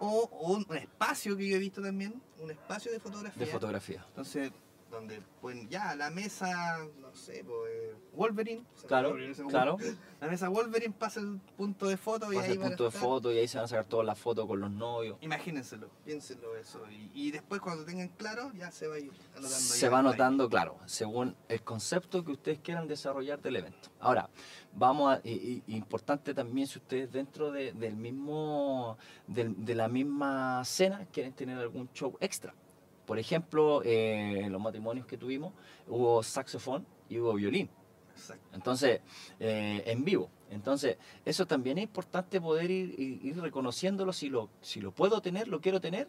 o, 0.00 0.28
o 0.32 0.52
un, 0.54 0.66
un 0.68 0.76
espacio 0.76 1.36
que 1.36 1.46
yo 1.48 1.56
he 1.56 1.58
visto 1.60 1.80
también, 1.80 2.20
un 2.40 2.50
espacio 2.50 2.90
de 2.90 2.98
fotografía. 2.98 3.44
De 3.46 3.52
fotografía. 3.52 4.04
Entonces, 4.08 4.50
donde 4.90 5.20
pues 5.40 5.68
ya 5.68 5.94
la 5.96 6.10
mesa, 6.10 6.78
no 7.00 7.14
sé, 7.14 7.44
pues, 7.44 7.70
eh, 7.72 7.94
Wolverine. 8.14 8.64
Claro, 8.86 9.10
Wolverine, 9.10 9.34
claro. 9.48 9.76
La 10.20 10.28
mesa 10.28 10.48
Wolverine 10.48 10.94
pasa 10.98 11.20
el 11.20 11.38
punto 11.56 11.86
de 11.88 11.96
foto 11.98 12.32
y 12.32 12.36
Pasa 12.36 12.46
ahí 12.48 12.54
el 12.54 12.60
punto 12.60 12.84
de 12.84 12.88
estar. 12.88 13.02
foto 13.02 13.32
y 13.32 13.38
ahí 13.38 13.46
se 13.48 13.58
van 13.58 13.66
a 13.66 13.68
sacar 13.68 13.84
todas 13.84 14.06
las 14.06 14.18
fotos 14.18 14.46
con 14.46 14.58
los 14.60 14.70
novios. 14.70 15.18
Imagínenselo, 15.20 15.90
piénsenlo 16.04 16.56
eso. 16.56 16.82
Y, 16.90 17.10
y 17.14 17.30
después 17.32 17.60
cuando 17.60 17.84
tengan 17.84 18.08
claro, 18.08 18.50
ya 18.54 18.70
se 18.70 18.86
va 18.86 18.94
a 18.94 18.98
ir 18.98 19.12
anotando. 19.34 19.48
se 19.50 19.88
va 19.90 19.98
anotando, 19.98 20.48
claro, 20.48 20.78
según 20.86 21.36
el 21.48 21.62
concepto 21.62 22.24
que 22.24 22.32
ustedes 22.32 22.60
quieran 22.60 22.88
desarrollar 22.88 23.42
del 23.42 23.56
evento. 23.56 23.90
Ahora, 24.00 24.30
vamos 24.72 25.14
a, 25.16 25.20
y- 25.22 25.62
y- 25.66 25.74
importante 25.76 26.32
también 26.32 26.66
si 26.66 26.78
ustedes 26.78 27.12
dentro 27.12 27.50
de, 27.52 27.72
del 27.72 27.96
mismo, 27.96 28.96
del- 29.26 29.62
de 29.64 29.74
la 29.74 29.88
misma 29.88 30.64
cena 30.64 31.06
quieren 31.12 31.34
tener 31.34 31.58
algún 31.58 31.90
show 31.92 32.16
extra. 32.20 32.54
Por 33.06 33.18
ejemplo, 33.18 33.82
eh, 33.84 34.40
en 34.44 34.52
los 34.52 34.60
matrimonios 34.60 35.06
que 35.06 35.16
tuvimos 35.16 35.52
hubo 35.86 36.22
saxofón 36.22 36.86
y 37.08 37.18
hubo 37.20 37.34
violín. 37.34 37.70
Exacto. 38.14 38.48
Entonces, 38.54 39.00
eh, 39.40 39.82
en 39.86 40.04
vivo. 40.04 40.30
Entonces, 40.50 40.96
eso 41.24 41.46
también 41.46 41.78
es 41.78 41.84
importante 41.84 42.40
poder 42.40 42.70
ir, 42.70 42.98
ir- 42.98 43.20
ir 43.24 43.40
reconociéndolo 43.40 44.12
si 44.12 44.28
lo, 44.28 44.48
si 44.60 44.80
lo 44.80 44.90
puedo 44.92 45.20
tener, 45.20 45.48
lo 45.48 45.60
quiero 45.60 45.80
tener 45.80 46.08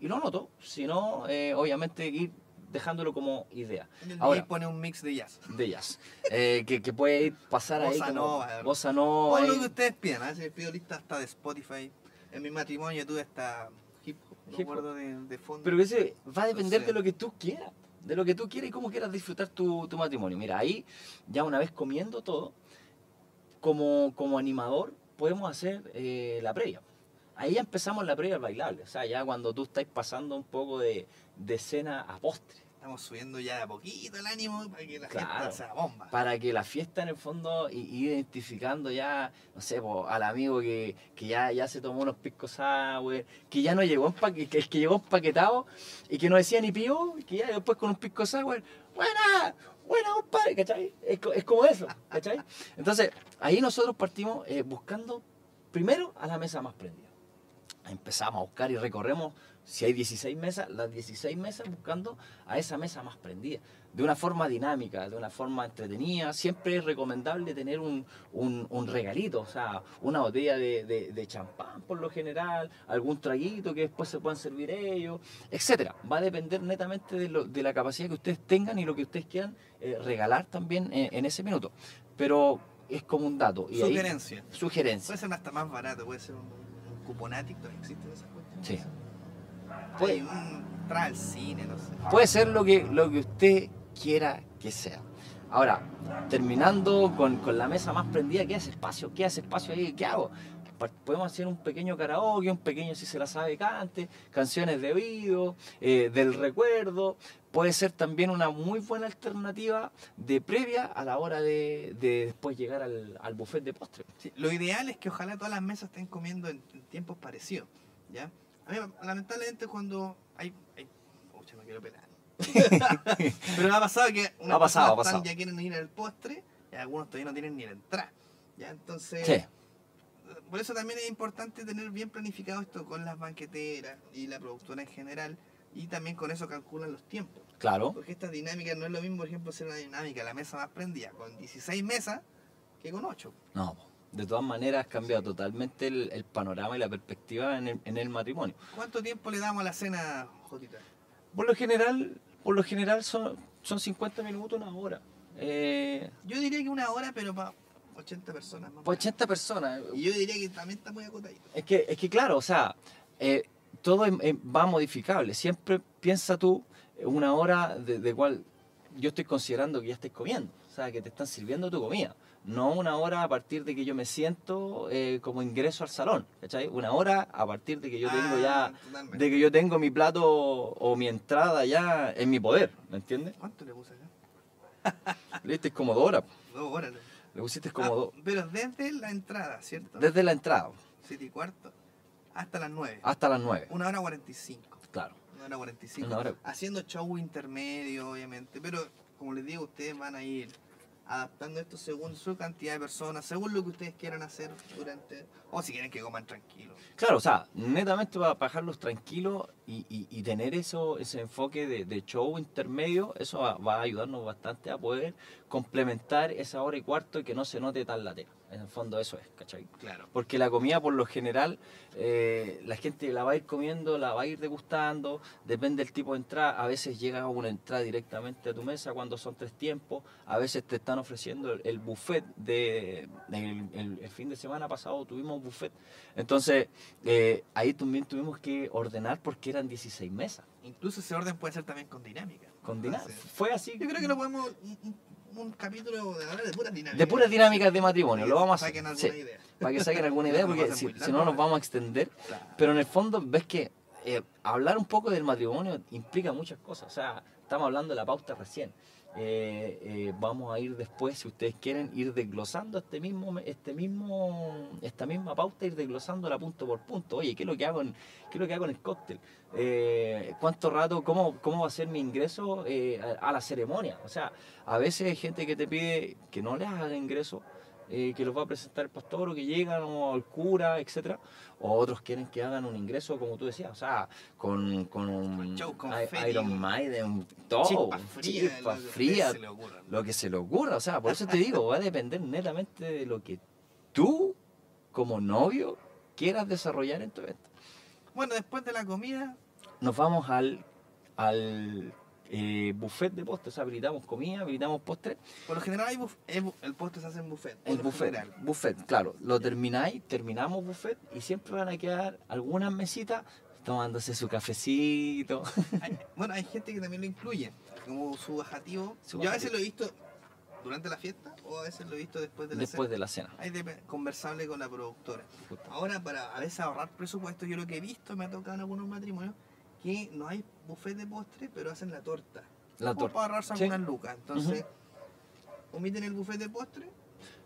y 0.00 0.08
lo 0.08 0.16
anoto. 0.16 0.48
Si 0.60 0.86
no, 0.86 1.28
eh, 1.28 1.54
obviamente 1.54 2.06
ir 2.06 2.30
dejándolo 2.72 3.14
como 3.14 3.46
idea 3.52 3.88
Ahora. 4.18 4.44
Pone 4.44 4.66
un 4.66 4.80
mix 4.80 5.00
de 5.02 5.14
jazz. 5.14 5.40
de 5.48 5.64
ellas. 5.64 5.98
Eh, 6.30 6.64
que, 6.66 6.82
que 6.82 6.92
puede 6.92 7.22
ir 7.26 7.34
pasar 7.48 7.80
ahí 7.80 7.98
Bossa 7.98 8.12
nova, 8.12 8.62
bossa 8.62 8.90
O 8.90 8.92
nova. 8.92 9.40
lo 9.40 9.52
ahí. 9.52 9.58
que 9.60 9.66
ustedes 9.66 9.94
pidan. 9.94 10.22
A 10.24 10.26
veces 10.30 10.50
pido 10.52 10.70
lista 10.72 10.96
hasta 10.96 11.18
de 11.18 11.24
Spotify. 11.24 11.90
En 12.32 12.42
mi 12.42 12.50
matrimonio 12.50 13.06
tuve 13.06 13.22
hasta 13.22 13.70
hop. 14.54 14.60
acuerdo 14.60 14.94
de, 14.94 15.14
de 15.24 15.38
fondo. 15.38 15.62
Pero 15.64 15.80
ese 15.80 16.14
va 16.36 16.44
a 16.44 16.46
depender 16.46 16.80
sé. 16.80 16.86
de 16.86 16.92
lo 16.92 17.02
que 17.02 17.12
tú 17.12 17.32
quieras. 17.38 17.72
De 18.04 18.14
lo 18.14 18.24
que 18.24 18.34
tú 18.34 18.48
quieras 18.48 18.68
y 18.68 18.70
cómo 18.70 18.90
quieras 18.90 19.10
disfrutar 19.10 19.48
tu, 19.48 19.88
tu 19.88 19.98
matrimonio. 19.98 20.38
Mira, 20.38 20.58
ahí 20.58 20.84
ya 21.26 21.42
una 21.42 21.58
vez 21.58 21.72
comiendo 21.72 22.22
todo, 22.22 22.52
como, 23.60 24.12
como 24.14 24.38
animador 24.38 24.94
podemos 25.16 25.50
hacer 25.50 25.90
eh, 25.94 26.38
la 26.42 26.54
previa. 26.54 26.80
Ahí 27.34 27.54
ya 27.54 27.60
empezamos 27.60 28.06
la 28.06 28.14
previa 28.14 28.38
bailable. 28.38 28.82
O 28.82 28.86
sea, 28.86 29.04
ya 29.04 29.24
cuando 29.24 29.52
tú 29.52 29.64
estás 29.64 29.84
pasando 29.84 30.36
un 30.36 30.44
poco 30.44 30.78
de, 30.78 31.06
de 31.36 31.58
cena 31.58 32.00
a 32.02 32.18
postre. 32.18 32.65
Estamos 32.86 33.02
subiendo 33.02 33.40
ya 33.40 33.56
de 33.56 33.62
a 33.62 33.66
poquito 33.66 34.16
el 34.16 34.26
ánimo 34.28 34.64
para 34.70 34.86
que 34.86 35.00
la 35.00 35.08
Claro. 35.08 35.28
gente 35.40 35.56
se 35.56 35.62
la 35.64 35.72
bomba. 35.74 36.08
Para 36.08 36.38
que 36.38 36.52
la 36.52 36.62
fiesta 36.62 37.02
en 37.02 37.08
el 37.08 37.16
fondo, 37.16 37.68
ir 37.68 38.12
identificando 38.12 38.92
ya, 38.92 39.32
no 39.56 39.60
sé, 39.60 39.82
po, 39.82 40.06
al 40.06 40.22
amigo 40.22 40.60
que, 40.60 40.94
que 41.16 41.26
ya, 41.26 41.50
ya 41.50 41.66
se 41.66 41.80
tomó 41.80 42.02
unos 42.02 42.14
piscos 42.14 42.52
sour, 42.52 43.24
que 43.50 43.60
ya 43.62 43.74
no 43.74 43.82
llegó 43.82 44.06
empaque, 44.06 44.48
que, 44.48 44.60
que 44.60 44.78
llegó 44.78 44.94
empaquetado 44.94 45.66
y 46.08 46.16
que 46.16 46.30
no 46.30 46.36
decía 46.36 46.60
ni 46.60 46.70
pío, 46.70 47.18
y 47.18 47.24
que 47.24 47.38
ya 47.38 47.48
después 47.48 47.76
con 47.76 47.90
un 47.90 47.96
pisco 47.96 48.24
sour, 48.24 48.62
buena, 48.94 49.56
buena 49.88 50.10
compadre, 50.20 50.54
¿cachai? 50.54 50.94
Es, 51.04 51.18
es 51.34 51.42
como 51.42 51.64
eso, 51.64 51.88
¿cachai? 52.08 52.40
Entonces, 52.76 53.10
ahí 53.40 53.60
nosotros 53.60 53.96
partimos 53.96 54.46
eh, 54.46 54.62
buscando 54.62 55.24
primero 55.72 56.14
a 56.20 56.28
la 56.28 56.38
mesa 56.38 56.62
más 56.62 56.74
prendida. 56.74 57.08
Empezamos 57.88 58.38
a 58.38 58.44
buscar 58.44 58.70
y 58.70 58.76
recorremos, 58.76 59.32
si 59.66 59.84
hay 59.84 59.92
16 59.92 60.36
mesas, 60.38 60.70
las 60.70 60.90
16 60.92 61.36
mesas 61.36 61.68
buscando 61.68 62.16
a 62.46 62.56
esa 62.56 62.78
mesa 62.78 63.02
más 63.02 63.16
prendida. 63.16 63.58
De 63.92 64.02
una 64.02 64.14
forma 64.14 64.46
dinámica, 64.46 65.08
de 65.08 65.16
una 65.16 65.28
forma 65.30 65.64
entretenida. 65.64 66.32
Siempre 66.34 66.76
es 66.76 66.84
recomendable 66.84 67.52
tener 67.54 67.80
un, 67.80 68.04
un- 68.32 68.66
un 68.70 68.86
regalito, 68.86 69.40
o 69.40 69.46
sea, 69.46 69.82
una 70.02 70.20
botella 70.20 70.56
de, 70.56 70.84
de- 70.84 71.12
de 71.12 71.26
champán 71.26 71.80
por 71.82 71.98
lo 72.00 72.08
general, 72.10 72.70
algún 72.88 73.20
traguito 73.20 73.74
que 73.74 73.82
después 73.82 74.08
se 74.08 74.20
puedan 74.20 74.36
servir 74.36 74.70
ellos, 74.70 75.20
etcétera. 75.50 75.94
Va 76.10 76.18
a 76.18 76.20
depender 76.20 76.62
netamente 76.62 77.16
de, 77.16 77.28
lo- 77.28 77.44
de 77.44 77.62
la 77.62 77.74
capacidad 77.74 78.08
que 78.08 78.14
ustedes 78.14 78.38
tengan 78.38 78.78
y 78.78 78.84
lo 78.84 78.94
que 78.94 79.02
ustedes 79.02 79.26
quieran 79.26 79.56
eh, 79.80 79.98
regalar 80.02 80.44
también 80.46 80.92
en, 80.92 81.12
en 81.12 81.24
ese 81.26 81.42
minuto. 81.42 81.72
Pero 82.16 82.60
es 82.88 83.02
como 83.02 83.26
un 83.26 83.36
dato. 83.38 83.66
Y 83.68 83.76
ahí- 83.82 83.88
Sugerencia. 83.90 84.44
sugerencia. 84.50 85.06
Puede 85.08 85.18
ser 85.18 85.32
hasta 85.32 85.50
más 85.50 85.68
barato, 85.70 86.04
puede 86.04 86.20
ser 86.20 86.34
un, 86.36 86.42
un 86.42 87.04
cuponatic, 87.04 87.56
¿todavía 87.58 87.80
existen 87.80 88.12
esas 88.12 88.28
cuestiones? 88.28 88.66
Sí. 88.68 88.78
Puede, 89.98 90.24
al 90.90 91.16
cine, 91.16 91.66
no 91.66 91.78
sé. 91.78 91.94
Puede 92.10 92.26
ser 92.26 92.48
lo 92.48 92.64
que, 92.64 92.84
lo 92.84 93.10
que 93.10 93.20
usted 93.20 93.70
quiera 94.00 94.42
que 94.60 94.70
sea. 94.70 95.00
Ahora, 95.50 95.80
terminando 96.28 97.14
con, 97.16 97.36
con 97.36 97.56
la 97.56 97.68
mesa 97.68 97.92
más 97.92 98.06
prendida, 98.06 98.44
¿qué 98.46 98.56
hace 98.56 98.70
espacio? 98.70 99.12
¿Qué 99.14 99.24
hace 99.24 99.40
espacio 99.40 99.72
ahí? 99.72 99.92
¿Qué 99.92 100.04
hago? 100.04 100.30
Podemos 101.06 101.32
hacer 101.32 101.46
un 101.46 101.56
pequeño 101.56 101.96
karaoke, 101.96 102.50
un 102.50 102.58
pequeño 102.58 102.94
si 102.94 103.06
se 103.06 103.18
la 103.18 103.26
sabe 103.26 103.56
cante, 103.56 104.10
canciones 104.30 104.82
de 104.82 104.92
oído, 104.92 105.56
eh, 105.80 106.10
del 106.12 106.34
recuerdo. 106.34 107.16
Puede 107.50 107.72
ser 107.72 107.92
también 107.92 108.28
una 108.28 108.50
muy 108.50 108.80
buena 108.80 109.06
alternativa 109.06 109.90
de 110.18 110.42
previa 110.42 110.84
a 110.84 111.04
la 111.06 111.18
hora 111.18 111.40
de, 111.40 111.96
de 111.98 112.26
después 112.26 112.58
llegar 112.58 112.82
al, 112.82 113.18
al 113.22 113.34
buffet 113.34 113.64
de 113.64 113.72
postre. 113.72 114.04
Sí, 114.18 114.30
lo 114.36 114.52
ideal 114.52 114.90
es 114.90 114.98
que 114.98 115.08
ojalá 115.08 115.36
todas 115.36 115.50
las 115.50 115.62
mesas 115.62 115.84
estén 115.88 116.06
comiendo 116.06 116.48
en, 116.48 116.62
en 116.74 116.82
tiempos 116.82 117.16
parecidos, 117.16 117.68
¿ya? 118.12 118.30
A 118.66 118.72
mí, 118.72 118.78
lamentablemente, 119.02 119.66
cuando 119.66 120.16
hay... 120.36 120.52
hay 120.76 120.88
me 121.56 121.64
quiero 121.64 121.80
pelar. 121.80 122.04
Pero 123.56 123.74
ha 123.74 123.80
pasado 123.80 124.08
que 124.12 124.34
unas 124.40 124.56
Ha 124.56 124.58
pasado, 124.58 124.86
ha 124.92 124.96
personas 124.96 124.96
pasado. 124.96 125.16
están- 125.18 125.22
ya 125.24 125.36
quieren 125.36 125.58
ir 125.60 125.74
al 125.74 125.88
postre 125.88 126.42
y 126.72 126.74
algunos 126.76 127.06
todavía 127.08 127.26
no 127.26 127.32
tienen 127.32 127.56
ni 127.56 127.64
la 127.64 127.72
entrada, 127.72 128.12
¿ya? 128.56 128.70
Entonces... 128.70 129.24
Sí, 129.26 129.44
Por 130.50 130.60
eso 130.60 130.74
también 130.74 130.98
es 130.98 131.08
importante 131.08 131.64
tener 131.64 131.90
bien 131.90 132.10
planificado 132.10 132.60
esto 132.60 132.84
con 132.84 133.04
las 133.04 133.18
banqueteras 133.18 133.96
y 134.12 134.26
la 134.26 134.38
productora 134.40 134.82
en 134.82 134.88
general 134.88 135.38
y 135.74 135.86
también 135.86 136.16
con 136.16 136.30
eso 136.30 136.48
calculan 136.48 136.90
los 136.92 137.04
tiempos. 137.04 137.42
claro. 137.58 137.92
Porque 137.92 138.12
esta 138.12 138.28
dinámica 138.28 138.74
no 138.74 138.84
es 138.86 138.90
lo 138.90 139.00
mismo, 139.00 139.18
por 139.18 139.28
ejemplo, 139.28 139.50
hacer 139.50 139.66
una 139.68 139.76
dinámica, 139.76 140.24
la 140.24 140.34
mesa 140.34 140.56
más 140.56 140.68
prendida 140.68 141.10
con 141.10 141.36
16 141.38 141.82
mesas 141.84 142.20
que 142.82 142.90
con 142.90 143.04
8. 143.04 143.32
No. 143.54 143.76
De 144.16 144.26
todas 144.26 144.42
maneras 144.44 144.86
ha 144.86 144.88
cambiado 144.88 145.22
totalmente 145.22 145.86
el, 145.86 146.10
el 146.12 146.24
panorama 146.24 146.76
y 146.76 146.78
la 146.80 146.88
perspectiva 146.88 147.58
en 147.58 147.68
el, 147.68 147.80
en 147.84 147.96
el 147.96 148.08
matrimonio. 148.08 148.54
¿Cuánto 148.74 149.02
tiempo 149.02 149.30
le 149.30 149.38
damos 149.38 149.60
a 149.60 149.64
la 149.64 149.72
cena, 149.72 150.26
Jotita? 150.48 150.78
Por 151.34 151.46
lo 151.46 151.54
general, 151.54 152.18
por 152.42 152.54
lo 152.56 152.62
general 152.62 153.04
son, 153.04 153.36
son 153.62 153.78
50 153.78 154.22
minutos, 154.22 154.58
una 154.60 154.74
hora. 154.74 155.00
Eh, 155.38 156.10
Yo 156.24 156.40
diría 156.40 156.62
que 156.62 156.68
una 156.68 156.90
hora, 156.90 157.12
pero 157.14 157.34
para 157.34 157.52
80 157.96 158.32
personas 158.32 158.70
más. 158.72 158.80
o 158.80 158.84
por 158.84 158.94
menos. 158.94 159.04
80 159.06 159.26
personas. 159.26 159.80
Y 159.94 160.02
yo 160.02 160.12
diría 160.12 160.34
que 160.36 160.48
también 160.48 160.78
está 160.78 160.92
muy 160.92 161.04
acotadito. 161.04 161.42
Es 161.54 161.64
que, 161.64 161.84
es 161.88 161.96
que 161.98 162.08
claro, 162.08 162.38
o 162.38 162.42
sea, 162.42 162.74
eh, 163.18 163.42
todo 163.82 164.06
em- 164.06 164.18
em- 164.22 164.40
va 164.54 164.64
modificable. 164.66 165.34
Siempre 165.34 165.80
piensa 166.00 166.38
tú 166.38 166.64
una 167.04 167.34
hora 167.34 167.76
de, 167.78 167.98
de 167.98 168.14
cual 168.14 168.42
yo 168.96 169.08
estoy 169.08 169.24
considerando 169.24 169.80
que 169.82 169.88
ya 169.88 169.94
estés 169.94 170.12
comiendo. 170.12 170.50
O 170.76 170.78
sea, 170.78 170.92
que 170.92 171.00
te 171.00 171.08
están 171.08 171.26
sirviendo 171.26 171.70
tu 171.70 171.80
comida. 171.80 172.14
No 172.44 172.70
una 172.74 172.98
hora 172.98 173.22
a 173.22 173.28
partir 173.28 173.64
de 173.64 173.74
que 173.74 173.86
yo 173.86 173.94
me 173.94 174.04
siento 174.04 174.88
eh, 174.90 175.20
como 175.22 175.40
ingreso 175.40 175.84
al 175.84 175.88
salón. 175.88 176.26
¿cachai? 176.42 176.66
Una 176.68 176.92
hora 176.92 177.22
a 177.32 177.46
partir 177.46 177.80
de 177.80 177.88
que 177.90 177.98
yo 177.98 178.10
tengo 178.10 178.36
ya 178.38 178.66
Ah, 178.66 178.72
totalmente. 178.84 179.16
de 179.16 179.30
que 179.30 179.38
yo 179.38 179.50
tengo 179.50 179.78
mi 179.78 179.90
plato 179.90 180.22
o 180.22 180.94
mi 180.94 181.08
entrada 181.08 181.64
ya 181.64 182.12
en 182.14 182.28
mi 182.28 182.38
poder, 182.38 182.72
¿me 182.90 182.98
entiendes? 182.98 183.34
¿Cuánto 183.38 183.64
le 183.64 183.72
puse 183.72 183.92
acá? 184.84 185.16
Le 185.44 185.52
diste 185.54 185.70
como 185.70 185.94
dos 185.94 186.04
horas, 186.08 186.24
Dos 186.52 186.70
horas. 186.70 186.92
le 187.34 187.40
pusiste 187.40 187.70
como 187.70 187.86
Ah, 187.86 187.96
dos, 187.96 188.10
pero 188.22 188.46
desde 188.48 188.92
la 188.92 189.08
entrada, 189.10 189.62
¿cierto? 189.62 189.98
desde 189.98 190.22
la 190.22 190.32
entrada 190.32 190.72
Siete 191.08 191.24
y 191.24 191.30
cuarto 191.30 191.72
hasta 192.34 192.58
las 192.58 192.68
9. 192.70 193.00
hasta 193.02 193.30
las 193.30 193.40
nueve, 193.40 193.66
Una 193.70 193.88
hora 193.88 193.98
45. 194.00 194.78
claro. 194.92 195.14
Una 195.36 195.46
hora 195.46 195.56
45. 195.56 196.06
Una 196.06 196.18
hora. 196.18 196.34
Haciendo 196.44 196.82
show 196.82 197.16
intermedio, 197.16 198.10
obviamente. 198.10 198.60
Pero, 198.60 198.86
como 199.18 199.32
les 199.32 199.46
digo, 199.46 199.64
ustedes 199.64 199.96
van 199.98 200.14
a 200.14 200.22
ir 200.22 200.48
adaptando 201.08 201.60
esto 201.60 201.76
según 201.76 202.16
su 202.16 202.36
cantidad 202.36 202.74
de 202.74 202.80
personas, 202.80 203.24
según 203.24 203.54
lo 203.54 203.62
que 203.62 203.70
ustedes 203.70 203.94
quieran 203.94 204.22
hacer 204.22 204.50
durante, 204.76 205.26
o 205.50 205.62
si 205.62 205.72
quieren 205.72 205.90
que 205.90 206.00
coman 206.00 206.26
tranquilo. 206.26 206.74
Claro, 206.96 207.18
o 207.18 207.20
sea, 207.20 207.46
netamente 207.54 208.18
para 208.18 208.34
bajarlos 208.34 208.78
tranquilos 208.78 209.48
y, 209.66 209.86
y, 209.88 210.08
y 210.10 210.22
tener 210.22 210.54
eso, 210.54 210.98
ese 210.98 211.20
enfoque 211.20 211.66
de, 211.66 211.84
de 211.84 212.04
show 212.04 212.38
intermedio, 212.38 213.14
eso 213.18 213.38
va, 213.38 213.54
va 213.54 213.76
a 213.76 213.82
ayudarnos 213.82 214.24
bastante 214.24 214.70
a 214.70 214.78
poder 214.78 215.14
complementar 215.48 216.32
esa 216.32 216.62
hora 216.62 216.76
y 216.76 216.82
cuarto 216.82 217.18
y 217.20 217.24
que 217.24 217.34
no 217.34 217.44
se 217.44 217.60
note 217.60 217.84
tan 217.84 218.04
latera. 218.04 218.30
En 218.48 218.60
el 218.60 218.68
fondo 218.68 219.00
eso 219.00 219.18
es, 219.18 219.26
¿cachai? 219.36 219.64
Claro. 219.80 220.08
Porque 220.12 220.38
la 220.38 220.48
comida 220.50 220.80
por 220.80 220.94
lo 220.94 221.04
general, 221.04 221.58
eh, 221.96 222.62
la 222.64 222.76
gente 222.76 223.12
la 223.12 223.24
va 223.24 223.32
a 223.32 223.36
ir 223.36 223.44
comiendo, 223.44 223.98
la 223.98 224.14
va 224.14 224.22
a 224.22 224.26
ir 224.26 224.38
degustando, 224.38 225.20
depende 225.44 225.82
del 225.82 225.92
tipo 225.92 226.12
de 226.12 226.18
entrada. 226.18 226.62
A 226.62 226.68
veces 226.68 227.00
llega 227.00 227.26
una 227.26 227.48
entrada 227.48 227.82
directamente 227.82 228.50
a 228.50 228.54
tu 228.54 228.62
mesa 228.62 228.92
cuando 228.92 229.18
son 229.18 229.34
tres 229.34 229.52
tiempos, 229.52 230.04
a 230.26 230.38
veces 230.38 230.62
te 230.62 230.76
están 230.76 231.00
ofreciendo 231.00 231.52
el, 231.54 231.60
el 231.64 231.80
buffet 231.80 232.24
de... 232.36 233.08
El, 233.32 233.68
el- 233.74 233.98
el 234.00 234.10
fin 234.10 234.28
de 234.28 234.36
semana 234.36 234.68
pasado 234.68 235.04
tuvimos 235.04 235.42
buffet. 235.42 235.72
Entonces, 236.14 236.68
eh, 237.04 237.42
ahí 237.52 237.74
también 237.74 238.04
tuvimos 238.04 238.38
que 238.38 238.68
ordenar 238.72 239.20
porque 239.20 239.50
eran 239.50 239.66
16 239.68 240.12
mesas. 240.12 240.46
Incluso 240.62 241.00
ese 241.00 241.14
orden 241.16 241.36
puede 241.36 241.52
ser 241.54 241.64
también 241.64 241.88
con 241.88 242.02
dinámica. 242.02 242.46
Con 242.62 242.80
dinámica. 242.80 243.12
Fue 243.34 243.50
así. 243.52 243.72
Yo 243.78 243.88
creo 243.88 244.00
que 244.00 244.08
lo 244.08 244.16
podemos, 244.16 244.52
un, 245.42 245.52
capítulo 245.52 246.14
de 246.14 246.24
hablar 246.24 246.46
de 246.46 246.52
puras 246.52 246.72
dinámicas. 246.72 246.98
De 246.98 247.06
puras 247.06 247.30
dinámicas 247.30 247.72
de 247.72 247.80
matrimonio, 247.80 248.24
Para 248.24 248.28
lo 248.28 248.34
que 248.36 248.40
vamos 248.40 248.62
a 248.62 248.66
saquen 248.66 248.86
hacer. 248.86 249.10
alguna 249.10 249.24
idea. 249.24 249.38
Para 249.58 249.72
que 249.72 249.84
saquen 249.84 250.04
alguna 250.04 250.28
idea, 250.30 250.46
porque 250.46 250.72
si, 250.74 250.92
si 250.92 251.12
no 251.12 251.24
nos 251.24 251.36
vamos 251.36 251.54
a 251.54 251.58
extender. 251.58 252.08
Claro. 252.26 252.46
Pero 252.56 252.72
en 252.72 252.78
el 252.78 252.86
fondo 252.86 253.22
ves 253.24 253.44
que 253.46 253.70
eh, 254.06 254.22
hablar 254.44 254.78
un 254.78 254.84
poco 254.84 255.10
del 255.10 255.24
matrimonio 255.24 255.80
implica 255.90 256.32
muchas 256.32 256.58
cosas. 256.58 256.86
O 256.86 256.90
sea, 256.90 257.24
estamos 257.42 257.66
hablando 257.66 257.88
de 257.90 257.96
la 257.96 258.06
pauta 258.06 258.36
recién. 258.36 258.72
Eh, 259.18 259.80
eh, 259.82 260.14
vamos 260.20 260.54
a 260.54 260.60
ir 260.60 260.76
después, 260.76 261.18
si 261.18 261.26
ustedes 261.26 261.56
quieren, 261.60 261.90
ir 261.92 262.14
desglosando 262.14 262.78
este 262.78 263.00
mismo, 263.00 263.36
este 263.40 263.74
mismo, 263.74 264.68
esta 264.80 265.06
misma 265.06 265.34
pauta, 265.34 265.66
ir 265.66 265.74
desglosándola 265.74 266.38
punto 266.38 266.66
por 266.66 266.80
punto. 266.80 267.16
Oye, 267.16 267.34
¿qué 267.34 267.42
es 267.42 267.46
lo 267.48 267.56
que 267.56 267.66
hago 267.66 267.80
en, 267.80 267.94
qué 268.30 268.34
es 268.34 268.40
lo 268.40 268.46
que 268.46 268.54
hago 268.54 268.66
en 268.66 268.70
el 268.70 268.80
cóctel? 268.80 269.18
¿Cuánto 270.38 270.70
rato, 270.70 271.02
cómo, 271.02 271.40
cómo 271.40 271.62
va 271.62 271.66
a 271.66 271.70
ser 271.70 271.88
mi 271.88 271.98
ingreso 271.98 272.60
a, 272.60 273.28
a 273.28 273.32
la 273.32 273.40
ceremonia? 273.40 273.98
O 274.04 274.08
sea, 274.08 274.30
a 274.66 274.78
veces 274.78 275.08
hay 275.08 275.16
gente 275.16 275.46
que 275.46 275.56
te 275.56 275.66
pide 275.66 276.16
que 276.30 276.42
no 276.42 276.56
les 276.56 276.68
haga 276.68 276.94
ingreso, 276.94 277.42
eh, 277.90 278.12
que 278.16 278.24
los 278.24 278.36
va 278.36 278.42
a 278.42 278.46
presentar 278.46 278.84
el 278.86 278.90
pastor 278.90 279.28
o 279.28 279.34
que 279.34 279.44
llegan 279.44 279.82
o 279.84 280.14
el 280.14 280.24
cura, 280.24 280.78
etcétera 280.80 281.18
o 281.60 281.72
otros 281.78 282.02
quieren 282.02 282.26
que 282.26 282.42
hagan 282.42 282.64
un 282.66 282.76
ingreso, 282.76 283.18
como 283.18 283.36
tú 283.38 283.46
decías, 283.46 283.70
o 283.70 283.74
sea, 283.74 284.08
con, 284.36 284.84
con 284.86 285.08
un 285.08 285.36
Con 285.36 285.56
show, 285.56 285.74
I- 286.26 286.30
Iron 286.30 286.58
Maiden, 286.58 287.26
todo, 287.48 287.64
Chispa 287.64 287.98
fría. 287.98 288.42
chispa 288.50 288.74
lo 288.74 288.82
que 288.82 288.88
fría, 288.88 289.32
le 289.32 289.48
ocurra. 289.48 289.82
lo 289.88 290.02
que 290.04 290.12
se 290.12 290.28
le 290.28 290.36
ocurra, 290.36 290.76
o 290.76 290.80
sea, 290.80 291.00
por 291.00 291.12
eso 291.12 291.26
te 291.26 291.36
digo, 291.38 291.66
va 291.68 291.76
a 291.76 291.80
depender 291.80 292.20
netamente 292.20 292.84
de 292.84 293.06
lo 293.06 293.22
que 293.22 293.38
tú, 293.92 294.34
como 294.92 295.20
novio, 295.20 295.78
quieras 296.14 296.46
desarrollar 296.46 297.00
en 297.02 297.10
tu 297.10 297.22
evento. 297.22 297.48
Bueno, 298.14 298.34
después 298.34 298.64
de 298.64 298.72
la 298.72 298.84
comida, 298.84 299.34
Nos 299.80 299.96
vamos 299.96 300.28
al, 300.30 300.64
al 301.16 301.92
eh, 302.30 302.72
buffet 302.76 303.12
de 303.12 303.24
postres, 303.24 303.58
habilitamos 303.58 304.04
comida, 304.04 304.40
habilitamos 304.40 304.80
postres, 304.82 305.16
por 305.46 305.56
lo 305.56 305.62
general 305.62 305.86
hay 305.88 305.98
el, 306.62 306.74
postre 306.74 307.00
se 307.02 307.08
hace 307.08 307.18
en 307.20 307.28
buffet. 307.30 307.56
el 307.64 307.78
buffet, 307.78 308.12
general. 308.14 308.34
buffet, 308.42 308.86
claro, 308.86 309.14
lo 309.20 309.40
termináis, 309.40 310.02
terminamos 310.08 310.64
buffet 310.64 310.98
y 311.14 311.20
siempre 311.20 311.52
van 311.54 311.68
a 311.68 311.76
quedar 311.78 312.18
algunas 312.28 312.72
mesitas 312.72 313.24
tomándose 313.64 314.14
su 314.14 314.28
cafecito. 314.28 315.42
Hay- 315.80 315.98
bueno, 316.16 316.34
hay 316.34 316.44
gente 316.44 316.72
que 316.72 316.80
también 316.80 317.00
lo 317.02 317.06
incluye 317.06 317.52
como 317.84 318.16
su 318.16 318.36
bajativo. 318.36 318.96
Su 319.04 319.20
Yo 319.20 319.30
a 319.30 319.32
veces 319.32 319.50
lo 319.52 319.58
he 319.58 319.62
visto 319.62 319.90
durante 320.62 320.88
la 320.88 320.96
fiesta 320.96 321.34
o 321.44 321.58
a 321.58 321.62
veces 321.62 321.86
lo 321.86 321.94
he 321.94 321.98
visto 321.98 322.20
después 322.20 322.48
de 322.48 322.54
la 322.56 322.60
después 322.60 322.86
cena. 322.88 322.92
de 322.92 322.98
la 322.98 323.08
cena. 323.08 323.30
Hay 323.38 323.50
de 323.50 323.64
conversable 323.86 324.46
con 324.48 324.58
la 324.60 324.68
productora. 324.68 325.22
Justo. 325.48 325.64
Ahora, 325.70 326.00
para 326.02 326.34
a 326.36 326.40
veces 326.40 326.58
ahorrar 326.60 326.88
presupuesto, 326.90 327.46
yo 327.46 327.56
lo 327.56 327.66
que 327.66 327.76
he 327.76 327.80
visto, 327.80 328.16
me 328.16 328.24
ha 328.24 328.30
tocado 328.30 328.54
en 328.54 328.60
algunos 328.60 328.86
matrimonios, 328.88 329.34
que 329.86 330.10
no 330.12 330.26
hay 330.26 330.42
buffet 330.66 330.96
de 330.96 331.06
postre, 331.06 331.48
pero 331.54 331.70
hacen 331.70 331.92
la 331.92 332.00
torta. 332.00 332.42
La 332.78 332.92
torta. 332.92 333.14
para 333.14 333.26
ahorrarse 333.26 333.56
Sí. 333.56 333.62
algunas 333.62 333.86
lucas. 333.86 334.16
Entonces, 334.18 334.64
omiten 335.72 336.02
el 336.02 336.12
buffet 336.12 336.38
de 336.38 336.48
postre, 336.48 336.90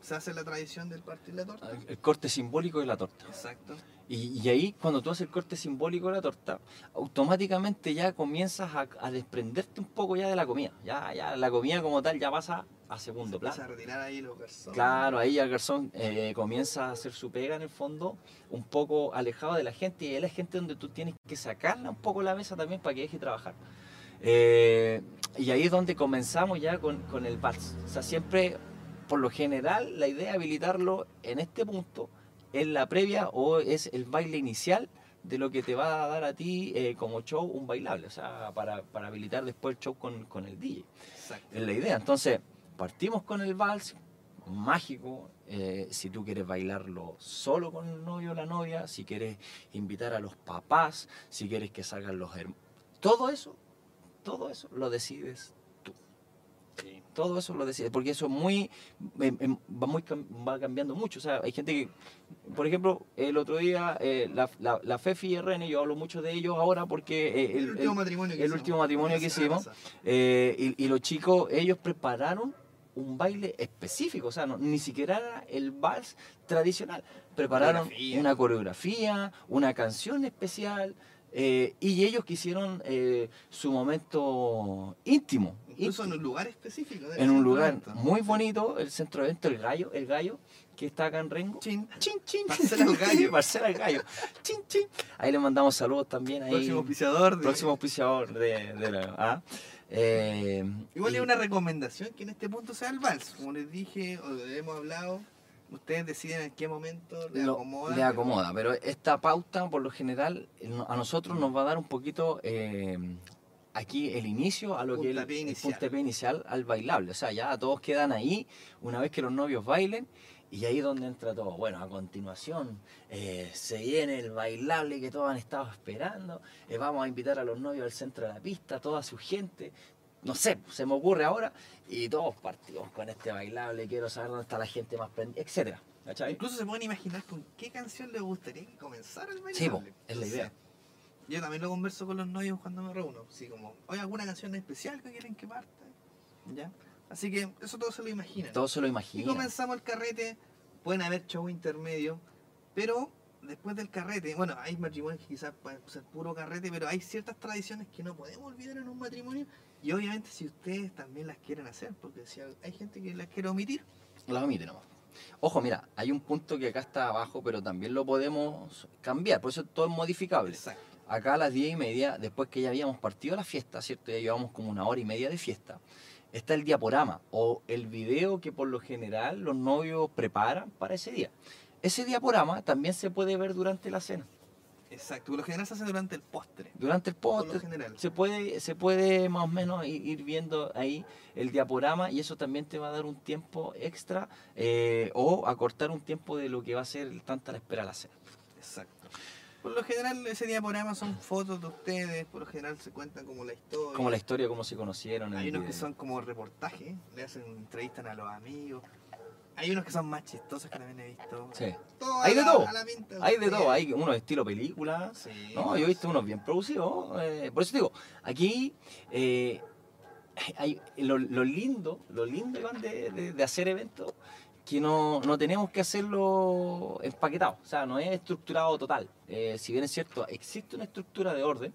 se 0.01 0.14
hace 0.14 0.32
la 0.32 0.43
tradición 0.43 0.88
del 0.88 1.03
partir 1.03 1.34
la 1.34 1.45
torta. 1.45 1.70
El 1.86 1.99
corte 1.99 2.30
simbólico 2.30 2.80
de 2.80 2.86
la 2.86 2.97
torta. 2.97 3.26
Exacto. 3.26 3.76
Y, 4.09 4.41
y 4.41 4.49
ahí, 4.49 4.72
cuando 4.72 5.03
tú 5.03 5.11
haces 5.11 5.26
el 5.26 5.28
corte 5.30 5.55
simbólico 5.55 6.07
de 6.09 6.14
la 6.14 6.22
torta, 6.22 6.61
automáticamente 6.95 7.93
ya 7.93 8.12
comienzas 8.14 8.74
a, 8.74 8.88
a 9.01 9.11
desprenderte 9.11 9.80
un 9.82 9.86
poco 9.86 10.16
ya 10.16 10.26
de 10.28 10.34
la 10.34 10.47
comida. 10.47 10.72
Ya, 10.82 11.12
ya 11.12 11.36
la 11.36 11.51
comida 11.51 11.82
como 11.82 12.01
tal 12.03 12.18
ya 12.18 12.30
pasa 12.30 12.64
a 12.91 12.99
Se 12.99 13.07
segundo 13.07 13.36
empieza 13.36 13.57
plano. 13.57 13.72
a 13.72 13.76
retirar 13.76 14.01
ahí 14.01 14.20
los 14.20 14.38
garzones. 14.38 14.74
Claro, 14.74 15.18
ahí 15.18 15.38
el 15.38 15.49
garzón 15.49 15.91
eh, 15.95 16.32
comienza 16.34 16.88
a 16.88 16.91
hacer 16.91 17.12
su 17.12 17.30
pega 17.30 17.55
en 17.57 17.62
el 17.62 17.68
fondo, 17.68 18.16
un 18.51 18.64
poco 18.64 19.14
alejado 19.14 19.55
de 19.55 19.62
la 19.62 19.72
gente, 19.72 20.07
y 20.07 20.14
es 20.16 20.20
la 20.20 20.28
gente 20.28 20.59
donde 20.59 20.74
tú 20.74 20.88
tienes 20.88 21.14
que 21.26 21.36
sacarla 21.36 21.91
un 21.91 21.97
poco 21.97 22.20
la 22.20 22.34
mesa 22.34 22.57
también 22.57 22.80
para 22.80 22.95
que 22.95 23.03
deje 23.03 23.18
trabajar. 23.18 23.55
Eh, 24.22 25.03
y 25.38 25.51
ahí 25.53 25.62
es 25.62 25.70
donde 25.70 25.95
comenzamos 25.95 26.61
ya 26.61 26.78
con, 26.78 26.99
con 27.03 27.26
el 27.26 27.38
vals. 27.38 27.76
O 27.84 27.88
sea, 27.88 28.03
siempre, 28.03 28.57
por 29.09 29.20
lo 29.20 29.30
general, 29.30 29.99
la 29.99 30.09
idea 30.09 30.30
de 30.32 30.36
habilitarlo 30.36 31.07
en 31.22 31.38
este 31.38 31.64
punto 31.64 32.11
es 32.53 32.66
la 32.66 32.86
previa 32.86 33.28
o 33.28 33.61
es 33.61 33.88
el 33.93 34.05
baile 34.05 34.36
inicial 34.36 34.88
de 35.22 35.38
lo 35.38 35.51
que 35.51 35.62
te 35.62 35.74
va 35.74 36.03
a 36.05 36.09
dar 36.09 36.24
a 36.24 36.32
ti 36.32 36.72
eh, 36.74 36.97
como 36.99 37.20
show 37.20 37.45
un 37.45 37.66
bailable, 37.66 38.07
o 38.07 38.11
sea, 38.11 38.51
para, 38.55 38.82
para 38.82 39.09
habilitar 39.09 39.45
después 39.45 39.76
el 39.76 39.78
show 39.80 39.95
con, 39.97 40.24
con 40.24 40.47
el 40.47 40.59
DJ 40.59 40.82
Exacto. 41.14 41.47
es 41.53 41.62
la 41.62 41.72
idea. 41.72 41.97
Entonces, 41.97 42.41
partimos 42.81 43.22
con 43.24 43.43
el 43.43 43.55
vals, 43.55 43.95
mágico. 44.47 45.31
eh, 45.53 45.89
si 45.91 46.09
tú 46.11 46.24
quieres 46.24 46.47
bailarlo 46.47 47.16
solo 47.18 47.72
con 47.72 47.89
el 47.89 48.05
novio 48.05 48.31
o 48.31 48.35
la 48.35 48.47
novia, 48.47 48.87
si 48.87 49.05
quieres 49.05 49.37
invitar 49.72 50.14
a 50.14 50.20
los 50.20 50.35
papás, 50.37 51.09
si 51.28 51.49
quieres 51.49 51.70
que 51.72 51.83
salgan 51.83 52.18
los 52.18 52.35
hermanos. 52.37 52.57
Todo 53.01 53.28
eso, 53.31 53.55
todo 54.22 54.49
eso 54.49 54.68
lo 54.72 54.89
decides 54.91 55.53
tú. 55.83 55.93
Sí. 56.81 57.03
Todo 57.14 57.39
eso 57.41 57.53
lo 57.55 57.66
decides, 57.66 57.91
porque 57.91 58.11
eso 58.11 58.26
es 58.26 58.31
muy, 58.31 58.70
em, 59.18 59.37
em, 59.41 59.57
va, 59.83 59.87
muy 59.89 60.05
va 60.49 60.59
cambiando 60.61 60.95
mucho. 60.95 61.18
O 61.18 61.22
sea, 61.22 61.41
hay 61.43 61.51
gente 61.51 61.72
que, 61.72 61.89
por 62.55 62.64
ejemplo, 62.68 63.05
el 63.16 63.37
otro 63.37 63.57
día, 63.57 63.97
eh, 64.01 64.31
la, 64.33 64.49
la, 64.61 64.81
la 64.85 64.99
Fefi 64.99 65.28
y 65.31 65.35
el 65.35 65.45
René, 65.45 65.68
yo 65.68 65.81
hablo 65.81 65.97
mucho 65.97 66.22
de 66.22 66.31
ellos 66.33 66.57
ahora 66.57 66.87
porque 66.87 67.28
eh, 67.28 67.59
El, 67.59 67.64
el- 67.64 67.70
último 67.72 67.91
el- 67.93 67.97
matrimonio 67.97 68.37
que 68.37 68.43
el 68.43 68.47
hicimos. 68.47 68.61
último 68.61 68.78
matrimonio 68.78 69.18
que 69.18 69.26
hicimos, 69.26 69.68
eh, 70.05 70.55
y, 70.78 70.85
y 70.85 70.89
los 70.89 71.01
chicos, 71.01 71.49
ellos 71.51 71.76
prepararon 71.78 72.55
un 73.01 73.18
baile 73.18 73.55
específico, 73.59 74.28
o 74.28 74.32
sea, 74.32 74.46
no- 74.46 74.59
ni 74.59 74.78
siquiera 74.78 75.16
era 75.18 75.44
el 75.48 75.70
vals 75.72 76.16
tradicional. 76.46 77.03
Prepararon 77.34 77.84
Coreografía. 77.84 78.20
una 78.20 78.36
coreografía, 78.36 79.32
una 79.48 79.74
canción 79.74 80.24
especial, 80.24 80.94
eh, 81.32 81.74
y 81.80 82.05
ellos 82.05 82.24
quisieron 82.24 82.82
eh, 82.84 83.28
su 83.51 83.70
momento 83.72 84.96
íntimo. 85.05 85.57
Incluso 85.76 86.05
en 86.05 86.12
un 86.12 86.18
lugar 86.22 86.46
específico. 86.48 87.07
en 87.16 87.30
un 87.30 87.42
lugar 87.42 87.68
evento. 87.70 87.90
muy 87.94 88.20
bonito, 88.20 88.78
el 88.78 88.90
centro 88.90 89.22
de 89.22 89.30
evento, 89.30 89.48
el 89.48 89.59
gallo, 89.59 89.90
el 89.94 90.05
gallo, 90.07 90.38
que 90.76 90.86
está 90.86 91.07
acá 91.07 91.20
en 91.20 91.30
Rengo. 91.30 91.59
Chin. 91.61 91.88
Chin, 91.98 92.14
chin. 92.24 92.46
Parcela 92.46 92.84
al 92.84 92.96
gallo. 92.98 93.30
Parcela 93.30 93.66
al 93.68 93.74
gallo. 93.74 94.03
Chin, 94.42 94.57
chin. 94.68 94.82
Ahí 95.18 95.32
le 95.32 95.38
mandamos 95.38 95.74
saludos 95.76 96.07
también. 96.09 96.42
Ahí, 96.42 96.51
Próximo 96.51 96.78
auspiciador. 96.78 97.36
de- 97.36 97.42
próximo 97.42 97.70
auspiciador 97.70 98.32
de, 98.34 98.74
de 98.74 98.90
la. 98.90 99.14
¿ah? 99.16 99.42
Eh, 99.91 100.64
Igual 100.95 101.12
y- 101.12 101.16
es 101.16 101.22
una 101.22 101.34
recomendación 101.34 102.11
que 102.16 102.22
en 102.22 102.30
este 102.30 102.49
punto 102.49 102.74
sea 102.74 102.91
el 102.91 102.99
vals. 103.01 103.34
Como 103.36 103.53
les 103.53 103.70
dije, 103.70 104.18
o 104.18 104.38
hemos 104.47 104.76
hablado, 104.76 105.20
ustedes 105.70 106.07
deciden 106.07 106.43
en 106.43 106.51
qué 106.53 106.68
momento 106.68 107.28
les 107.30 107.45
lo- 107.45 107.55
acomoda. 107.55 107.97
le 107.97 108.03
acomoda, 108.03 108.53
pero 108.55 108.72
esta 108.72 109.20
pauta, 109.20 109.68
por 109.68 109.82
lo 109.82 109.91
general, 109.91 110.49
a 110.88 110.97
nosotros 110.97 111.38
nos 111.38 111.55
va 111.55 111.62
a 111.62 111.64
dar 111.64 111.78
un 111.78 111.84
poquito 111.84 112.38
eh, 112.45 112.99
aquí 113.74 114.11
el 114.11 114.26
inicio 114.26 114.78
a 114.78 114.84
lo 114.84 115.01
que 115.01 115.11
es 115.11 115.16
el, 115.16 115.49
el 115.49 115.57
puntapié 115.57 116.01
inicial 116.01 116.45
al 116.49 116.64
bailable. 116.64 117.11
O 117.11 117.14
sea, 117.14 117.32
ya 117.32 117.57
todos 117.59 117.80
quedan 117.80 118.12
ahí 118.12 118.47
una 118.82 119.01
vez 119.01 119.11
que 119.11 119.22
los 119.22 119.32
novios 119.32 119.64
bailen. 119.64 120.07
Y 120.53 120.64
ahí 120.64 120.78
es 120.78 120.84
donde 120.84 121.07
entra 121.07 121.34
todo. 121.34 121.57
Bueno, 121.57 121.82
a 121.82 121.88
continuación 121.88 122.80
eh, 123.09 123.51
se 123.55 123.78
viene 123.78 124.18
el 124.18 124.32
bailable 124.32 125.01
que 125.01 125.11
todos 125.11 125.30
han 125.30 125.36
estado 125.36 125.70
esperando. 125.70 126.42
eh, 126.68 126.76
vamos 126.76 127.05
a 127.05 127.09
invitar 127.09 127.38
a 127.38 127.44
los 127.44 127.61
novios 127.61 127.84
al 127.84 127.92
centro 127.92 128.26
de 128.26 128.34
la 128.34 128.40
pista, 128.40 128.80
toda 128.80 129.03
su 129.03 129.16
gente. 129.16 129.72
No 130.22 130.34
sé, 130.34 130.59
se 130.68 130.84
me 130.84 130.94
ocurre 130.94 131.24
ahora. 131.24 131.53
Y 131.88 132.09
todos 132.09 132.34
partimos 132.36 132.90
con 132.90 133.09
este 133.09 133.30
bailable. 133.32 133.86
Quiero 133.86 134.11
saber 134.11 134.30
dónde 134.30 134.42
está 134.42 134.59
la 134.59 134.66
gente 134.66 134.96
más 134.96 135.11
prendida, 135.11 135.40
etcétera. 135.40 135.80
¿Cachai? 136.05 136.32
Incluso 136.32 136.57
se 136.57 136.66
pueden 136.66 136.82
imaginar 136.82 137.22
con 137.24 137.44
qué 137.57 137.70
canción 137.70 138.11
les 138.11 138.22
gustaría 138.22 138.66
que 138.66 138.76
comenzara 138.76 139.32
el 139.32 139.40
baile. 139.40 139.59
Sí, 139.59 139.68
po, 139.68 139.82
es 140.09 140.16
la 140.16 140.26
idea. 140.26 140.53
Yo 141.28 141.40
también 141.40 141.62
lo 141.62 141.68
converso 141.68 142.07
con 142.07 142.16
los 142.16 142.26
novios 142.26 142.59
cuando 142.59 142.82
me 142.82 142.92
reúno. 142.92 143.24
Así 143.28 143.46
como, 143.48 143.76
¿hay 143.86 144.01
alguna 144.01 144.26
canción 144.26 144.53
especial 144.57 145.01
que 145.01 145.12
quieren 145.12 145.36
que 145.36 145.46
parta? 145.46 145.68
¿Ya? 146.55 146.72
Así 147.11 147.31
que 147.31 147.53
eso 147.61 147.77
todo 147.77 147.91
se 147.93 148.03
lo 148.03 148.09
imaginan. 148.09 148.53
Todo 148.53 148.69
se 148.69 148.81
lo 148.81 148.87
Y 148.87 148.91
imagina. 148.91 149.27
comenzamos 149.27 149.77
el 149.77 149.83
carrete. 149.83 150.37
Pueden 150.83 151.03
haber 151.03 151.27
show 151.27 151.49
intermedio. 151.49 152.19
Pero 152.75 153.11
después 153.43 153.75
del 153.77 153.91
carrete, 153.91 154.35
bueno, 154.35 154.55
hay 154.59 154.77
matrimonios 154.77 155.21
que 155.21 155.27
quizás 155.27 155.53
pueden 155.63 155.81
ser 155.89 156.03
puro 156.05 156.35
carrete, 156.35 156.71
pero 156.71 156.89
hay 156.89 157.01
ciertas 157.01 157.37
tradiciones 157.37 157.89
que 157.89 158.03
no 158.03 158.15
podemos 158.15 158.53
olvidar 158.53 158.77
en 158.79 158.89
un 158.89 158.99
matrimonio. 158.99 159.47
Y 159.83 159.93
obviamente 159.93 160.31
si 160.31 160.47
ustedes 160.47 160.95
también 160.95 161.27
las 161.27 161.37
quieren 161.39 161.67
hacer, 161.67 161.93
porque 162.01 162.27
si 162.27 162.41
hay 162.41 162.73
gente 162.73 163.03
que 163.03 163.15
las 163.15 163.27
quiere 163.29 163.49
omitir, 163.49 163.83
Las 164.27 164.43
omite 164.45 164.67
nomás. 164.67 164.85
Ojo, 165.41 165.61
mira, 165.61 165.89
hay 165.97 166.13
un 166.13 166.21
punto 166.21 166.59
que 166.59 166.69
acá 166.69 166.81
está 166.81 167.09
abajo, 167.09 167.43
pero 167.43 167.61
también 167.63 167.93
lo 167.95 168.05
podemos 168.07 168.87
cambiar, 169.01 169.41
por 169.41 169.51
eso 169.51 169.65
todo 169.65 169.87
es 169.87 169.91
modificable. 169.93 170.51
exacto. 170.53 170.83
Acá 171.09 171.35
a 171.35 171.37
las 171.39 171.53
10 171.53 171.73
y 171.73 171.77
media, 171.77 172.19
después 172.19 172.49
que 172.49 172.61
ya 172.61 172.69
habíamos 172.69 172.99
partido 172.99 173.35
la 173.35 173.43
fiesta, 173.43 173.83
¿cierto? 173.83 174.13
Ya 174.13 174.19
llevamos 174.19 174.53
como 174.53 174.71
una 174.71 174.87
hora 174.87 175.01
y 175.01 175.05
media 175.05 175.29
de 175.29 175.39
fiesta. 175.39 175.81
Está 176.33 176.55
el 176.55 176.64
diaporama 176.64 177.20
o 177.31 177.62
el 177.66 177.87
video 177.87 178.41
que 178.41 178.53
por 178.53 178.68
lo 178.68 178.78
general 178.81 179.41
los 179.41 179.57
novios 179.57 180.11
preparan 180.14 180.70
para 180.70 180.95
ese 180.95 181.11
día. 181.11 181.31
Ese 181.83 182.05
diaporama 182.05 182.62
también 182.62 182.95
se 182.95 183.11
puede 183.11 183.37
ver 183.37 183.55
durante 183.55 183.91
la 183.91 184.01
cena. 184.01 184.26
Exacto, 184.91 185.26
por 185.31 185.39
lo 185.39 185.45
general 185.45 185.66
se 185.66 185.74
hace 185.74 185.85
durante 185.85 186.16
el 186.16 186.20
postre. 186.20 186.72
Durante 186.74 187.11
el 187.11 187.16
Por 187.16 187.47
lo 187.47 187.53
postre 187.53 187.61
general. 187.61 187.97
se 187.97 188.11
puede, 188.11 188.59
se 188.59 188.74
puede 188.74 189.28
más 189.28 189.45
o 189.45 189.47
menos 189.47 189.87
ir, 189.87 190.05
ir 190.05 190.24
viendo 190.24 190.72
ahí 190.74 191.05
el 191.37 191.53
diaporama 191.53 192.11
y 192.11 192.18
eso 192.18 192.37
también 192.37 192.64
te 192.64 192.78
va 192.78 192.89
a 192.89 192.91
dar 192.91 193.05
un 193.07 193.14
tiempo 193.14 193.72
extra 193.76 194.28
eh, 194.57 195.12
o 195.14 195.47
acortar 195.47 195.91
un 195.91 196.01
tiempo 196.01 196.37
de 196.37 196.49
lo 196.49 196.62
que 196.64 196.74
va 196.74 196.81
a 196.81 196.85
ser 196.85 197.20
tanta 197.22 197.53
la 197.53 197.59
espera 197.59 197.83
a 197.83 197.87
la 197.87 197.95
cena. 197.95 198.14
Exacto. 198.57 199.09
Por 199.63 199.73
lo 199.73 199.83
general 199.85 200.27
ese 200.27 200.47
diaporama 200.47 200.95
son 200.95 201.17
fotos 201.19 201.61
de 201.61 201.67
ustedes, 201.67 202.25
por 202.27 202.41
lo 202.41 202.47
general 202.47 202.79
se 202.81 202.91
cuentan 202.91 203.27
como 203.27 203.45
la 203.45 203.53
historia. 203.53 203.97
Como 203.97 204.11
la 204.11 204.17
historia, 204.17 204.49
cómo 204.49 204.65
se 204.65 204.75
conocieron. 204.77 205.35
Hay 205.35 205.51
unos 205.51 205.65
que 205.65 205.73
son 205.73 205.93
como 205.95 206.21
reportajes, 206.21 206.95
le 207.15 207.23
hacen 207.23 207.43
entrevistan 207.45 208.07
a 208.07 208.15
los 208.15 208.27
amigos. 208.33 208.83
Hay 209.57 209.71
unos 209.73 209.85
que 209.85 209.91
son 209.91 210.07
más 210.07 210.25
chistosos 210.25 210.71
que 210.71 210.79
también 210.79 210.99
he 211.01 211.09
visto. 211.09 211.51
Sí. 211.53 211.67
Todo 211.99 212.23
Hay 212.23 212.35
de 212.35 212.41
la- 212.43 212.53
todo. 212.53 212.67
pinta 212.87 213.17
Hay 213.21 213.37
de 213.37 213.51
todo, 213.51 213.71
hay 213.71 213.93
unos 213.93 214.17
estilo 214.17 214.43
película. 214.45 215.13
Sí. 215.15 215.53
No, 215.55 215.77
yo 215.77 215.85
he 215.85 215.89
visto 215.89 216.09
unos 216.09 216.25
bien 216.25 216.43
producidos. 216.43 217.21
eh, 217.23 217.51
por 217.53 217.63
eso 217.63 217.75
digo, 217.77 217.93
aquí 218.23 218.73
eh, 219.11 219.61
hay 220.57 220.81
lo, 220.97 221.19
lo 221.19 221.45
lindo, 221.45 222.01
lo 222.09 222.25
lindo 222.25 222.59
Iván, 222.61 222.81
de, 222.81 223.11
de- 223.11 223.33
de 223.35 223.43
hacer 223.45 223.69
eventos, 223.69 224.15
que 224.71 224.81
no, 224.81 225.21
no 225.23 225.37
tenemos 225.37 225.71
que 225.71 225.81
hacerlo 225.81 227.01
empaquetado, 227.03 227.59
o 227.61 227.66
sea, 227.66 227.87
no 227.87 227.99
es 227.99 228.12
estructurado 228.12 228.79
total. 228.79 229.09
Eh, 229.27 229.57
si 229.59 229.73
bien 229.73 229.85
es 229.85 229.91
cierto, 229.91 230.29
existe 230.29 230.77
una 230.77 230.85
estructura 230.85 231.35
de 231.35 231.43
orden, 231.43 231.75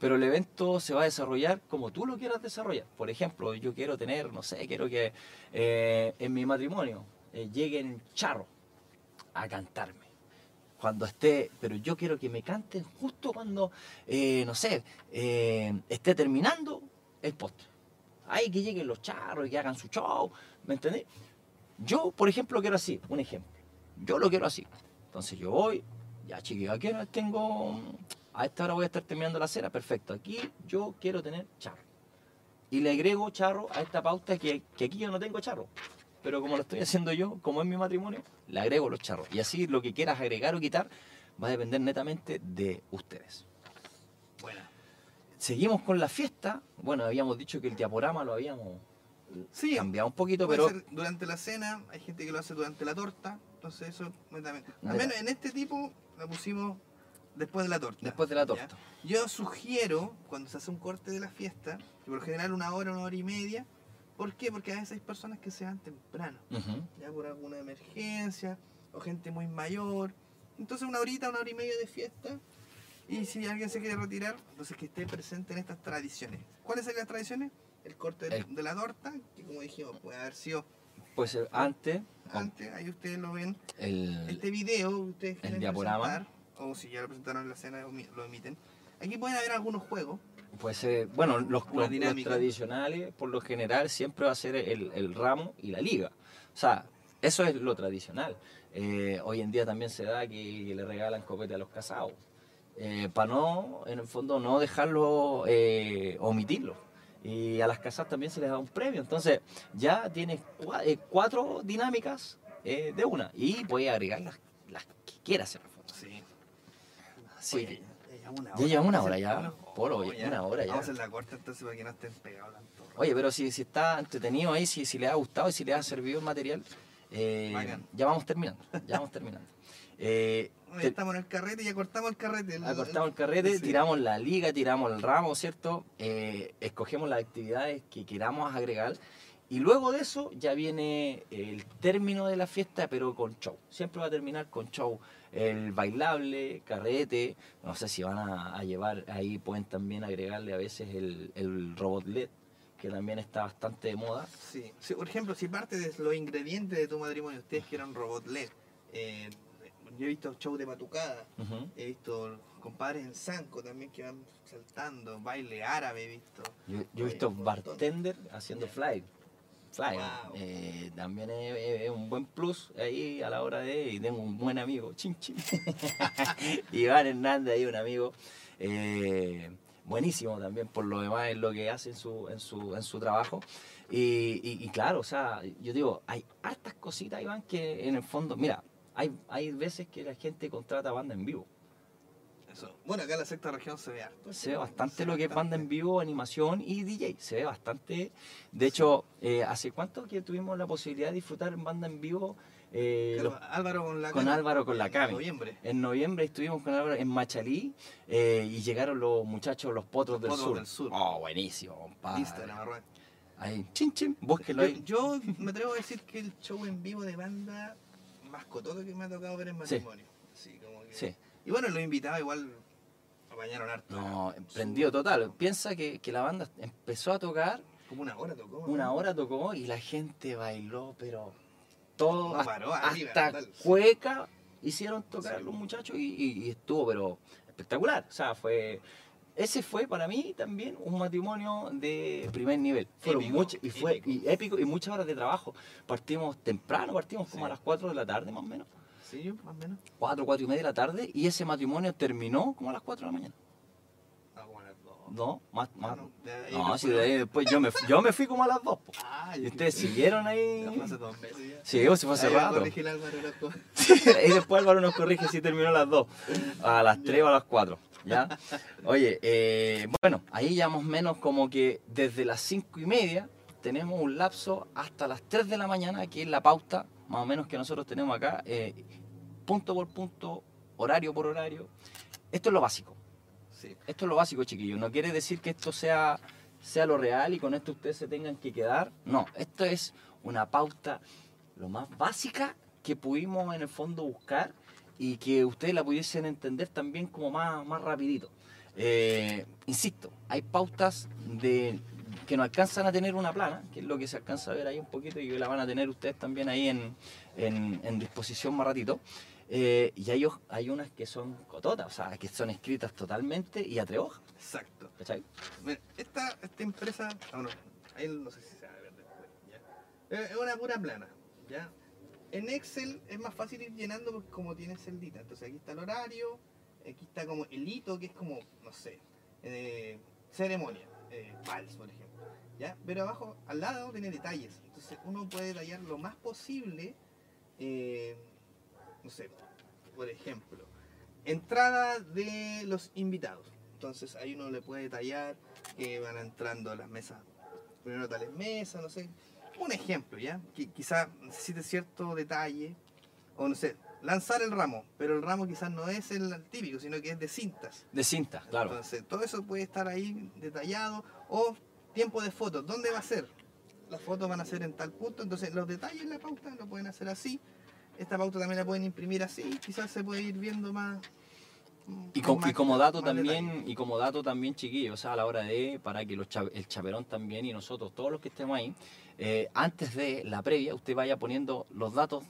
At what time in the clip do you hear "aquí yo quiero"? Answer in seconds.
30.14-31.22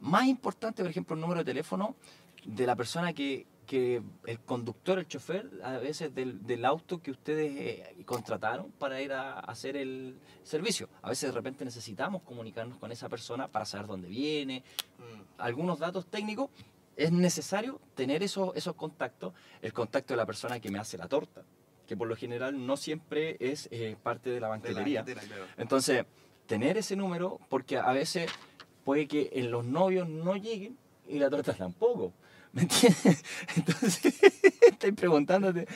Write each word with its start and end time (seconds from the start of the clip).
más 0.00 0.26
importantes, 0.26 0.82
por 0.84 0.90
ejemplo, 0.90 1.14
el 1.14 1.20
número 1.20 1.40
de 1.40 1.44
teléfono 1.44 1.96
de 2.44 2.66
la 2.66 2.76
persona 2.76 3.12
que, 3.14 3.46
que 3.66 4.02
el 4.26 4.40
conductor, 4.40 4.98
el 4.98 5.08
chofer, 5.08 5.50
a 5.64 5.78
veces 5.78 6.14
del, 6.14 6.46
del 6.46 6.64
auto 6.64 7.00
que 7.00 7.10
ustedes 7.10 7.52
eh, 7.56 8.04
contrataron 8.04 8.70
para 8.78 9.00
ir 9.00 9.12
a 9.12 9.40
hacer 9.40 9.76
el 9.76 10.16
servicio. 10.42 10.88
A 11.02 11.08
veces 11.08 11.30
de 11.30 11.34
repente 11.34 11.64
necesitamos 11.64 12.22
comunicarnos 12.22 12.78
con 12.78 12.92
esa 12.92 13.08
persona 13.08 13.48
para 13.48 13.64
saber 13.64 13.86
dónde 13.86 14.08
viene, 14.08 14.62
Mm. 14.98 15.22
algunos 15.38 15.78
datos 15.80 16.06
técnicos, 16.06 16.50
es 16.96 17.12
necesario 17.12 17.80
tener 17.94 18.22
esos, 18.22 18.54
esos 18.56 18.74
contactos, 18.74 19.32
el 19.62 19.72
contacto 19.72 20.14
de 20.14 20.18
la 20.18 20.26
persona 20.26 20.60
que 20.60 20.70
me 20.70 20.78
hace 20.78 20.96
la 20.98 21.08
torta, 21.08 21.42
que 21.86 21.96
por 21.96 22.08
lo 22.08 22.16
general 22.16 22.66
no 22.66 22.76
siempre 22.76 23.36
es 23.40 23.68
eh, 23.70 23.96
parte 24.02 24.30
de 24.30 24.40
la 24.40 24.48
De 24.48 24.72
la 24.72 24.80
banquetería. 24.80 25.04
claro. 25.04 25.44
Entonces, 25.56 26.04
tener 26.46 26.76
ese 26.76 26.96
número, 26.96 27.40
porque 27.48 27.78
a 27.78 27.92
veces 27.92 28.30
puede 28.84 29.06
que 29.06 29.30
en 29.32 29.50
los 29.50 29.64
novios 29.64 30.08
no 30.08 30.36
lleguen 30.36 30.78
y 31.08 31.18
la 31.18 31.30
torta 31.30 31.52
tampoco. 31.54 32.12
¿Me 32.52 32.62
entiendes? 32.62 33.24
Entonces, 33.56 34.22
estáis 34.62 34.94
preguntándote, 34.94 35.66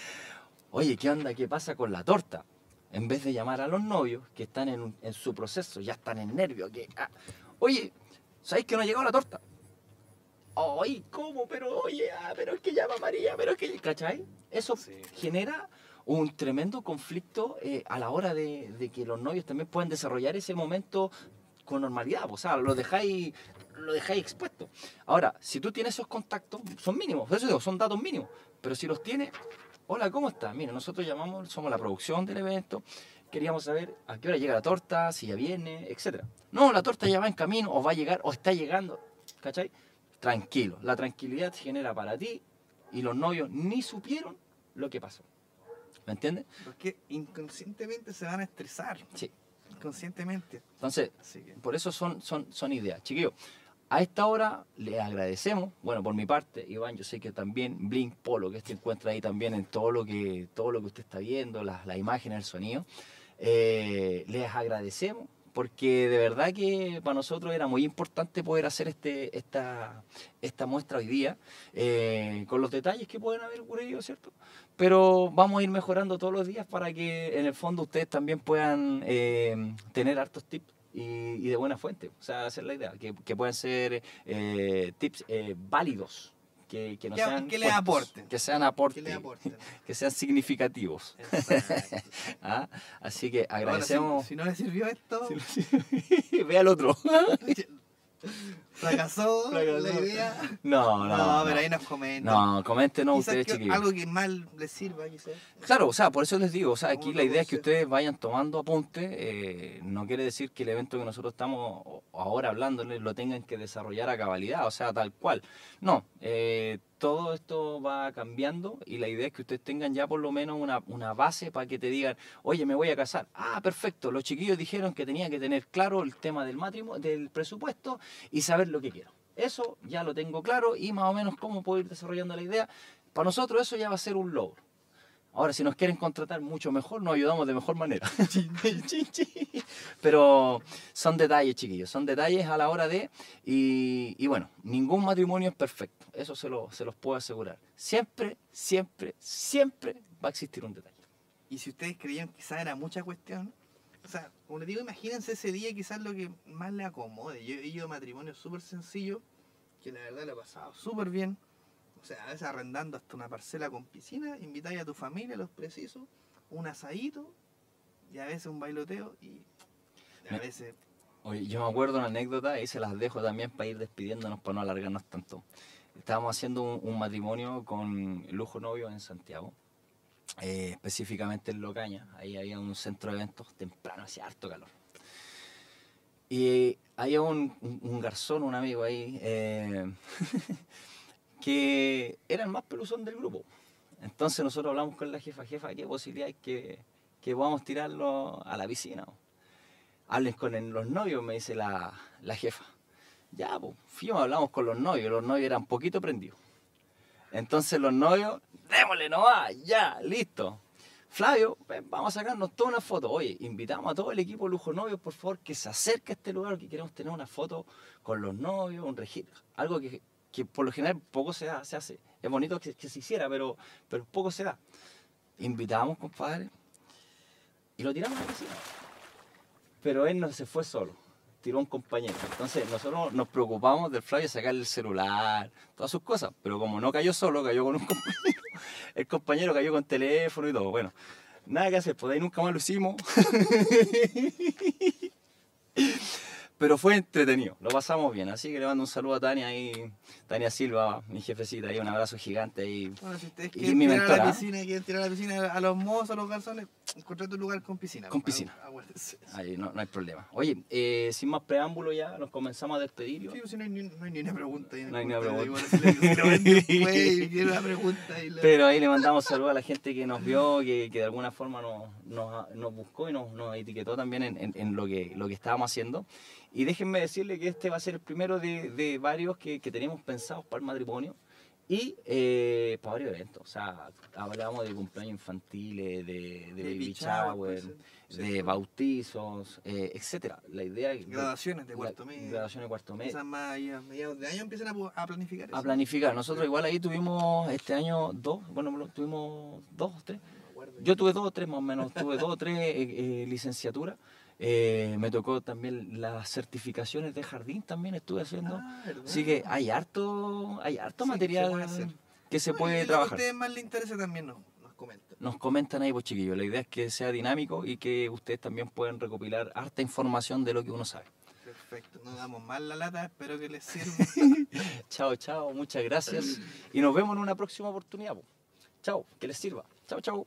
oye, 0.70 0.96
¿qué 0.96 1.10
onda? 1.10 1.34
¿Qué 1.34 1.48
pasa 1.48 1.74
con 1.74 1.92
la 1.92 2.04
torta? 2.04 2.44
En 2.92 3.08
vez 3.08 3.24
de 3.24 3.32
llamar 3.32 3.60
a 3.60 3.68
los 3.68 3.82
novios 3.82 4.22
que 4.34 4.44
están 4.44 4.68
en, 4.68 4.94
en 5.02 5.12
su 5.12 5.34
proceso, 5.34 5.80
ya 5.80 5.94
están 5.94 6.18
en 6.18 6.34
nervio, 6.34 6.70
que, 6.70 6.88
ah, 6.96 7.10
oye, 7.58 7.92
¿sabéis 8.42 8.66
que 8.66 8.76
no 8.76 8.82
ha 8.82 8.86
llegado 8.86 9.04
la 9.04 9.12
torta? 9.12 9.40
Ay, 10.82 11.04
¿cómo? 11.10 11.46
Pero 11.46 11.80
oye, 11.82 12.10
ah, 12.10 12.32
pero 12.34 12.54
es 12.54 12.60
que 12.60 12.72
llama 12.72 12.94
María, 13.00 13.34
pero 13.36 13.52
es 13.52 13.56
que, 13.58 13.78
¿cachai? 13.78 14.24
Eso 14.50 14.76
Sí. 14.76 14.92
genera 15.14 15.68
un 16.04 16.34
tremendo 16.36 16.82
conflicto 16.82 17.58
eh, 17.62 17.84
a 17.86 17.98
la 17.98 18.10
hora 18.10 18.34
de, 18.34 18.72
de 18.78 18.88
que 18.90 19.04
los 19.04 19.20
novios 19.20 19.44
también 19.44 19.66
puedan 19.68 19.88
desarrollar 19.88 20.36
ese 20.36 20.54
momento 20.54 21.10
con 21.64 21.82
normalidad, 21.82 22.24
o 22.30 22.36
sea, 22.38 22.56
lo 22.56 22.74
dejáis, 22.74 23.34
lo 23.76 23.92
dejáis 23.92 24.22
expuesto. 24.22 24.70
Ahora, 25.04 25.34
si 25.38 25.60
tú 25.60 25.70
tienes 25.70 25.94
esos 25.94 26.06
contactos, 26.06 26.62
son 26.78 26.96
mínimos, 26.96 27.30
eso 27.30 27.46
digo, 27.46 27.60
son 27.60 27.76
datos 27.76 28.00
mínimos, 28.00 28.28
pero 28.62 28.74
si 28.74 28.86
los 28.86 29.02
tienes, 29.02 29.30
hola, 29.86 30.10
¿cómo 30.10 30.30
estás? 30.30 30.54
Mira, 30.54 30.72
nosotros 30.72 31.06
llamamos, 31.06 31.50
somos 31.50 31.70
la 31.70 31.76
producción 31.76 32.24
del 32.24 32.38
evento, 32.38 32.82
queríamos 33.30 33.64
saber 33.64 33.94
a 34.06 34.16
qué 34.16 34.28
hora 34.28 34.38
llega 34.38 34.54
la 34.54 34.62
torta, 34.62 35.12
si 35.12 35.26
ya 35.26 35.34
viene, 35.34 35.88
etc. 35.90 36.22
No, 36.52 36.72
la 36.72 36.82
torta 36.82 37.06
ya 37.06 37.20
va 37.20 37.26
en 37.26 37.34
camino, 37.34 37.70
o 37.70 37.82
va 37.82 37.90
a 37.90 37.94
llegar, 37.94 38.20
o 38.24 38.32
está 38.32 38.54
llegando, 38.54 38.98
¿cachai? 39.42 39.70
Tranquilo, 40.20 40.78
la 40.82 40.96
tranquilidad 40.96 41.54
genera 41.54 41.94
para 41.94 42.18
ti 42.18 42.42
y 42.92 43.02
los 43.02 43.14
novios 43.14 43.50
ni 43.50 43.82
supieron 43.82 44.36
lo 44.74 44.90
que 44.90 45.00
pasó. 45.00 45.22
¿Me 46.06 46.12
entiendes? 46.12 46.46
Porque 46.64 46.96
inconscientemente 47.10 48.12
se 48.12 48.24
van 48.24 48.40
a 48.40 48.44
estresar. 48.44 48.98
Sí. 49.14 49.30
Inconscientemente. 49.70 50.62
Entonces, 50.74 51.10
que. 51.44 51.54
por 51.60 51.74
eso 51.74 51.92
son, 51.92 52.22
son, 52.22 52.50
son 52.50 52.72
ideas. 52.72 53.02
Chiquillos, 53.02 53.34
a 53.90 54.02
esta 54.02 54.26
hora 54.26 54.64
le 54.76 55.00
agradecemos, 55.00 55.72
bueno, 55.82 56.02
por 56.02 56.14
mi 56.14 56.26
parte, 56.26 56.64
Iván, 56.68 56.96
yo 56.96 57.04
sé 57.04 57.20
que 57.20 57.32
también 57.32 57.88
Blink 57.88 58.14
Polo, 58.16 58.50
que 58.50 58.60
se 58.60 58.72
encuentra 58.74 59.12
ahí 59.12 59.20
también 59.20 59.54
en 59.54 59.64
todo 59.64 59.90
lo 59.90 60.04
que, 60.04 60.48
todo 60.54 60.72
lo 60.72 60.80
que 60.80 60.86
usted 60.86 61.02
está 61.04 61.18
viendo, 61.18 61.62
las 61.62 61.86
la 61.86 61.96
imágenes, 61.96 62.38
el 62.38 62.44
sonido, 62.44 62.86
eh, 63.38 64.24
les 64.28 64.54
agradecemos 64.54 65.26
porque 65.58 66.08
de 66.08 66.18
verdad 66.18 66.52
que 66.52 67.00
para 67.02 67.14
nosotros 67.14 67.52
era 67.52 67.66
muy 67.66 67.82
importante 67.82 68.44
poder 68.44 68.64
hacer 68.64 68.86
este, 68.86 69.36
esta, 69.36 70.04
esta 70.40 70.66
muestra 70.66 70.98
hoy 70.98 71.08
día, 71.08 71.36
eh, 71.72 72.44
con 72.46 72.60
los 72.60 72.70
detalles 72.70 73.08
que 73.08 73.18
pueden 73.18 73.42
haber 73.42 73.62
ocurrido, 73.62 74.00
¿cierto? 74.00 74.32
Pero 74.76 75.32
vamos 75.32 75.58
a 75.58 75.64
ir 75.64 75.68
mejorando 75.68 76.16
todos 76.16 76.32
los 76.32 76.46
días 76.46 76.64
para 76.64 76.92
que 76.92 77.40
en 77.40 77.44
el 77.44 77.54
fondo 77.54 77.82
ustedes 77.82 78.06
también 78.06 78.38
puedan 78.38 79.02
eh, 79.04 79.74
tener 79.90 80.20
hartos 80.20 80.44
tips 80.44 80.72
y, 80.94 81.02
y 81.02 81.48
de 81.48 81.56
buena 81.56 81.76
fuente. 81.76 82.06
O 82.06 82.22
sea, 82.22 82.46
esa 82.46 82.60
es 82.60 82.64
la 82.64 82.74
idea, 82.74 82.92
que, 82.92 83.34
puedan 83.34 83.52
ser 83.52 84.00
eh, 84.26 84.92
tips 84.96 85.24
válidos. 85.68 86.34
Que, 86.68 86.98
que 87.00 87.08
no 87.08 87.16
Que- 87.16 87.24
sean 87.24 87.48
que 87.48 87.56
les 87.58 87.72
aporten. 87.72 88.26
que 88.28 88.38
sean 88.38 88.60
¿Qué 88.60 88.66
aportes, 88.66 89.02
le 89.02 89.12
aportan? 89.14 89.56
que 89.86 89.94
sean 89.94 90.10
significativos. 90.10 91.16
¿ah? 92.42 92.68
Así 93.00 93.30
que 93.30 93.46
Ahora, 93.48 93.56
si- 93.58 93.94
agradecemos. 93.94 94.26
si, 94.26 94.36
no 94.36 94.44
le 94.44 94.54
sirvió 94.54 94.86
esto, 94.86 95.28
Ve 96.46 96.58
al 96.58 96.68
otro. 96.68 96.94
Fracasó, 98.78 99.50
la 99.52 99.62
idea. 99.64 100.34
No, 100.62 101.06
no. 101.06 101.16
No, 101.16 101.38
no. 101.38 101.44
pero 101.44 101.60
ahí 101.60 101.68
nos 101.68 101.82
comentan. 101.82 102.24
No, 102.32 102.62
Quizás 102.62 103.18
ustedes, 103.18 103.46
que 103.46 103.52
chiquillos. 103.52 103.74
algo 103.74 103.92
que 103.92 104.06
mal 104.06 104.48
les 104.56 104.70
sirva, 104.70 105.08
quizás. 105.08 105.34
Claro, 105.60 105.88
o 105.88 105.92
sea, 105.92 106.10
por 106.10 106.22
eso 106.22 106.38
les 106.38 106.52
digo, 106.52 106.72
o 106.72 106.76
sea, 106.76 106.90
aquí 106.90 107.12
la 107.12 107.22
idea 107.22 107.42
es 107.42 107.48
que 107.48 107.56
ustedes 107.56 107.88
vayan 107.88 108.16
tomando 108.16 108.60
apunte, 108.60 109.08
eh, 109.10 109.80
no 109.82 110.06
quiere 110.06 110.24
decir 110.24 110.50
que 110.52 110.62
el 110.62 110.70
evento 110.70 110.98
que 110.98 111.04
nosotros 111.04 111.32
estamos 111.32 111.82
ahora 112.12 112.50
hablándoles 112.50 113.00
lo 113.00 113.14
tengan 113.14 113.42
que 113.42 113.58
desarrollar 113.58 114.08
a 114.08 114.16
cabalidad, 114.16 114.66
o 114.66 114.70
sea, 114.70 114.92
tal 114.92 115.12
cual. 115.12 115.42
No, 115.80 116.04
eh, 116.20 116.78
todo 116.98 117.32
esto 117.32 117.80
va 117.80 118.10
cambiando 118.12 118.78
y 118.84 118.98
la 118.98 119.08
idea 119.08 119.28
es 119.28 119.32
que 119.32 119.42
ustedes 119.42 119.62
tengan 119.62 119.94
ya 119.94 120.06
por 120.08 120.18
lo 120.18 120.32
menos 120.32 120.60
una, 120.60 120.80
una 120.88 121.14
base 121.14 121.52
para 121.52 121.66
que 121.66 121.78
te 121.78 121.88
digan, 121.88 122.16
oye, 122.42 122.66
me 122.66 122.74
voy 122.74 122.90
a 122.90 122.96
casar. 122.96 123.28
Ah, 123.34 123.60
perfecto, 123.62 124.10
los 124.10 124.24
chiquillos 124.24 124.58
dijeron 124.58 124.94
que 124.94 125.06
tenía 125.06 125.30
que 125.30 125.38
tener 125.38 125.66
claro 125.68 126.02
el 126.02 126.16
tema 126.16 126.44
del 126.44 126.56
matrimonio, 126.56 127.00
del 127.00 127.30
presupuesto 127.30 128.00
y 128.32 128.42
saber 128.42 128.67
lo 128.68 128.80
que 128.80 128.90
quiero. 128.90 129.12
Eso 129.36 129.78
ya 129.84 130.02
lo 130.02 130.14
tengo 130.14 130.42
claro 130.42 130.76
y 130.76 130.92
más 130.92 131.04
o 131.04 131.12
menos 131.12 131.36
cómo 131.36 131.62
puedo 131.62 131.80
ir 131.80 131.88
desarrollando 131.88 132.34
la 132.34 132.42
idea. 132.42 132.68
Para 133.12 133.26
nosotros 133.26 133.62
eso 133.62 133.76
ya 133.76 133.88
va 133.88 133.94
a 133.94 133.98
ser 133.98 134.16
un 134.16 134.32
logro. 134.32 134.62
Ahora, 135.32 135.52
si 135.52 135.62
nos 135.62 135.76
quieren 135.76 135.96
contratar 135.96 136.40
mucho 136.40 136.72
mejor, 136.72 137.00
nos 137.00 137.14
ayudamos 137.14 137.46
de 137.46 137.54
mejor 137.54 137.76
manera. 137.76 138.10
Pero 140.00 140.60
son 140.92 141.16
detalles, 141.16 141.54
chiquillos, 141.54 141.90
son 141.90 142.06
detalles 142.06 142.46
a 142.46 142.56
la 142.56 142.68
hora 142.68 142.88
de... 142.88 143.08
Y, 143.44 144.26
bueno, 144.26 144.50
ningún 144.64 145.04
matrimonio 145.04 145.50
es 145.50 145.54
perfecto, 145.54 146.06
eso 146.12 146.34
se, 146.34 146.48
lo, 146.48 146.72
se 146.72 146.84
los 146.84 146.96
puedo 146.96 147.16
asegurar. 147.16 147.58
Siempre, 147.76 148.36
siempre, 148.50 149.14
siempre 149.20 150.02
va 150.22 150.28
a 150.28 150.30
existir 150.30 150.64
un 150.64 150.74
detalle. 150.74 150.96
Y 151.50 151.58
si 151.58 151.70
ustedes 151.70 151.96
creían 151.96 152.28
que 152.28 152.38
quizás 152.38 152.60
era 152.60 152.74
mucha 152.74 153.04
cuestión, 153.04 153.52
o 154.08 154.10
sea, 154.10 154.32
como 154.46 154.60
les 154.60 154.68
digo, 154.68 154.80
imagínense 154.80 155.32
ese 155.32 155.52
día 155.52 155.70
quizás 155.74 156.00
lo 156.00 156.14
que 156.14 156.30
más 156.46 156.72
le 156.72 156.82
acomode. 156.82 157.44
Yo 157.44 157.56
he 157.56 157.66
ido 157.66 157.84
a 157.84 157.88
matrimonios 157.88 158.38
súper 158.38 158.62
sencillos, 158.62 159.20
que 159.82 159.92
la 159.92 160.00
verdad 160.00 160.24
lo 160.24 160.32
he 160.32 160.36
pasado 160.36 160.72
súper 160.72 161.10
bien. 161.10 161.36
O 162.00 162.04
sea, 162.06 162.22
a 162.24 162.26
veces 162.28 162.42
arrendando 162.44 162.96
hasta 162.96 163.14
una 163.16 163.28
parcela 163.28 163.68
con 163.68 163.84
piscina, 163.84 164.38
invitáis 164.38 164.80
a 164.80 164.86
tu 164.86 164.94
familia, 164.94 165.36
los 165.36 165.50
precisos, 165.50 166.04
un 166.48 166.66
asadito, 166.66 167.34
y 168.10 168.18
a 168.18 168.24
veces 168.24 168.46
un 168.46 168.58
bailoteo, 168.58 169.14
y 169.20 169.42
a 170.30 170.32
Me- 170.32 170.38
veces... 170.38 170.74
Oye, 171.24 171.46
yo 171.46 171.60
me 171.62 171.68
acuerdo 171.70 171.98
una 171.98 172.06
anécdota 172.06 172.58
y 172.62 172.66
se 172.66 172.80
las 172.80 172.98
dejo 172.98 173.20
también 173.22 173.50
para 173.50 173.66
ir 173.66 173.76
despidiéndonos, 173.76 174.40
para 174.40 174.54
no 174.54 174.60
alargarnos 174.62 175.04
tanto. 175.04 175.44
Estábamos 175.98 176.34
haciendo 176.34 176.62
un, 176.62 176.80
un 176.82 176.98
matrimonio 176.98 177.62
con 177.66 178.24
Lujo 178.30 178.58
Novio 178.60 178.88
en 178.88 179.00
Santiago, 179.00 179.52
eh, 180.40 180.70
específicamente 180.72 181.50
en 181.50 181.60
Locaña. 181.60 182.06
Ahí 182.16 182.36
había 182.36 182.58
un 182.58 182.74
centro 182.74 183.10
de 183.10 183.18
eventos 183.18 183.54
temprano, 183.54 184.02
hacía 184.04 184.26
harto 184.26 184.48
calor. 184.48 184.68
Y 186.30 186.76
había 186.96 187.22
un, 187.22 187.56
un- 187.82 188.00
garzón, 188.00 188.42
un 188.42 188.54
amigo 188.54 188.82
ahí, 188.82 189.18
eh, 189.22 189.90
que 191.40 192.18
era 192.28 192.44
el 192.44 192.50
más 192.50 192.62
peluzón 192.64 193.04
del 193.04 193.16
grupo. 193.16 193.44
Entonces 194.02 194.44
nosotros 194.44 194.70
hablamos 194.70 194.96
con 194.96 195.10
la 195.10 195.18
jefa, 195.18 195.44
jefa, 195.44 195.74
¿qué 195.74 195.86
posibilidad 195.86 196.26
hay 196.26 196.34
que, 196.34 196.78
que 197.20 197.34
podamos 197.34 197.64
tirarlo 197.64 198.42
a 198.44 198.56
la 198.56 198.66
piscina? 198.68 199.06
Hablen 200.08 200.34
con 200.34 200.72
los 200.72 200.86
novios, 200.86 201.22
me 201.22 201.34
dice 201.34 201.54
la, 201.54 201.92
la 202.22 202.34
jefa. 202.36 202.64
Ya, 203.32 203.58
pues, 203.58 203.74
fuimos, 203.86 204.22
hablamos 204.22 204.50
con 204.50 204.66
los 204.66 204.78
novios, 204.78 205.10
los 205.10 205.22
novios 205.22 205.46
eran 205.46 205.66
poquito 205.66 206.00
prendidos. 206.00 206.38
Entonces 207.32 207.78
los 207.78 207.92
novios, 207.92 208.40
démosle 208.68 209.08
nomás, 209.08 209.56
ya, 209.64 209.98
listo. 210.02 210.60
Flavio, 211.10 211.56
vamos 211.84 212.14
a 212.16 212.20
sacarnos 212.20 212.54
toda 212.54 212.70
una 212.70 212.80
foto. 212.80 213.10
Oye, 213.10 213.36
invitamos 213.40 213.90
a 213.90 213.94
todo 213.94 214.12
el 214.12 214.18
equipo 214.18 214.46
Lujo 214.48 214.72
Novios, 214.72 215.00
por 215.00 215.12
favor, 215.14 215.38
que 215.38 215.54
se 215.54 215.68
acerque 215.70 216.12
a 216.12 216.14
este 216.14 216.32
lugar, 216.32 216.58
que 216.58 216.68
queremos 216.68 216.92
tener 216.92 217.12
una 217.12 217.26
foto 217.26 217.64
con 218.02 218.20
los 218.20 218.34
novios, 218.34 218.84
un 218.84 218.96
registro. 218.96 219.40
Algo 219.56 219.80
que, 219.80 220.02
que 220.30 220.44
por 220.44 220.66
lo 220.66 220.72
general 220.72 221.00
poco 221.10 221.32
se, 221.32 221.46
da- 221.46 221.64
se 221.64 221.76
hace. 221.76 221.98
Es 222.20 222.30
bonito 222.30 222.60
que, 222.60 222.74
que 222.74 222.88
se 222.90 222.98
hiciera, 222.98 223.28
pero, 223.28 223.56
pero 223.88 224.04
poco 224.04 224.30
se 224.30 224.44
da. 224.44 224.58
Invitamos, 225.38 225.96
compadre, 225.98 226.50
y 227.76 227.82
lo 227.84 227.94
tiramos 227.94 228.18
a 228.18 228.20
la 228.22 228.26
piscina. 228.26 228.50
Pero 229.82 230.06
él 230.06 230.18
no 230.18 230.30
se 230.32 230.44
fue 230.44 230.64
solo, 230.64 230.94
tiró 231.40 231.58
un 231.58 231.66
compañero. 231.66 232.14
Entonces 232.32 232.68
nosotros 232.70 233.12
nos 233.12 233.28
preocupamos 233.28 233.90
del 233.92 234.02
Flavio 234.02 234.28
sacarle 234.28 234.60
el 234.60 234.66
celular, 234.66 235.50
todas 235.76 235.90
sus 235.90 236.02
cosas. 236.02 236.32
Pero 236.42 236.58
como 236.58 236.80
no 236.80 236.90
cayó 236.92 237.12
solo, 237.14 237.42
cayó 237.44 237.64
con 237.64 237.76
un 237.76 237.80
compañero. 237.86 238.42
El 238.94 239.06
compañero 239.06 239.54
cayó 239.54 239.72
con 239.72 239.84
teléfono 239.84 240.48
y 240.48 240.52
todo. 240.52 240.70
Bueno, 240.70 240.92
nada 241.46 241.70
que 241.70 241.76
hacer, 241.76 241.96
pues 241.96 242.12
ahí 242.12 242.20
nunca 242.20 242.42
más 242.42 242.52
lo 242.52 242.58
hicimos. 242.58 242.96
Pero 246.58 246.76
fue 246.76 246.96
entretenido, 246.96 247.56
lo 247.60 247.70
pasamos 247.70 248.12
bien. 248.12 248.28
Así 248.30 248.48
que 248.52 248.58
le 248.58 248.66
mando 248.66 248.82
un 248.82 248.88
saludo 248.88 249.14
a 249.14 249.20
Tania 249.20 249.56
y 249.56 249.72
Tania 250.26 250.50
Silva, 250.50 251.02
mi 251.08 251.20
jefecita, 251.20 251.72
y 251.72 251.78
un 251.78 251.86
abrazo 251.86 252.18
gigante 252.18 252.62
ahí. 252.62 252.92
Bueno, 253.00 253.16
si 253.16 253.26
ustedes 253.26 253.50
Y 253.50 253.60
quieren 253.60 253.78
mi 253.78 253.84
tirar 253.86 253.96
a 253.96 254.00
mentora, 254.00 254.24
la 254.24 254.30
¿eh? 254.30 254.32
piscina, 254.32 254.62
quieren 254.64 254.82
tirar 254.82 255.02
a 255.02 255.04
la 255.04 255.10
piscina 255.10 255.52
a 255.52 255.60
los 255.60 255.76
mozos, 255.76 256.10
a 256.10 256.14
los 256.16 256.28
garzones, 256.28 256.66
encontrate 256.96 257.34
un 257.34 257.40
lugar 257.40 257.62
con 257.62 257.78
piscina. 257.78 258.08
Con 258.08 258.22
piscina. 258.22 258.56
acuérdense. 258.64 259.18
Ahí 259.34 259.56
no, 259.56 259.70
no 259.72 259.80
hay 259.80 259.86
problema. 259.86 260.26
Oye, 260.32 260.56
eh, 260.68 261.10
sin 261.12 261.28
más 261.28 261.42
preámbulo 261.42 261.92
ya, 261.92 262.18
nos 262.18 262.30
comenzamos 262.30 262.76
a 262.78 262.80
despedir. 262.80 263.22
Sí, 263.30 263.38
pues, 263.38 263.50
si 263.52 263.56
no, 263.56 263.62
hay 263.62 263.70
ni, 263.70 263.82
no 263.84 264.04
hay 264.04 264.10
ni 264.10 264.18
una 264.20 264.34
pregunta. 264.34 264.76
el 264.76 264.90
No 264.90 264.98
hay 264.98 265.06
ni 265.06 265.14
una 265.14 265.20
pregunta. 265.20 265.62
y. 266.36 267.38
Y 267.38 267.44
la- 267.44 267.62
Pero 268.42 268.66
ahí 268.66 268.80
le 268.80 268.88
mandamos 268.88 269.24
saludos 269.24 269.52
a 269.52 269.54
la 269.54 269.62
gente 269.62 269.94
que 269.94 270.06
nos 270.06 270.24
vio, 270.24 270.58
que, 270.60 270.88
que 270.92 270.98
de 270.98 271.04
alguna 271.04 271.30
forma 271.30 271.62
nos, 271.62 271.84
nos, 272.04 272.50
nos 272.54 272.74
buscó 272.74 273.08
y 273.08 273.12
nos, 273.12 273.30
nos 273.32 273.54
etiquetó 273.56 273.96
también 273.96 274.22
en, 274.22 274.36
en- 274.36 274.52
en 274.56 274.74
lo, 274.76 274.86
que, 274.86 275.12
lo 275.14 275.28
que 275.28 275.34
estábamos 275.34 275.70
haciendo. 275.70 276.04
Y 276.52 276.64
déjenme 276.64 277.00
decirle 277.00 277.38
que 277.38 277.48
este 277.48 277.70
va 277.70 277.76
a 277.76 277.80
ser 277.80 277.94
el 277.94 278.00
primero 278.00 278.40
de, 278.40 278.70
de 278.70 278.98
varios 278.98 279.36
que, 279.36 279.60
que 279.60 279.70
tenemos 279.70 280.00
pensados 280.02 280.44
para 280.46 280.60
el 280.60 280.66
matrimonio 280.66 281.14
y 281.68 281.96
eh, 282.06 282.78
para 282.80 282.92
varios 282.94 283.14
eventos. 283.14 283.42
O 283.42 283.46
sea, 283.46 283.90
hablamos 284.16 284.66
de 284.66 284.74
cumpleaños 284.74 285.12
infantiles, 285.12 286.06
de, 286.06 286.52
de 286.54 286.62
baby 286.62 286.94
shower, 286.94 287.36
puede 287.36 287.60
ser. 287.60 287.76
de 287.76 288.36
Sí, 288.36 288.40
bautizos, 288.40 289.60
eh, 289.64 289.92
etcétera. 289.94 290.40
La 290.48 290.64
idea 290.64 290.92
es 290.92 291.06
Graduaciones 291.06 291.66
de 291.66 291.74
cuarto 291.74 292.06
medio. 292.06 292.30
Graduaciones 292.30 292.64
de 292.64 292.68
cuarto 292.68 292.96
medio. 292.96 293.10
Quizás 293.10 293.24
más 293.26 293.52
a 293.58 293.82
mediados 293.82 294.18
de 294.18 294.26
año 294.28 294.42
empiezan 294.42 294.68
a, 294.68 295.02
a 295.02 295.06
planificar 295.06 295.48
eso. 295.50 295.56
A 295.56 295.62
planificar. 295.62 296.14
Nosotros 296.14 296.46
igual 296.46 296.64
ahí 296.64 296.80
tuvimos 296.80 297.50
este 297.52 297.74
año 297.74 298.14
dos, 298.14 298.48
bueno, 298.48 298.88
tuvimos 298.94 299.62
dos 299.76 299.94
o 299.94 300.02
tres. 300.02 300.20
Yo 300.80 300.96
tuve 300.96 301.12
dos 301.12 301.26
o 301.26 301.30
tres 301.30 301.46
más 301.48 301.58
o 301.58 301.62
menos, 301.62 301.92
tuve 301.92 302.16
dos 302.16 302.30
o 302.30 302.36
tres 302.36 302.58
eh, 302.58 302.72
eh, 303.22 303.26
licenciaturas. 303.28 303.96
Eh, 304.40 304.94
me 304.98 305.10
tocó 305.10 305.40
también 305.40 306.00
las 306.00 306.30
certificaciones 306.30 307.12
de 307.14 307.22
jardín, 307.24 307.62
también 307.62 307.94
estuve 307.96 308.22
haciendo. 308.22 308.56
Ah. 308.62 308.84
Así 309.04 309.24
que 309.24 309.42
hay 309.46 309.70
harto, 309.70 310.60
hay 310.62 310.78
harto 310.78 311.04
Sí, 311.04 311.08
se 311.08 311.12
material 311.14 311.50
puede 311.50 311.64
hacer. 311.64 311.88
que 312.30 312.38
se 312.40 312.52
No, 312.52 312.58
puede 312.58 312.76
que 312.76 312.82
a 312.82 312.86
trabajar. 312.86 313.12
ustedes 313.18 313.34
más 313.34 313.50
les 313.50 313.64
interesa 313.64 313.96
también 313.96 314.26
nos, 314.26 314.36
nos 314.62 314.72
comentan. 314.74 315.16
Nos 315.18 315.38
comentan 315.38 315.82
ahí, 315.82 315.92
pues 315.92 316.04
chiquillos. 316.04 316.36
La 316.36 316.44
idea 316.44 316.60
es 316.60 316.68
que 316.68 316.88
sea 316.90 317.10
dinámico 317.10 317.64
y 317.64 317.78
que 317.78 318.08
ustedes 318.08 318.38
también 318.38 318.68
puedan 318.68 319.00
recopilar 319.00 319.50
harta 319.56 319.82
información 319.82 320.44
de 320.44 320.54
lo 320.54 320.62
que 320.62 320.70
uno 320.70 320.84
sabe. 320.84 321.06
Perfecto, 321.44 322.00
no 322.04 322.14
damos 322.14 322.42
mal 322.44 322.68
la 322.68 322.76
lata, 322.76 323.04
espero 323.06 323.38
que 323.40 323.48
les 323.48 323.64
sirva. 323.64 323.92
Chao, 324.90 325.16
chao, 325.16 325.52
muchas 325.54 325.82
gracias. 325.82 326.40
Y 326.72 326.80
nos 326.80 326.94
vemos 326.94 327.16
en 327.16 327.22
una 327.22 327.34
próxima 327.34 327.70
oportunidad. 327.70 328.14
po. 328.14 328.22
Chao, 328.82 329.04
que 329.18 329.26
les 329.26 329.36
sirva. 329.38 329.64
Chao, 329.88 330.00
chao. 330.00 330.26